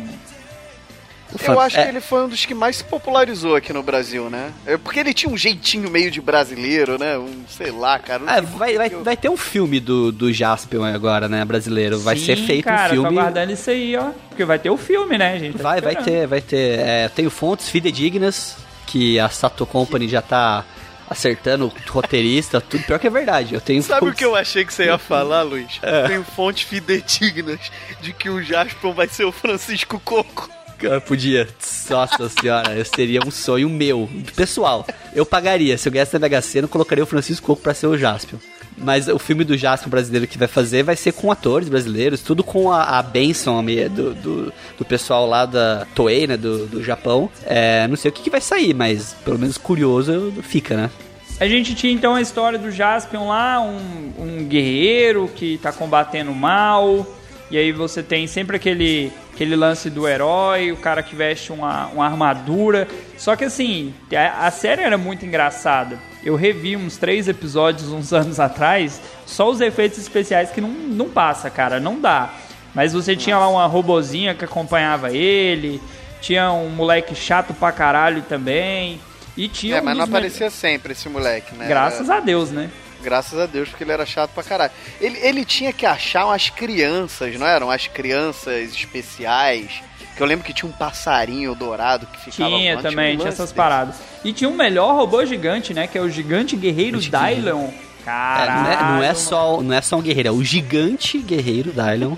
O 1.32 1.38
fan- 1.38 1.52
Eu 1.52 1.60
acho 1.60 1.78
é, 1.78 1.82
que 1.84 1.88
ele 1.88 2.00
foi 2.00 2.24
um 2.24 2.28
dos 2.28 2.44
que 2.44 2.54
mais 2.54 2.76
se 2.76 2.84
popularizou 2.84 3.54
aqui 3.56 3.72
no 3.72 3.82
Brasil, 3.82 4.28
né? 4.30 4.52
É 4.66 4.76
Porque 4.76 4.98
ele 5.00 5.12
tinha 5.14 5.32
um 5.32 5.36
jeitinho 5.36 5.90
meio 5.90 6.10
de 6.10 6.20
brasileiro, 6.20 6.98
né? 6.98 7.16
Um, 7.18 7.44
sei 7.48 7.70
lá, 7.70 7.98
cara. 7.98 8.20
por 8.42 8.58
vai, 8.58 8.76
vai, 8.76 8.88
eu- 8.92 9.04
vai 9.04 9.16
ter 9.16 9.28
um 9.28 9.36
filme 9.36 9.78
do, 9.80 10.10
do 10.12 10.32
Jaspion 10.32 10.84
agora, 10.84 11.28
né, 11.28 11.44
brasileiro. 11.44 11.98
Vai 12.00 12.16
Sim, 12.16 12.24
ser 12.26 12.36
feito 12.36 12.64
cara, 12.64 12.88
um 12.92 12.96
filme. 12.96 13.08
tô 13.08 13.18
aguardando 13.20 13.52
isso 13.52 13.70
aí, 13.70 13.96
ó. 13.96 14.10
Porque 14.28 14.44
vai 14.44 14.58
ter 14.58 14.70
o 14.70 14.76
filme, 14.76 15.16
né, 15.18 15.38
gente? 15.38 15.56
Tá 15.56 15.62
Vai, 15.62 15.80
vai 15.80 15.96
ter, 15.96 16.26
vai 16.26 16.40
ter. 16.40 16.78
É, 16.80 17.04
eu 17.06 17.10
tenho 17.10 17.30
fontes 17.30 17.68
fidedignas 17.68 18.56
que 18.86 19.18
a 19.20 19.28
Sato 19.28 19.64
Company 19.66 20.08
já 20.08 20.20
tá 20.22 20.64
acertando 21.08 21.66
o 21.66 21.92
roteirista, 21.92 22.60
tudo. 22.60 22.84
Pior 22.84 22.98
que 22.98 23.06
é 23.06 23.10
verdade. 23.10 23.54
Eu 23.54 23.60
tenho 23.60 23.82
Sabe 23.82 23.98
o 23.98 24.06
fontes- 24.06 24.18
que 24.18 24.24
eu 24.24 24.36
achei 24.36 24.64
que 24.64 24.72
você 24.72 24.84
ia 24.84 24.96
falar, 24.98 25.42
Luiz? 25.42 25.78
É. 25.82 26.06
Tenho 26.08 26.22
fontes 26.24 26.62
fidedignas 26.62 27.58
de 28.00 28.12
que 28.12 28.28
o 28.30 28.40
Jasper 28.42 28.92
vai 28.92 29.08
ser 29.08 29.24
o 29.24 29.32
Francisco 29.32 30.00
Coco. 30.04 30.48
Podia. 31.06 31.48
Nossa 31.88 32.28
senhora, 32.28 32.74
eu 32.74 32.84
seria 32.84 33.20
um 33.26 33.30
sonho 33.30 33.68
meu. 33.68 34.08
Pessoal, 34.34 34.86
eu 35.14 35.26
pagaria. 35.26 35.76
Se 35.76 35.88
eu 35.88 35.92
ganhasse 35.92 36.14
na 36.14 36.20
Mega 36.20 36.40
eu 36.54 36.68
colocaria 36.68 37.04
o 37.04 37.06
Francisco 37.06 37.46
Coco 37.46 37.62
pra 37.62 37.74
ser 37.74 37.86
o 37.86 37.98
Jaspion. 37.98 38.38
Mas 38.76 39.08
o 39.08 39.18
filme 39.18 39.44
do 39.44 39.56
Jaspion 39.56 39.90
brasileiro 39.90 40.26
que 40.26 40.38
vai 40.38 40.48
fazer 40.48 40.82
vai 40.82 40.96
ser 40.96 41.12
com 41.12 41.30
atores 41.30 41.68
brasileiros, 41.68 42.22
tudo 42.22 42.42
com 42.42 42.72
a, 42.72 42.98
a 42.98 43.62
meia 43.62 43.90
do, 43.90 44.14
do, 44.14 44.52
do 44.78 44.84
pessoal 44.84 45.26
lá 45.26 45.44
da 45.44 45.86
Toei, 45.94 46.26
né, 46.26 46.36
do, 46.36 46.66
do 46.66 46.82
Japão. 46.82 47.30
É, 47.44 47.86
não 47.88 47.96
sei 47.96 48.10
o 48.10 48.12
que, 48.12 48.22
que 48.22 48.30
vai 48.30 48.40
sair, 48.40 48.72
mas 48.72 49.14
pelo 49.24 49.38
menos 49.38 49.58
curioso 49.58 50.32
fica, 50.42 50.76
né? 50.76 50.90
A 51.38 51.46
gente 51.46 51.74
tinha 51.74 51.92
então 51.92 52.14
a 52.14 52.20
história 52.20 52.58
do 52.58 52.70
Jaspion 52.70 53.28
lá, 53.28 53.60
um, 53.60 54.12
um 54.18 54.44
guerreiro 54.44 55.28
que 55.34 55.58
tá 55.58 55.72
combatendo 55.72 56.30
o 56.30 56.34
mal. 56.34 57.06
E 57.50 57.58
aí 57.58 57.72
você 57.72 58.02
tem 58.02 58.26
sempre 58.26 58.56
aquele, 58.56 59.10
aquele 59.40 59.56
lance 59.56 59.88
do 59.88 60.06
herói, 60.06 60.70
o 60.70 60.76
cara 60.76 61.02
que 61.02 61.16
veste 61.16 61.50
uma, 61.50 61.86
uma 61.86 62.04
armadura. 62.04 62.86
Só 63.16 63.34
que 63.34 63.44
assim, 63.44 63.94
a, 64.14 64.46
a 64.46 64.50
série 64.50 64.82
era 64.82 64.98
muito 64.98 65.24
engraçada. 65.24 65.98
Eu 66.22 66.36
revi 66.36 66.76
uns 66.76 66.98
três 66.98 67.26
episódios 67.26 67.88
uns 67.90 68.12
anos 68.12 68.38
atrás, 68.38 69.00
só 69.24 69.48
os 69.48 69.62
efeitos 69.62 69.98
especiais 69.98 70.50
que 70.50 70.60
não, 70.60 70.68
não 70.68 71.08
passa, 71.08 71.48
cara, 71.48 71.80
não 71.80 71.98
dá. 71.98 72.34
Mas 72.74 72.92
você 72.92 73.16
tinha 73.16 73.38
lá 73.38 73.48
uma 73.48 73.64
robozinha 73.66 74.34
que 74.34 74.44
acompanhava 74.44 75.10
ele, 75.10 75.80
tinha 76.20 76.52
um 76.52 76.68
moleque 76.68 77.14
chato 77.14 77.54
pra 77.54 77.72
caralho 77.72 78.20
também. 78.22 79.00
E 79.38 79.48
tinha 79.48 79.76
É, 79.76 79.80
um 79.80 79.84
mas 79.84 79.96
não 79.96 80.04
dos 80.04 80.12
me- 80.12 80.18
aparecia 80.18 80.50
sempre 80.50 80.92
esse 80.92 81.08
moleque, 81.08 81.54
né? 81.54 81.66
Graças 81.66 82.10
a 82.10 82.20
Deus, 82.20 82.50
né? 82.50 82.68
Graças 83.02 83.38
a 83.38 83.46
Deus, 83.46 83.68
porque 83.68 83.82
ele 83.84 83.92
era 83.92 84.04
chato 84.04 84.30
pra 84.32 84.42
caralho. 84.42 84.72
Ele, 85.00 85.18
ele 85.22 85.44
tinha 85.44 85.72
que 85.72 85.86
achar 85.86 86.26
umas 86.26 86.50
crianças, 86.50 87.34
não 87.38 87.46
eram? 87.46 87.70
As 87.70 87.86
crianças 87.86 88.70
especiais. 88.74 89.82
Que 90.16 90.22
eu 90.22 90.26
lembro 90.26 90.44
que 90.44 90.52
tinha 90.52 90.68
um 90.68 90.72
passarinho 90.72 91.54
dourado 91.54 92.06
que 92.06 92.18
ficava 92.20 92.50
Tinha 92.50 92.76
também, 92.82 93.14
um 93.14 93.18
tinha 93.18 93.28
essas 93.28 93.46
desse. 93.46 93.54
paradas. 93.54 93.94
E 94.22 94.32
tinha 94.34 94.50
um 94.50 94.54
melhor 94.54 94.94
robô 94.94 95.24
gigante, 95.24 95.72
né? 95.72 95.86
Que 95.86 95.96
é 95.96 96.00
o 96.02 96.10
gigante 96.10 96.56
guerreiro 96.56 96.98
O 96.98 97.00
gigante. 97.00 97.36
Dylion. 97.36 97.68
É, 97.68 98.04
Caralho. 98.04 98.62
não, 98.62 98.70
é, 98.70 98.76
não 98.96 99.02
é 99.02 99.14
só, 99.14 99.62
não 99.62 99.74
é 99.74 99.80
só 99.80 99.96
um 99.96 100.02
guerreiro, 100.02 100.28
é 100.28 100.32
o 100.32 100.42
gigante 100.44 101.18
guerreiro 101.18 101.72
Dylion. 101.72 102.14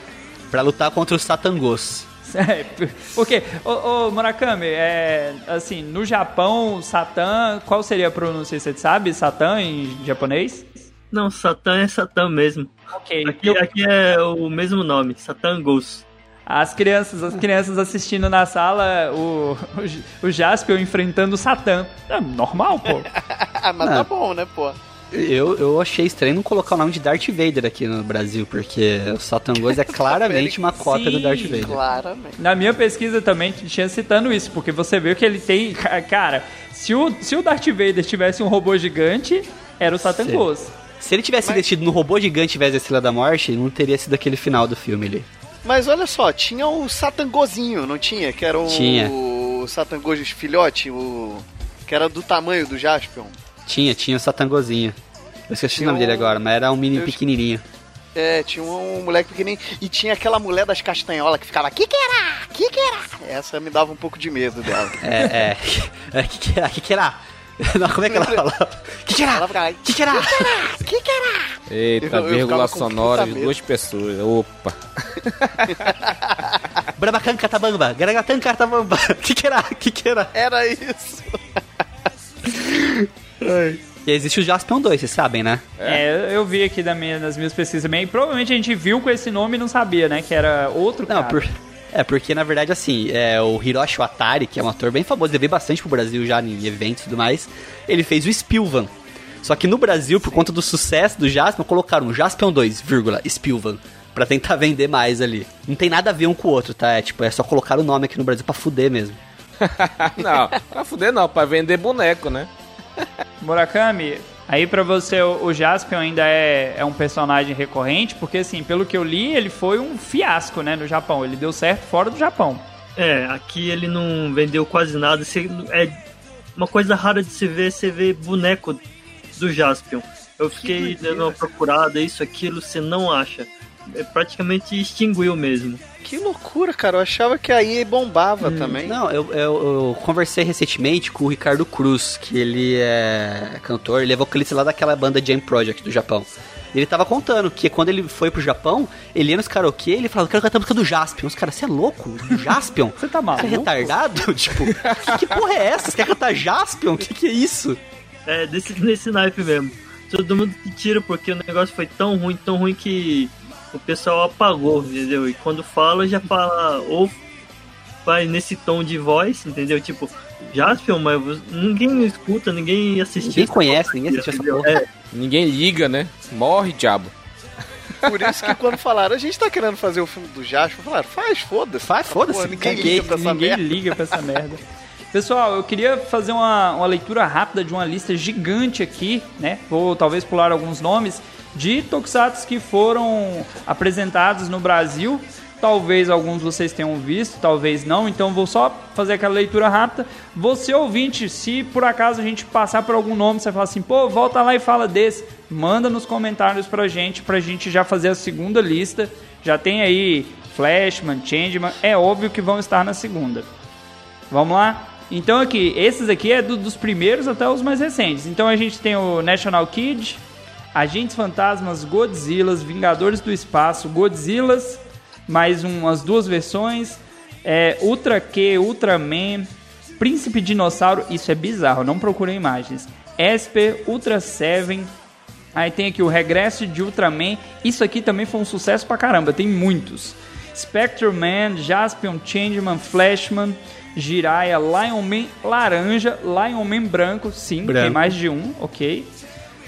Pra 0.50 0.60
lutar 0.62 0.90
contra 0.90 1.14
os 1.16 1.22
Satangos. 1.22 2.04
É, 2.36 2.64
porque, 3.14 3.42
ô, 3.64 3.70
ô, 3.70 4.10
Murakami, 4.10 4.66
é, 4.66 5.34
assim, 5.48 5.82
no 5.82 6.04
Japão, 6.04 6.82
Satã, 6.82 7.60
qual 7.64 7.82
seria 7.82 8.08
a 8.08 8.10
pronúncia? 8.10 8.58
Você 8.60 8.72
sabe? 8.74 9.12
Satã 9.14 9.60
em 9.60 9.96
japonês? 10.04 10.64
Não, 11.10 11.30
Satã 11.30 11.78
é 11.78 11.88
Satã 11.88 12.28
mesmo. 12.28 12.68
Ok. 12.94 13.24
Aqui, 13.28 13.50
aqui 13.56 13.84
é 13.88 14.20
o 14.20 14.48
mesmo 14.50 14.82
nome, 14.84 15.14
Satã 15.16 15.60
Ghost. 15.62 16.04
As 16.44 16.74
crianças, 16.74 17.22
as 17.24 17.34
crianças 17.34 17.76
assistindo 17.76 18.28
na 18.30 18.46
sala, 18.46 19.10
o, 19.12 19.56
o, 20.22 20.26
o 20.26 20.30
Jaspion 20.30 20.78
enfrentando 20.78 21.34
o 21.34 21.38
Satã. 21.38 21.86
É 22.08 22.20
normal, 22.20 22.78
pô. 22.78 23.00
Mas 23.74 23.90
Ah. 23.90 23.94
tá 23.96 24.04
bom, 24.04 24.32
né, 24.34 24.46
pô? 24.54 24.72
Eu, 25.12 25.56
eu 25.56 25.80
achei 25.80 26.04
estranho 26.04 26.34
não 26.34 26.42
colocar 26.42 26.74
o 26.74 26.78
nome 26.78 26.90
de 26.92 26.98
Darth 26.98 27.28
Vader 27.28 27.64
aqui 27.64 27.86
no 27.86 28.02
Brasil, 28.02 28.44
porque 28.44 28.98
o 29.14 29.20
Satangos 29.20 29.78
é 29.78 29.84
claramente 29.86 30.58
uma 30.58 30.72
cópia 30.72 31.10
do 31.10 31.20
Darth 31.20 31.42
Vader. 31.42 31.66
Claramente. 31.66 32.40
Na 32.40 32.54
minha 32.54 32.74
pesquisa 32.74 33.22
também 33.22 33.52
tinha 33.52 33.88
citando 33.88 34.32
isso, 34.32 34.50
porque 34.50 34.72
você 34.72 34.98
viu 34.98 35.14
que 35.14 35.24
ele 35.24 35.38
tem. 35.38 35.72
ca- 35.72 36.02
Cara, 36.06 36.44
se 36.72 36.94
o, 36.94 37.14
se 37.20 37.36
o 37.36 37.42
Darth 37.42 37.66
Vader 37.68 38.04
tivesse 38.04 38.42
um 38.42 38.48
robô 38.48 38.76
gigante, 38.76 39.42
era 39.78 39.94
o 39.94 39.98
Satan 39.98 40.24
Sim. 40.24 40.32
Ghost. 40.32 40.66
Se 40.98 41.14
ele 41.14 41.22
tivesse 41.22 41.52
vestido 41.52 41.84
no 41.84 41.90
robô 41.92 42.18
gigante 42.18 42.56
em 42.56 42.58
vez 42.58 42.72
da 42.72 42.78
Estrela 42.78 43.00
da 43.00 43.12
Morte, 43.12 43.52
não 43.52 43.70
teria 43.70 43.96
sido 43.96 44.14
aquele 44.14 44.36
final 44.36 44.66
do 44.66 44.74
filme 44.74 45.06
ali. 45.06 45.24
Mas 45.64 45.86
olha 45.88 46.06
só, 46.06 46.32
tinha 46.32 46.66
o 46.66 46.88
Satangozinho, 46.88 47.86
não 47.86 47.98
tinha? 47.98 48.32
Que 48.32 48.44
era 48.44 48.58
o, 48.58 48.66
Tinha. 48.66 49.08
o 49.08 49.66
Satangoso 49.68 50.24
filhote, 50.24 50.90
o 50.90 51.36
que 51.86 51.94
era 51.94 52.08
do 52.08 52.22
tamanho 52.22 52.66
do 52.66 52.76
Jaspion. 52.78 53.26
Tinha, 53.66 53.94
tinha 53.94 54.16
o 54.16 54.20
Satangozinho. 54.20 54.94
Eu 55.48 55.54
esqueci 55.54 55.76
Tinha 55.76 55.88
o 55.88 55.92
nome 55.92 55.98
dele 56.00 56.12
agora, 56.12 56.38
mas 56.38 56.54
era 56.54 56.72
um 56.72 56.76
mini 56.76 56.96
Eu- 56.98 57.04
pequenininho. 57.04 57.60
É, 58.14 58.42
tinha 58.42 58.64
um 58.64 59.02
moleque 59.04 59.28
pequenininho. 59.30 59.60
E 59.80 59.88
tinha 59.90 60.14
aquela 60.14 60.38
mulher 60.38 60.64
das 60.64 60.80
castanholas 60.80 61.38
que 61.38 61.46
ficava, 61.46 61.70
que 61.70 61.86
que 61.86 61.94
era? 61.96 62.46
Que 62.52 62.70
que 62.70 62.80
era? 62.80 62.98
Essa 63.38 63.60
me 63.60 63.68
dava 63.68 63.92
um 63.92 63.96
pouco 63.96 64.18
de 64.18 64.30
medo 64.30 64.62
dela. 64.62 64.90
É, 65.02 65.56
é. 66.14 66.18
é 66.20 66.22
que 66.22 66.38
que 66.38 66.58
era? 66.58 66.68
Que 66.70 66.80
que 66.80 66.92
era? 66.94 67.14
Não, 67.78 67.88
como 67.88 68.06
é 68.06 68.10
que 68.10 68.16
ela 68.16 68.26
falava? 68.26 68.82
Que 69.06 69.14
que 69.14 69.22
Ela 69.22 69.36
era? 69.36 69.46
ficava, 69.48 69.72
Que 69.72 69.92
que 69.94 70.02
era? 70.02 70.12
que 70.84 71.00
que 71.02 71.10
era? 71.10 71.40
Eita, 71.70 72.16
Eu- 72.16 72.24
eu 72.24 72.28
vírgula 72.36 72.68
sonora 72.68 73.24
de 73.26 73.32
duas 73.34 73.60
pessoas. 73.60 74.18
Opa. 74.20 74.72
Brabacan 76.98 77.36
catabamba, 77.36 77.92
garagatan 77.92 78.40
catabamba. 78.40 78.96
Que 79.22 79.34
que 79.34 79.46
era? 79.46 79.62
Que 79.62 79.90
que 79.90 80.08
era? 80.08 80.30
Era 80.34 80.66
isso. 80.66 81.22
E 84.06 84.12
existe 84.12 84.38
o 84.38 84.42
Jaspion 84.42 84.80
2, 84.80 85.00
vocês 85.00 85.10
sabem, 85.10 85.42
né? 85.42 85.60
É, 85.78 86.30
eu 86.32 86.44
vi 86.44 86.62
aqui 86.62 86.80
da 86.80 86.94
minha, 86.94 87.18
nas 87.18 87.36
minhas 87.36 87.52
pesquisas 87.52 87.82
também. 87.82 88.04
E 88.04 88.06
provavelmente 88.06 88.52
a 88.52 88.56
gente 88.56 88.72
viu 88.74 89.00
com 89.00 89.10
esse 89.10 89.30
nome 89.32 89.56
e 89.56 89.58
não 89.58 89.66
sabia, 89.66 90.08
né? 90.08 90.22
Que 90.22 90.32
era 90.32 90.70
outro 90.72 91.06
Não, 91.08 91.22
cara. 91.22 91.26
por... 91.26 91.48
É, 91.92 92.04
porque 92.04 92.34
na 92.34 92.44
verdade, 92.44 92.70
assim, 92.70 93.10
é, 93.10 93.40
o 93.40 93.60
Hiroshi 93.60 93.98
Watari, 93.98 94.46
que 94.46 94.60
é 94.60 94.62
um 94.62 94.68
ator 94.68 94.92
bem 94.92 95.02
famoso, 95.02 95.32
ele 95.32 95.38
veio 95.38 95.50
bastante 95.50 95.80
pro 95.80 95.88
Brasil 95.88 96.24
já 96.26 96.40
em 96.40 96.66
eventos 96.66 97.02
e 97.02 97.04
tudo 97.04 97.16
mais, 97.16 97.48
ele 97.88 98.04
fez 98.04 98.26
o 98.26 98.32
Spilvan. 98.32 98.86
Só 99.42 99.56
que 99.56 99.66
no 99.66 99.78
Brasil, 99.78 100.20
por 100.20 100.32
conta 100.32 100.52
do 100.52 100.60
sucesso 100.60 101.18
do 101.18 101.28
Jaspion, 101.28 101.64
colocaram 101.64 102.12
Jaspion 102.12 102.52
2, 102.52 102.80
vírgula, 102.82 103.20
Spilvan, 103.26 103.78
pra 104.14 104.26
tentar 104.26 104.54
vender 104.56 104.88
mais 104.88 105.20
ali. 105.20 105.46
Não 105.66 105.74
tem 105.74 105.88
nada 105.88 106.10
a 106.10 106.12
ver 106.12 106.26
um 106.26 106.34
com 106.34 106.48
o 106.48 106.50
outro, 106.50 106.74
tá? 106.74 106.92
É 106.92 107.02
tipo, 107.02 107.24
é 107.24 107.30
só 107.30 107.42
colocar 107.42 107.78
o 107.78 107.82
nome 107.82 108.04
aqui 108.04 108.18
no 108.18 108.24
Brasil 108.24 108.44
pra 108.44 108.54
fuder 108.54 108.90
mesmo. 108.90 109.16
não, 110.16 110.48
pra 110.68 110.84
fuder 110.84 111.12
não, 111.12 111.28
pra 111.28 111.44
vender 111.44 111.76
boneco, 111.76 112.28
né? 112.28 112.46
Murakami, 113.42 114.18
aí 114.48 114.66
pra 114.66 114.82
você 114.82 115.20
o, 115.22 115.52
Jaspion 115.52 115.98
ainda 115.98 116.26
é, 116.26 116.74
é 116.76 116.84
um 116.84 116.92
personagem 116.92 117.54
recorrente, 117.54 118.14
porque 118.14 118.38
assim, 118.38 118.62
pelo 118.62 118.86
que 118.86 118.96
eu 118.96 119.04
li, 119.04 119.34
ele 119.34 119.50
foi 119.50 119.78
um 119.78 119.96
fiasco, 119.96 120.62
né, 120.62 120.76
no 120.76 120.86
Japão. 120.86 121.24
Ele 121.24 121.36
deu 121.36 121.52
certo 121.52 121.82
fora 121.82 122.10
do 122.10 122.18
Japão. 122.18 122.60
É, 122.96 123.26
aqui 123.26 123.68
ele 123.68 123.86
não 123.86 124.32
vendeu 124.32 124.64
quase 124.64 124.96
nada. 124.96 125.22
É 125.70 125.90
uma 126.56 126.66
coisa 126.66 126.94
rara 126.94 127.22
de 127.22 127.30
se 127.30 127.46
ver, 127.46 127.70
você 127.70 127.90
vê 127.90 128.12
boneco 128.12 128.78
do 129.38 129.52
Jaspion. 129.52 130.00
Eu 130.38 130.50
fiquei 130.50 130.94
dando 130.94 131.24
uma 131.24 131.32
procurada, 131.32 132.00
isso, 132.00 132.22
aquilo, 132.22 132.60
você 132.60 132.80
não 132.80 133.10
acha. 133.10 133.46
É, 133.96 134.04
praticamente 134.04 134.78
extinguiu 134.80 135.34
mesmo. 135.36 135.78
Que 136.04 136.18
loucura, 136.18 136.72
cara. 136.72 136.98
Eu 136.98 137.00
achava 137.00 137.36
que 137.38 137.50
aí 137.50 137.84
bombava 137.84 138.48
Hum, 138.48 138.56
também. 138.56 138.86
Não, 138.86 139.10
eu, 139.10 139.32
eu, 139.32 139.38
eu 139.38 139.98
conversei 140.04 140.44
recentemente 140.44 141.10
com 141.10 141.24
o 141.24 141.28
Ricardo 141.28 141.64
Cruz, 141.66 142.16
que 142.20 142.38
ele 142.38 142.76
é 142.76 143.58
cantor, 143.62 144.02
ele 144.02 144.12
é 144.12 144.16
vocalista 144.16 144.54
lá 144.54 144.62
daquela 144.64 144.94
banda 144.94 145.24
Jam 145.24 145.40
Project 145.40 145.82
do 145.82 145.90
Japão. 145.90 146.24
Ele 146.74 146.84
tava 146.84 147.04
contando 147.06 147.50
que 147.50 147.70
quando 147.70 147.88
ele 147.88 148.02
foi 148.02 148.30
pro 148.30 148.40
Japão, 148.40 148.86
ele 149.14 149.30
ia 149.30 149.36
nos 149.36 149.48
karaokê 149.48 149.92
ele 149.92 150.08
falava, 150.10 150.30
quero 150.30 150.42
cantar 150.42 150.58
a 150.58 150.60
música 150.60 150.74
do 150.74 150.84
Jaspion. 150.84 151.26
Os 151.26 151.34
caras, 151.34 151.54
você 151.54 151.64
é 151.64 151.68
louco? 151.68 152.10
Do 152.10 152.36
Jaspion? 152.38 152.90
Você 152.98 153.08
tá 153.08 153.18
Você 153.20 153.22
é 153.22 153.22
maluco? 153.22 153.46
retardado? 153.48 154.34
tipo, 154.34 154.64
que, 154.66 155.18
que 155.20 155.26
porra 155.26 155.54
é 155.54 155.66
essa? 155.68 155.90
Você 155.90 155.96
quer 155.96 156.06
cantar 156.06 156.34
Jaspion? 156.34 156.94
O 156.94 156.98
que, 156.98 157.14
que 157.14 157.26
é 157.26 157.32
isso? 157.32 157.76
É, 158.26 158.46
desse, 158.46 158.78
nesse 158.78 159.10
naipe 159.10 159.42
mesmo. 159.42 159.70
Todo 160.10 160.36
mundo 160.36 160.54
que 160.62 160.70
tira 160.70 161.00
porque 161.00 161.32
o 161.32 161.36
negócio 161.46 161.74
foi 161.74 161.86
tão 161.86 162.16
ruim, 162.16 162.36
tão 162.44 162.56
ruim 162.58 162.74
que 162.74 163.28
o 163.76 163.80
pessoal 163.80 164.24
apagou, 164.24 164.82
entendeu? 164.84 165.28
E 165.28 165.34
quando 165.34 165.62
fala, 165.62 166.06
já 166.06 166.20
fala 166.20 166.78
ou 166.88 167.10
vai 168.04 168.26
nesse 168.26 168.56
tom 168.56 168.82
de 168.84 168.98
voz, 168.98 169.44
entendeu? 169.46 169.80
Tipo, 169.80 170.08
Jaspion, 170.54 170.98
mas 170.98 171.20
ninguém 171.50 172.04
escuta, 172.04 172.52
ninguém 172.52 173.00
assistiu. 173.00 173.30
Ninguém 173.30 173.46
conhece, 173.46 173.90
ninguém 173.94 174.10
assistiu 174.18 174.32
essa 174.32 174.42
porra. 174.42 174.70
É, 174.70 174.86
Ninguém 175.12 175.46
liga, 175.46 175.88
né? 175.88 176.06
Morre, 176.32 176.72
diabo. 176.72 177.10
Por 178.00 178.20
isso 178.20 178.44
que 178.44 178.54
quando 178.54 178.76
falaram, 178.76 179.14
a 179.16 179.18
gente 179.18 179.38
tá 179.38 179.48
querendo 179.50 179.76
fazer 179.76 180.00
o 180.00 180.06
filme 180.06 180.28
do 180.28 180.44
Jasper, 180.44 180.84
falaram, 180.84 181.08
faz, 181.08 181.38
foda-se. 181.40 181.84
Faz, 181.86 182.06
foda-se, 182.06 182.40
Pô, 182.40 182.46
Ninguém 182.46 182.74
liga 182.74 183.02
pra 183.04 183.14
essa 183.16 183.32
Ninguém 183.34 183.48
merda. 183.48 183.62
liga 183.62 183.94
pra 183.94 184.02
essa 184.04 184.22
merda. 184.22 184.56
Pessoal, 185.12 185.54
eu 185.56 185.64
queria 185.64 185.96
fazer 185.96 186.32
uma, 186.32 186.72
uma 186.72 186.86
leitura 186.86 187.24
rápida 187.26 187.64
de 187.64 187.72
uma 187.72 187.84
lista 187.84 188.14
gigante 188.16 188.82
aqui, 188.82 189.22
né? 189.40 189.58
Vou 189.70 189.96
talvez 189.96 190.22
pular 190.24 190.52
alguns 190.52 190.80
nomes 190.80 191.22
de 191.56 191.82
tokusatsu 191.82 192.46
que 192.46 192.60
foram 192.60 193.44
apresentados 193.66 194.48
no 194.48 194.60
Brasil. 194.60 195.20
Talvez 195.60 196.10
alguns 196.10 196.42
vocês 196.42 196.70
tenham 196.70 196.96
visto, 196.96 197.38
talvez 197.40 197.84
não. 197.84 198.06
Então 198.08 198.32
vou 198.32 198.46
só 198.46 198.74
fazer 198.94 199.14
aquela 199.14 199.32
leitura 199.34 199.68
rápida. 199.68 200.06
Você 200.36 200.72
ouvinte, 200.74 201.28
se 201.30 201.64
por 201.64 201.82
acaso 201.82 202.20
a 202.20 202.24
gente 202.24 202.44
passar 202.44 202.82
por 202.82 202.94
algum 202.94 203.16
nome, 203.16 203.40
você 203.40 203.50
fala 203.50 203.64
assim, 203.64 203.80
pô, 203.80 204.06
volta 204.08 204.42
lá 204.42 204.54
e 204.54 204.58
fala 204.58 204.86
desse, 204.86 205.24
manda 205.50 205.88
nos 205.88 206.04
comentários 206.04 206.66
pra 206.66 206.86
gente, 206.88 207.22
pra 207.22 207.40
gente 207.40 207.70
já 207.70 207.84
fazer 207.84 208.08
a 208.10 208.14
segunda 208.14 208.60
lista. 208.60 209.10
Já 209.42 209.56
tem 209.56 209.80
aí 209.80 210.26
Flashman, 210.54 211.22
Changeman, 211.24 211.72
é 211.82 211.96
óbvio 211.96 212.28
que 212.30 212.42
vão 212.42 212.58
estar 212.58 212.84
na 212.84 212.92
segunda. 212.92 213.42
Vamos 214.30 214.54
lá? 214.56 214.88
Então 215.10 215.38
aqui, 215.40 215.72
esses 215.76 216.08
aqui 216.08 216.32
é 216.32 216.42
do- 216.42 216.56
dos 216.56 216.76
primeiros 216.76 217.28
até 217.28 217.48
os 217.48 217.62
mais 217.62 217.80
recentes. 217.80 218.26
Então 218.26 218.46
a 218.48 218.56
gente 218.56 218.78
tem 218.78 218.96
o 218.96 219.22
National 219.22 219.66
Kid, 219.68 220.18
Agentes 220.76 221.16
Fantasmas, 221.16 221.84
Godzillas, 221.84 222.62
Vingadores 222.62 223.20
do 223.20 223.32
Espaço, 223.32 223.88
Godzillas, 223.88 224.78
mais 225.26 225.64
umas 225.64 226.02
duas 226.02 226.26
versões, 226.26 226.98
é, 227.42 227.78
Ultra 227.80 228.20
Q, 228.20 228.58
Ultraman, 228.58 229.46
Príncipe 229.98 230.38
Dinossauro, 230.38 231.02
isso 231.08 231.32
é 231.32 231.34
bizarro, 231.34 231.82
não 231.82 231.98
procurem 231.98 232.36
imagens. 232.36 232.86
Esper, 233.16 233.84
Ultra 233.86 234.20
Seven, 234.20 234.86
Aí 235.54 235.70
tem 235.70 235.86
aqui 235.86 236.02
o 236.02 236.08
Regresso 236.08 236.66
de 236.66 236.82
Ultraman. 236.82 237.38
Isso 237.64 237.82
aqui 237.82 238.02
também 238.02 238.26
foi 238.26 238.42
um 238.42 238.44
sucesso 238.44 238.86
pra 238.86 238.98
caramba, 238.98 239.32
tem 239.32 239.48
muitos. 239.48 240.14
Spectre 240.54 241.10
Man, 241.10 241.56
Jaspion, 241.56 242.18
Changeman, 242.22 242.76
Flashman, 242.76 243.56
Jiraiya, 243.96 244.58
Lion 244.58 245.00
Man 245.00 245.24
laranja, 245.42 246.18
Lion 246.22 246.62
Man 246.62 246.84
branco, 246.84 247.32
sim, 247.32 247.56
tem 247.56 247.66
Branco. 247.66 247.94
mais 247.94 248.12
de 248.12 248.28
um, 248.28 248.52
ok. 248.60 249.06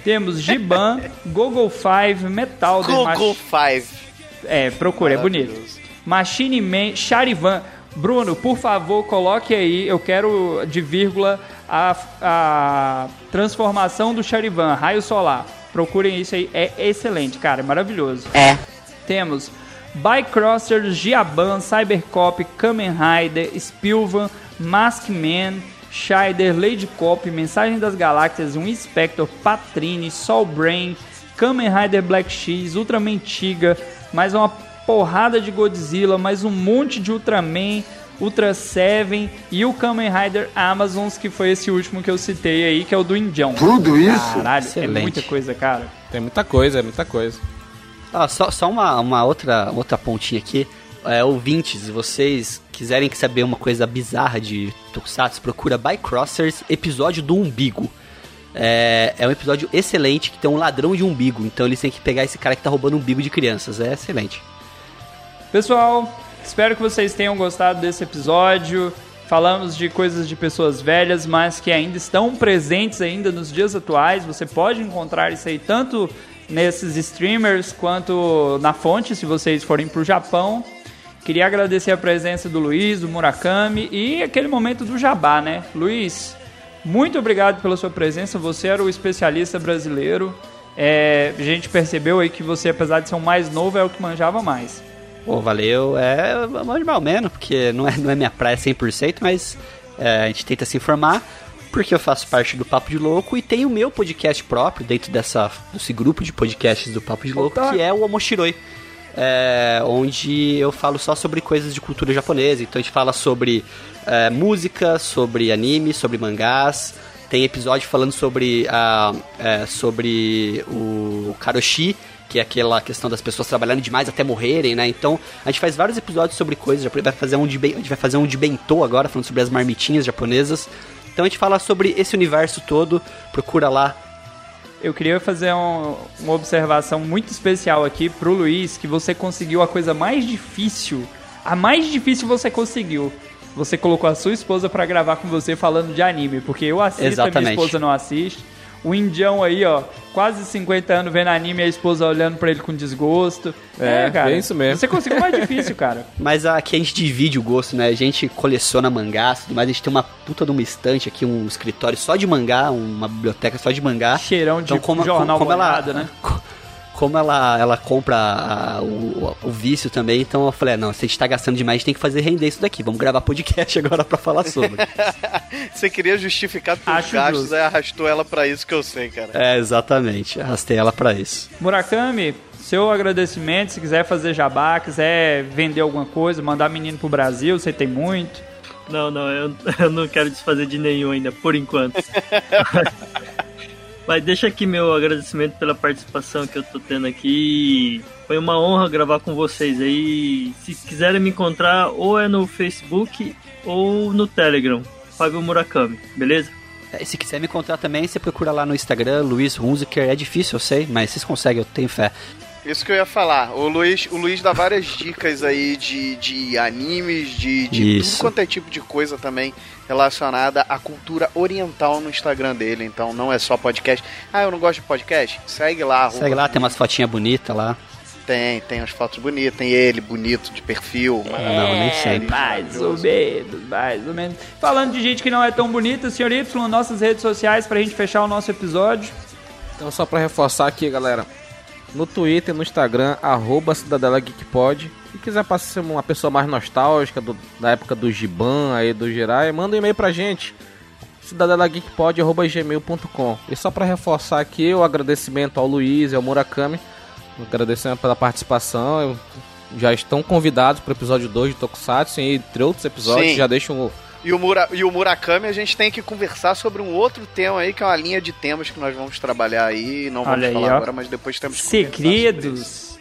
Temos 0.04 0.40
Giban, 0.40 1.00
Google 1.26 1.70
Five, 1.70 2.28
Metal 2.28 2.82
Google 2.82 3.34
Five. 3.34 3.86
é, 4.44 4.70
procure, 4.70 5.14
é 5.14 5.16
bonito. 5.16 5.54
Machine 6.04 6.60
Man, 6.60 6.96
Charivan. 6.96 7.62
Bruno, 7.96 8.36
por 8.36 8.56
favor, 8.56 9.04
coloque 9.06 9.52
aí, 9.52 9.88
eu 9.88 9.98
quero 9.98 10.62
de 10.68 10.80
vírgula 10.80 11.40
a, 11.68 11.96
a 12.22 13.08
transformação 13.32 14.14
do 14.14 14.22
Charivan, 14.22 14.74
raio 14.74 15.02
solar. 15.02 15.44
Procurem 15.72 16.20
isso 16.20 16.34
aí, 16.34 16.48
é 16.54 16.70
excelente, 16.78 17.38
cara, 17.38 17.60
é 17.60 17.64
maravilhoso. 17.64 18.28
É. 18.32 18.56
Temos 19.06 19.50
Bycrosser, 19.94 20.92
Giaban, 20.92 21.60
Cybercop, 21.60 22.44
Kamen 22.56 22.92
Rider, 22.92 23.50
Spilvan, 23.58 24.30
Maskman, 24.60 25.60
Shider, 25.90 26.54
Lady 26.54 26.86
Cop, 26.86 27.30
Mensagem 27.30 27.78
das 27.78 27.94
Galáxias, 27.94 28.56
um 28.56 28.66
Inspector, 28.66 29.26
Patrine, 29.42 30.10
Soulbrain, 30.10 30.96
Kamen 31.36 31.68
Rider 31.68 32.02
Black 32.02 32.30
X, 32.30 32.74
Ultraman 32.74 33.18
Tiga, 33.18 33.76
mais 34.12 34.34
uma 34.34 34.48
porrada 34.48 35.40
de 35.40 35.50
Godzilla, 35.50 36.18
mais 36.18 36.44
um 36.44 36.50
monte 36.50 37.00
de 37.00 37.12
Ultraman, 37.12 37.82
Ultra 38.20 38.52
Seven 38.54 39.30
e 39.50 39.64
o 39.64 39.72
Kamen 39.72 40.10
Rider 40.10 40.50
Amazons, 40.54 41.16
que 41.16 41.30
foi 41.30 41.50
esse 41.50 41.70
último 41.70 42.02
que 42.02 42.10
eu 42.10 42.18
citei 42.18 42.64
aí, 42.64 42.84
que 42.84 42.94
é 42.94 42.98
o 42.98 43.04
do 43.04 43.16
Indião. 43.16 43.54
Tudo 43.54 43.96
isso? 43.96 44.34
Caralho, 44.34 44.64
é 44.64 44.68
Excelente. 44.68 45.02
muita 45.02 45.22
coisa, 45.22 45.54
cara. 45.54 45.86
Tem 46.10 46.20
muita 46.20 46.42
coisa, 46.42 46.80
é 46.80 46.82
muita 46.82 47.04
coisa. 47.04 47.38
Ah, 48.12 48.26
só, 48.26 48.50
só 48.50 48.70
uma, 48.70 48.98
uma 48.98 49.24
outra, 49.24 49.70
outra 49.74 49.96
pontinha 49.98 50.40
aqui. 50.40 50.66
É, 51.08 51.24
ouvintes, 51.24 51.80
se 51.80 51.90
vocês 51.90 52.60
quiserem 52.70 53.10
saber 53.14 53.42
uma 53.42 53.56
coisa 53.56 53.86
bizarra 53.86 54.38
de 54.38 54.70
Tokusatsu, 54.92 55.40
procura 55.40 55.78
Bycrossers, 55.78 56.62
episódio 56.68 57.22
do 57.22 57.34
umbigo. 57.34 57.90
É, 58.54 59.14
é 59.18 59.26
um 59.26 59.30
episódio 59.30 59.70
excelente 59.72 60.30
que 60.30 60.36
tem 60.36 60.50
um 60.50 60.58
ladrão 60.58 60.94
de 60.94 61.02
umbigo. 61.02 61.46
Então 61.46 61.64
eles 61.64 61.80
têm 61.80 61.90
que 61.90 61.98
pegar 61.98 62.24
esse 62.24 62.36
cara 62.36 62.54
que 62.54 62.62
tá 62.62 62.68
roubando 62.68 62.98
umbigo 62.98 63.22
de 63.22 63.30
crianças. 63.30 63.80
É 63.80 63.94
excelente. 63.94 64.42
Pessoal, 65.50 66.14
espero 66.44 66.76
que 66.76 66.82
vocês 66.82 67.14
tenham 67.14 67.34
gostado 67.38 67.80
desse 67.80 68.04
episódio. 68.04 68.92
Falamos 69.28 69.78
de 69.78 69.88
coisas 69.88 70.28
de 70.28 70.36
pessoas 70.36 70.82
velhas, 70.82 71.24
mas 71.24 71.58
que 71.58 71.72
ainda 71.72 71.96
estão 71.96 72.36
presentes 72.36 73.00
ainda 73.00 73.32
nos 73.32 73.50
dias 73.50 73.74
atuais. 73.74 74.26
Você 74.26 74.44
pode 74.44 74.82
encontrar 74.82 75.32
isso 75.32 75.48
aí 75.48 75.58
tanto 75.58 76.10
nesses 76.50 76.96
streamers 76.96 77.72
quanto 77.72 78.58
na 78.60 78.74
fonte, 78.74 79.16
se 79.16 79.24
vocês 79.24 79.64
forem 79.64 79.88
para 79.88 80.02
o 80.02 80.04
Japão. 80.04 80.62
Queria 81.28 81.44
agradecer 81.44 81.90
a 81.90 81.96
presença 81.98 82.48
do 82.48 82.58
Luiz, 82.58 83.00
do 83.00 83.06
Murakami 83.06 83.86
e 83.92 84.22
aquele 84.22 84.48
momento 84.48 84.82
do 84.82 84.96
Jabá, 84.96 85.42
né? 85.42 85.62
Luiz, 85.74 86.34
muito 86.82 87.18
obrigado 87.18 87.60
pela 87.60 87.76
sua 87.76 87.90
presença. 87.90 88.38
Você 88.38 88.68
era 88.68 88.82
o 88.82 88.88
especialista 88.88 89.58
brasileiro. 89.58 90.34
É, 90.74 91.34
a 91.38 91.42
gente 91.42 91.68
percebeu 91.68 92.18
aí 92.18 92.30
que 92.30 92.42
você, 92.42 92.70
apesar 92.70 93.00
de 93.00 93.10
ser 93.10 93.14
o 93.14 93.20
mais 93.20 93.52
novo, 93.52 93.76
é 93.76 93.84
o 93.84 93.90
que 93.90 94.00
manjava 94.00 94.42
mais. 94.42 94.82
Pô, 95.26 95.38
valeu. 95.38 95.98
É 95.98 96.46
mal 96.82 96.98
menos, 96.98 97.30
porque 97.30 97.72
não 97.72 97.86
é, 97.86 97.94
não 97.98 98.10
é 98.10 98.14
minha 98.14 98.30
praia 98.30 98.56
100%, 98.56 99.16
mas 99.20 99.58
é, 99.98 100.22
a 100.22 100.26
gente 100.28 100.46
tenta 100.46 100.64
se 100.64 100.78
informar, 100.78 101.22
porque 101.70 101.94
eu 101.94 101.98
faço 101.98 102.26
parte 102.28 102.56
do 102.56 102.64
Papo 102.64 102.88
de 102.88 102.96
Louco 102.96 103.36
e 103.36 103.42
tenho 103.42 103.68
o 103.68 103.70
meu 103.70 103.90
podcast 103.90 104.42
próprio 104.44 104.86
dentro 104.86 105.12
dessa, 105.12 105.52
desse 105.74 105.92
grupo 105.92 106.24
de 106.24 106.32
podcasts 106.32 106.90
do 106.90 107.02
Papo 107.02 107.26
de 107.26 107.34
Louco, 107.34 107.60
que 107.70 107.82
é 107.82 107.92
o 107.92 108.02
Omoshiroi. 108.02 108.56
É, 109.20 109.82
onde 109.84 110.54
eu 110.58 110.70
falo 110.70 110.96
só 110.96 111.12
sobre 111.12 111.40
coisas 111.40 111.74
de 111.74 111.80
cultura 111.80 112.12
japonesa. 112.14 112.62
Então 112.62 112.78
a 112.78 112.82
gente 112.82 112.92
fala 112.92 113.12
sobre 113.12 113.64
é, 114.06 114.30
música, 114.30 114.96
sobre 114.96 115.50
anime, 115.50 115.92
sobre 115.92 116.16
mangás. 116.18 116.94
Tem 117.28 117.42
episódio 117.42 117.88
falando 117.88 118.12
sobre, 118.12 118.66
uh, 118.68 119.22
é, 119.38 119.66
sobre 119.66 120.64
o 120.68 121.34
Karoshi, 121.40 121.96
que 122.28 122.38
é 122.38 122.42
aquela 122.42 122.80
questão 122.80 123.10
das 123.10 123.20
pessoas 123.20 123.48
trabalhando 123.48 123.82
demais 123.82 124.08
até 124.08 124.22
morrerem, 124.22 124.74
né? 124.74 124.86
Então, 124.88 125.18
a 125.44 125.50
gente 125.50 125.60
faz 125.60 125.76
vários 125.76 125.98
episódios 125.98 126.38
sobre 126.38 126.56
coisas, 126.56 126.84
já 126.84 126.90
vai 126.90 127.12
fazer 127.12 127.36
um 127.36 127.46
de, 127.46 127.58
a 127.58 127.76
gente 127.76 127.88
vai 127.88 127.98
fazer 127.98 128.16
um 128.16 128.26
de 128.26 128.36
bentô 128.36 128.84
agora, 128.84 129.08
falando 129.08 129.26
sobre 129.26 129.42
as 129.42 129.50
marmitinhas 129.50 130.06
japonesas. 130.06 130.68
Então 131.12 131.24
a 131.24 131.28
gente 131.28 131.36
fala 131.36 131.58
sobre 131.58 131.94
esse 131.98 132.14
universo 132.14 132.60
todo, 132.60 133.02
procura 133.32 133.68
lá. 133.68 133.96
Eu 134.82 134.94
queria 134.94 135.18
fazer 135.18 135.52
um, 135.52 135.96
uma 136.20 136.34
observação 136.34 137.00
muito 137.00 137.28
especial 137.30 137.84
aqui 137.84 138.08
pro 138.08 138.32
Luiz, 138.32 138.76
que 138.76 138.86
você 138.86 139.14
conseguiu 139.14 139.60
a 139.60 139.68
coisa 139.68 139.92
mais 139.92 140.24
difícil. 140.24 141.04
A 141.44 141.56
mais 141.56 141.90
difícil 141.90 142.28
você 142.28 142.50
conseguiu. 142.50 143.12
Você 143.56 143.76
colocou 143.76 144.08
a 144.08 144.14
sua 144.14 144.32
esposa 144.32 144.68
para 144.68 144.86
gravar 144.86 145.16
com 145.16 145.26
você 145.26 145.56
falando 145.56 145.94
de 145.94 146.00
anime, 146.00 146.40
porque 146.40 146.64
eu 146.64 146.80
assisto, 146.80 147.04
Exatamente. 147.04 147.38
a 147.38 147.40
minha 147.40 147.52
esposa 147.54 147.78
não 147.78 147.90
assiste 147.90 148.38
o 148.84 148.94
indião 148.94 149.42
aí, 149.42 149.64
ó, 149.64 149.82
quase 150.12 150.44
50 150.44 150.92
anos 150.92 151.12
vendo 151.12 151.28
anime 151.28 151.62
e 151.62 151.64
a 151.64 151.68
esposa 151.68 152.06
olhando 152.06 152.36
pra 152.36 152.50
ele 152.50 152.60
com 152.60 152.74
desgosto. 152.74 153.54
É, 153.78 154.06
é 154.06 154.10
cara. 154.10 154.32
É 154.32 154.38
isso 154.38 154.54
mesmo. 154.54 154.78
Você 154.78 154.88
conseguiu 154.88 155.20
mais 155.20 155.34
difícil, 155.34 155.74
cara. 155.74 156.06
Mas 156.18 156.44
aqui 156.44 156.76
a 156.76 156.78
gente 156.78 156.94
divide 156.94 157.38
o 157.38 157.42
gosto, 157.42 157.76
né? 157.76 157.86
A 157.86 157.94
gente 157.94 158.28
coleciona 158.28 158.90
mangás, 158.90 159.44
mas 159.48 159.64
a 159.64 159.66
gente 159.66 159.82
tem 159.82 159.90
uma 159.90 160.02
puta 160.02 160.44
de 160.44 160.50
uma 160.50 160.62
estante 160.62 161.08
aqui, 161.08 161.24
um 161.24 161.46
escritório 161.46 161.96
só 161.96 162.16
de 162.16 162.26
mangá, 162.26 162.70
uma 162.70 163.08
biblioteca 163.08 163.58
só 163.58 163.70
de 163.70 163.80
mangá. 163.80 164.18
Cheirão 164.18 164.58
de 164.58 164.72
então, 164.72 164.78
como, 164.78 165.04
jornal 165.04 165.38
como, 165.38 165.50
como 165.50 165.62
ela, 165.62 165.80
né? 165.92 166.08
como 166.98 167.16
ela, 167.16 167.56
ela 167.56 167.76
compra 167.76 168.16
a, 168.16 168.82
o, 168.82 169.36
o, 169.44 169.50
vício 169.52 169.88
também, 169.88 170.20
então 170.20 170.44
eu 170.44 170.50
falei, 170.50 170.74
ah, 170.74 170.76
não, 170.76 170.92
se 170.92 171.04
a 171.04 171.08
gente 171.08 171.16
tá 171.16 171.28
gastando 171.28 171.56
demais, 171.56 171.76
a 171.76 171.78
gente 171.78 171.84
tem 171.84 171.94
que 171.94 172.00
fazer 172.00 172.20
render 172.22 172.48
isso 172.48 172.60
daqui. 172.60 172.82
Vamos 172.82 172.98
gravar 172.98 173.20
podcast 173.20 173.78
agora 173.78 174.04
para 174.04 174.18
falar 174.18 174.42
sobre. 174.44 174.76
Você 175.72 175.88
queria 175.88 176.18
justificar 176.18 176.76
os 176.76 177.10
gastos, 177.12 177.52
aí 177.52 177.60
arrastou 177.60 178.08
ela 178.08 178.24
para 178.24 178.48
isso 178.48 178.66
que 178.66 178.74
eu 178.74 178.82
sei, 178.82 179.10
cara. 179.10 179.30
É, 179.32 179.58
exatamente. 179.58 180.40
Arrastei 180.40 180.76
ela 180.76 180.92
para 180.92 181.12
isso. 181.12 181.48
Murakami, 181.60 182.34
seu 182.58 182.90
agradecimento, 182.90 183.70
se 183.70 183.80
quiser 183.80 184.04
fazer 184.04 184.34
jabá, 184.34 184.80
quiser 184.80 185.44
vender 185.44 185.82
alguma 185.82 186.04
coisa, 186.04 186.42
mandar 186.42 186.68
menino 186.68 186.98
pro 186.98 187.08
Brasil, 187.08 187.60
você 187.60 187.72
tem 187.72 187.86
muito. 187.86 188.42
Não, 188.90 189.08
não, 189.08 189.30
eu, 189.30 189.54
eu 189.78 189.90
não 189.90 190.08
quero 190.08 190.28
desfazer 190.30 190.66
de 190.66 190.78
nenhum 190.78 191.12
ainda, 191.12 191.30
por 191.30 191.54
enquanto. 191.54 191.94
Mas 194.08 194.24
deixa 194.24 194.46
aqui 194.46 194.64
meu 194.64 194.94
agradecimento 194.94 195.58
pela 195.58 195.74
participação 195.74 196.46
que 196.46 196.56
eu 196.56 196.62
tô 196.62 196.80
tendo 196.80 197.06
aqui. 197.06 198.02
Foi 198.26 198.38
uma 198.38 198.58
honra 198.58 198.88
gravar 198.88 199.20
com 199.20 199.34
vocês 199.34 199.78
aí. 199.82 200.54
Se 200.64 200.74
quiserem 200.74 201.20
me 201.20 201.28
encontrar, 201.28 201.90
ou 201.90 202.18
é 202.18 202.26
no 202.26 202.46
Facebook 202.46 203.36
ou 203.66 204.10
no 204.14 204.26
Telegram. 204.26 204.82
Fábio 205.10 205.42
Murakami, 205.42 206.00
beleza? 206.16 206.50
É, 206.90 207.04
se 207.04 207.18
quiser 207.18 207.38
me 207.38 207.46
encontrar 207.46 207.76
também, 207.76 208.06
você 208.06 208.18
procura 208.18 208.50
lá 208.50 208.64
no 208.64 208.74
Instagram, 208.74 209.20
Luiz 209.20 209.58
Hunziker. 209.58 210.08
É 210.08 210.16
difícil, 210.16 210.56
eu 210.56 210.60
sei, 210.60 210.86
mas 210.88 211.10
vocês 211.10 211.22
conseguem, 211.22 211.60
eu 211.60 211.66
tenho 211.66 211.88
fé. 211.90 212.10
Isso 212.68 212.84
que 212.84 212.92
eu 212.92 212.96
ia 212.96 213.06
falar. 213.06 213.54
O 213.54 213.66
Luiz, 213.66 214.06
o 214.10 214.18
Luiz 214.18 214.42
dá 214.42 214.52
várias 214.52 214.84
dicas 214.84 215.42
aí 215.42 215.74
de, 215.74 216.16
de 216.16 216.58
animes, 216.58 217.30
de, 217.30 217.66
de 217.66 218.02
tudo 218.02 218.18
quanto 218.18 218.38
é 218.40 218.46
tipo 218.46 218.70
de 218.70 218.78
coisa 218.78 219.16
também 219.16 219.54
relacionada 219.88 220.66
à 220.68 220.78
cultura 220.78 221.30
oriental 221.34 221.98
no 221.98 222.10
Instagram 222.10 222.54
dele. 222.54 222.84
Então 222.84 223.14
não 223.14 223.32
é 223.32 223.38
só 223.38 223.56
podcast. 223.56 224.04
Ah, 224.30 224.42
eu 224.42 224.50
não 224.50 224.58
gosto 224.58 224.82
de 224.82 224.86
podcast? 224.86 225.40
Segue 225.46 225.82
lá. 225.82 226.10
Segue 226.10 226.34
lá, 226.34 226.46
tem 226.46 226.58
umas 226.58 226.76
fotinhas 226.76 227.10
bonitas 227.10 227.56
lá. 227.56 227.74
Tem, 228.26 228.60
tem 228.60 228.80
umas 228.80 228.90
fotos 228.90 229.18
bonitas, 229.18 229.56
tem 229.56 229.70
ele 229.70 230.02
bonito 230.02 230.52
de 230.52 230.60
perfil. 230.60 231.24
É, 231.24 231.56
não, 231.56 231.72
nem 231.72 231.92
sei. 231.94 232.18
Mais 232.20 232.78
ou 232.78 232.98
menos, 232.98 233.66
mais 233.66 234.06
ou 234.06 234.12
menos. 234.12 234.36
Falando 234.60 234.92
de 234.92 235.00
gente 235.00 235.22
que 235.22 235.30
não 235.30 235.42
é 235.42 235.50
tão 235.50 235.72
bonita, 235.72 236.10
senhor 236.10 236.30
Y, 236.30 236.68
nossas 236.68 237.00
redes 237.00 237.22
sociais 237.22 237.66
pra 237.66 237.80
gente 237.80 237.94
fechar 237.94 238.22
o 238.22 238.28
nosso 238.28 238.50
episódio. 238.50 239.10
Então, 239.74 239.90
só 239.90 240.04
pra 240.04 240.18
reforçar 240.18 240.66
aqui, 240.66 240.90
galera, 240.90 241.24
no 241.94 242.06
Twitter, 242.06 242.54
no 242.54 242.62
Instagram, 242.62 243.16
arroba 243.22 243.74
Cidadela 243.74 244.20
Geekpod. 244.20 244.90
Se 245.12 245.18
quiser 245.18 245.44
passar 245.44 245.80
uma 245.80 246.02
pessoa 246.02 246.30
mais 246.30 246.46
nostálgica 246.46 247.20
do, 247.20 247.36
da 247.58 247.70
época 247.70 247.94
do 247.94 248.12
Giban, 248.12 248.74
aí 248.74 248.92
do 248.92 249.10
Jirai, 249.10 249.50
manda 249.52 249.74
um 249.74 249.78
e-mail 249.78 249.94
pra 249.94 250.12
gente. 250.12 250.54
cidadelageekpod.gmail.com 251.22 253.38
E 253.48 253.56
só 253.56 253.70
para 253.70 253.84
reforçar 253.84 254.40
aqui 254.40 254.74
o 254.74 254.82
agradecimento 254.82 255.58
ao 255.58 255.66
Luiz 255.66 256.12
e 256.12 256.16
ao 256.16 256.22
Murakami, 256.22 256.78
agradecendo 257.40 257.96
pela 257.96 258.16
participação. 258.16 259.18
Já 259.76 259.92
estão 259.92 260.22
convidados 260.22 260.80
para 260.80 260.92
o 260.92 260.96
episódio 260.96 261.28
2 261.28 261.54
de 261.54 261.60
Tokusatsu, 261.60 262.20
entre 262.20 262.62
outros 262.62 262.84
episódios. 262.84 263.32
Sim. 263.32 263.36
Já 263.36 263.46
deixam 263.46 263.90
e 264.24 264.32
o, 264.32 264.38
Mura, 264.38 264.68
e 264.72 264.82
o 264.82 264.90
Murakami, 264.90 265.46
a 265.46 265.52
gente 265.52 265.76
tem 265.76 265.90
que 265.90 266.02
conversar 266.02 266.54
sobre 266.54 266.82
um 266.82 266.92
outro 266.92 267.26
tema 267.26 267.60
aí, 267.60 267.72
que 267.72 267.82
é 267.82 267.86
uma 267.86 267.96
linha 267.96 268.20
de 268.20 268.32
temas 268.32 268.70
que 268.70 268.80
nós 268.80 268.94
vamos 268.94 269.18
trabalhar 269.18 269.66
aí. 269.66 270.10
Não 270.10 270.24
vamos 270.24 270.40
Olha 270.40 270.52
falar 270.52 270.68
aí, 270.68 270.74
agora, 270.74 270.92
mas 270.92 271.08
depois 271.08 271.38
temos 271.38 271.60
que 271.60 271.66
Segredos. 271.66 272.98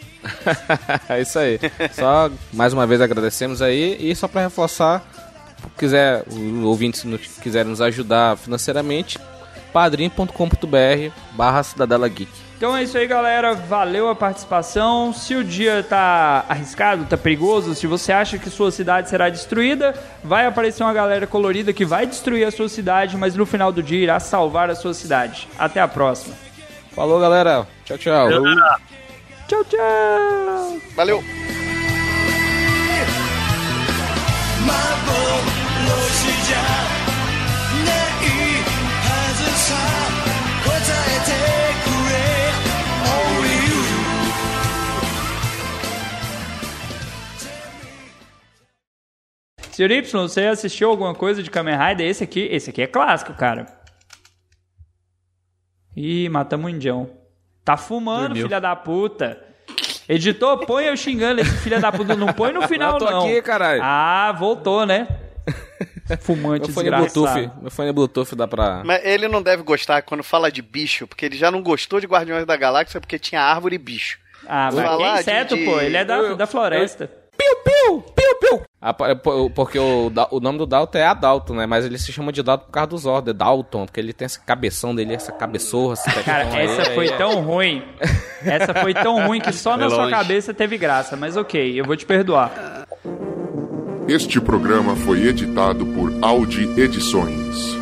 é 1.10 1.22
isso 1.22 1.40
aí. 1.40 1.60
Só 1.94 2.30
mais 2.54 2.74
uma 2.74 2.86
vez 2.86 3.02
agradecemos 3.02 3.62
aí. 3.62 3.98
E 4.00 4.16
só 4.16 4.28
para 4.28 4.42
reforçar, 4.42 5.04
quiser, 5.78 6.24
os 6.28 6.64
ouvintes 6.64 7.04
quiserem 7.42 7.70
nos 7.70 7.82
ajudar 7.82 8.38
financeiramente, 8.38 9.18
padrim.com.br 9.74 11.12
barra 11.34 11.64
Cidadela 11.64 12.08
Geek. 12.08 12.47
Então 12.58 12.76
é 12.76 12.82
isso 12.82 12.98
aí, 12.98 13.06
galera. 13.06 13.54
Valeu 13.54 14.10
a 14.10 14.16
participação. 14.16 15.14
Se 15.14 15.36
o 15.36 15.44
dia 15.44 15.86
tá 15.88 16.44
arriscado, 16.50 17.06
tá 17.06 17.16
perigoso, 17.16 17.76
se 17.76 17.86
você 17.86 18.12
acha 18.12 18.40
que 18.40 18.50
sua 18.50 18.72
cidade 18.72 19.10
será 19.10 19.30
destruída, 19.30 19.94
vai 20.24 20.48
aparecer 20.48 20.82
uma 20.82 20.94
galera 20.94 21.28
colorida 21.28 21.72
que 21.72 21.86
vai 21.86 22.08
destruir 22.08 22.48
a 22.48 22.52
sua 22.52 22.68
cidade, 22.68 23.16
mas 23.16 23.36
no 23.36 23.46
final 23.46 23.72
do 23.72 23.84
dia 23.84 24.00
irá 24.00 24.20
salvar 24.20 24.72
a 24.72 24.76
sua 24.76 24.96
cidade. 24.96 25.48
Até 25.58 25.80
a 25.80 25.88
próxima. 25.88 26.34
Falou, 26.96 27.20
galera. 27.20 27.68
Tchau, 27.86 27.98
tchau. 28.00 28.28
Tchau, 29.48 29.64
tchau. 29.66 30.78
Valeu. 30.96 31.24
Sr. 49.78 49.92
Y, 49.92 50.02
você 50.28 50.42
assistiu 50.48 50.90
alguma 50.90 51.14
coisa 51.14 51.44
de 51.44 51.52
Kamen 51.52 51.78
Rider? 51.78 52.08
Esse 52.08 52.24
aqui, 52.24 52.48
esse 52.52 52.72
aqui 52.72 52.82
é 52.82 52.88
clássico, 52.88 53.32
cara. 53.36 53.68
Ih, 55.96 56.28
matamos 56.30 56.66
o 56.66 56.70
indião. 56.70 57.10
Tá 57.64 57.78
fumando, 57.78 58.30
Dormiu. 58.30 58.44
filha 58.48 58.60
da 58.60 58.76
puta. 58.76 59.40
Editor, 60.10 60.66
põe 60.66 60.86
eu 60.86 60.98
xingando 60.98 61.42
esse 61.42 61.52
filho 61.58 61.80
da 61.80 61.92
puta. 61.92 62.16
Não 62.16 62.34
põe 62.34 62.52
no 62.52 62.64
final, 62.68 62.94
eu 62.94 62.98
tô 63.00 63.12
não. 63.12 63.26
aqui, 63.28 63.40
caralho. 63.44 63.82
Ah, 63.84 64.32
voltou, 64.38 64.84
né? 64.86 65.08
Fumante 66.22 66.66
meu 66.66 66.74
fone 66.74 66.88
é 66.88 66.92
desgraçado. 66.92 67.34
Bluetooth, 67.36 67.62
meu 67.62 67.70
fone 67.72 67.90
é 67.90 67.94
Bluetooth, 67.94 68.36
dá 68.36 68.48
pra... 68.48 68.82
Mas 68.84 69.06
ele 69.06 69.28
não 69.28 69.42
deve 69.44 69.62
gostar 69.62 70.02
quando 70.02 70.24
fala 70.24 70.52
de 70.52 70.62
bicho, 70.64 71.06
porque 71.06 71.24
ele 71.26 71.38
já 71.38 71.52
não 71.52 71.62
gostou 71.62 72.00
de 72.00 72.08
Guardiões 72.08 72.46
da 72.48 72.56
Galáxia 72.58 73.00
porque 73.00 73.20
tinha 73.20 73.42
árvore 73.42 73.76
e 73.76 73.78
bicho. 73.78 74.18
Ah, 74.48 74.70
mas 74.74 74.90
que 74.98 75.04
de- 75.04 75.20
inseto, 75.20 75.56
de- 75.58 75.66
pô. 75.66 75.80
Ele 75.82 75.98
é 75.98 76.04
da, 76.06 76.16
Eu- 76.16 76.36
da 76.36 76.48
floresta. 76.48 77.12
Piu, 77.38 77.56
piu, 77.64 78.04
piu, 78.16 78.36
piu. 78.40 78.62
Ah, 78.82 78.94
Porque 78.94 79.78
o, 79.78 80.12
o 80.32 80.40
nome 80.40 80.58
do 80.58 80.66
Dalton 80.66 80.98
é 80.98 81.06
Adalto, 81.06 81.54
né? 81.54 81.66
Mas 81.66 81.86
ele 81.86 81.98
se 81.98 82.12
chama 82.12 82.32
de 82.32 82.42
Dalton 82.42 82.66
por 82.66 82.72
causa 82.72 82.88
dos 82.90 83.02
Zord, 83.02 83.30
é 83.30 83.34
Dalton, 83.34 83.86
porque 83.86 84.00
ele 84.00 84.14
tem 84.14 84.26
essa 84.26 84.40
cabeção 84.40 84.96
dele, 84.96 85.14
essa 85.14 85.32
cabeçorra, 85.32 85.94
esse 85.94 86.24
Cara, 86.24 86.48
aí, 86.52 86.66
essa 86.66 86.90
aí 86.90 86.96
foi 86.96 87.08
é- 87.08 87.18
tão 87.18 87.42
ruim. 87.42 87.84
Essa 88.46 88.74
foi 88.74 88.94
tão 88.94 89.26
ruim 89.28 89.40
que 89.42 89.52
só 89.54 89.76
na 89.78 89.86
Foi 89.88 89.90
sua 89.96 90.04
longe. 90.06 90.16
cabeça 90.16 90.54
teve 90.54 90.78
graça. 90.78 91.16
Mas 91.16 91.36
ok, 91.38 91.80
eu 91.80 91.86
vou 91.86 91.96
te 91.96 92.06
perdoar. 92.06 92.86
Este 94.08 94.40
programa 94.40 94.96
foi 94.96 95.28
editado 95.28 95.86
por 95.88 96.12
Audi 96.22 96.64
Edições. 96.80 97.76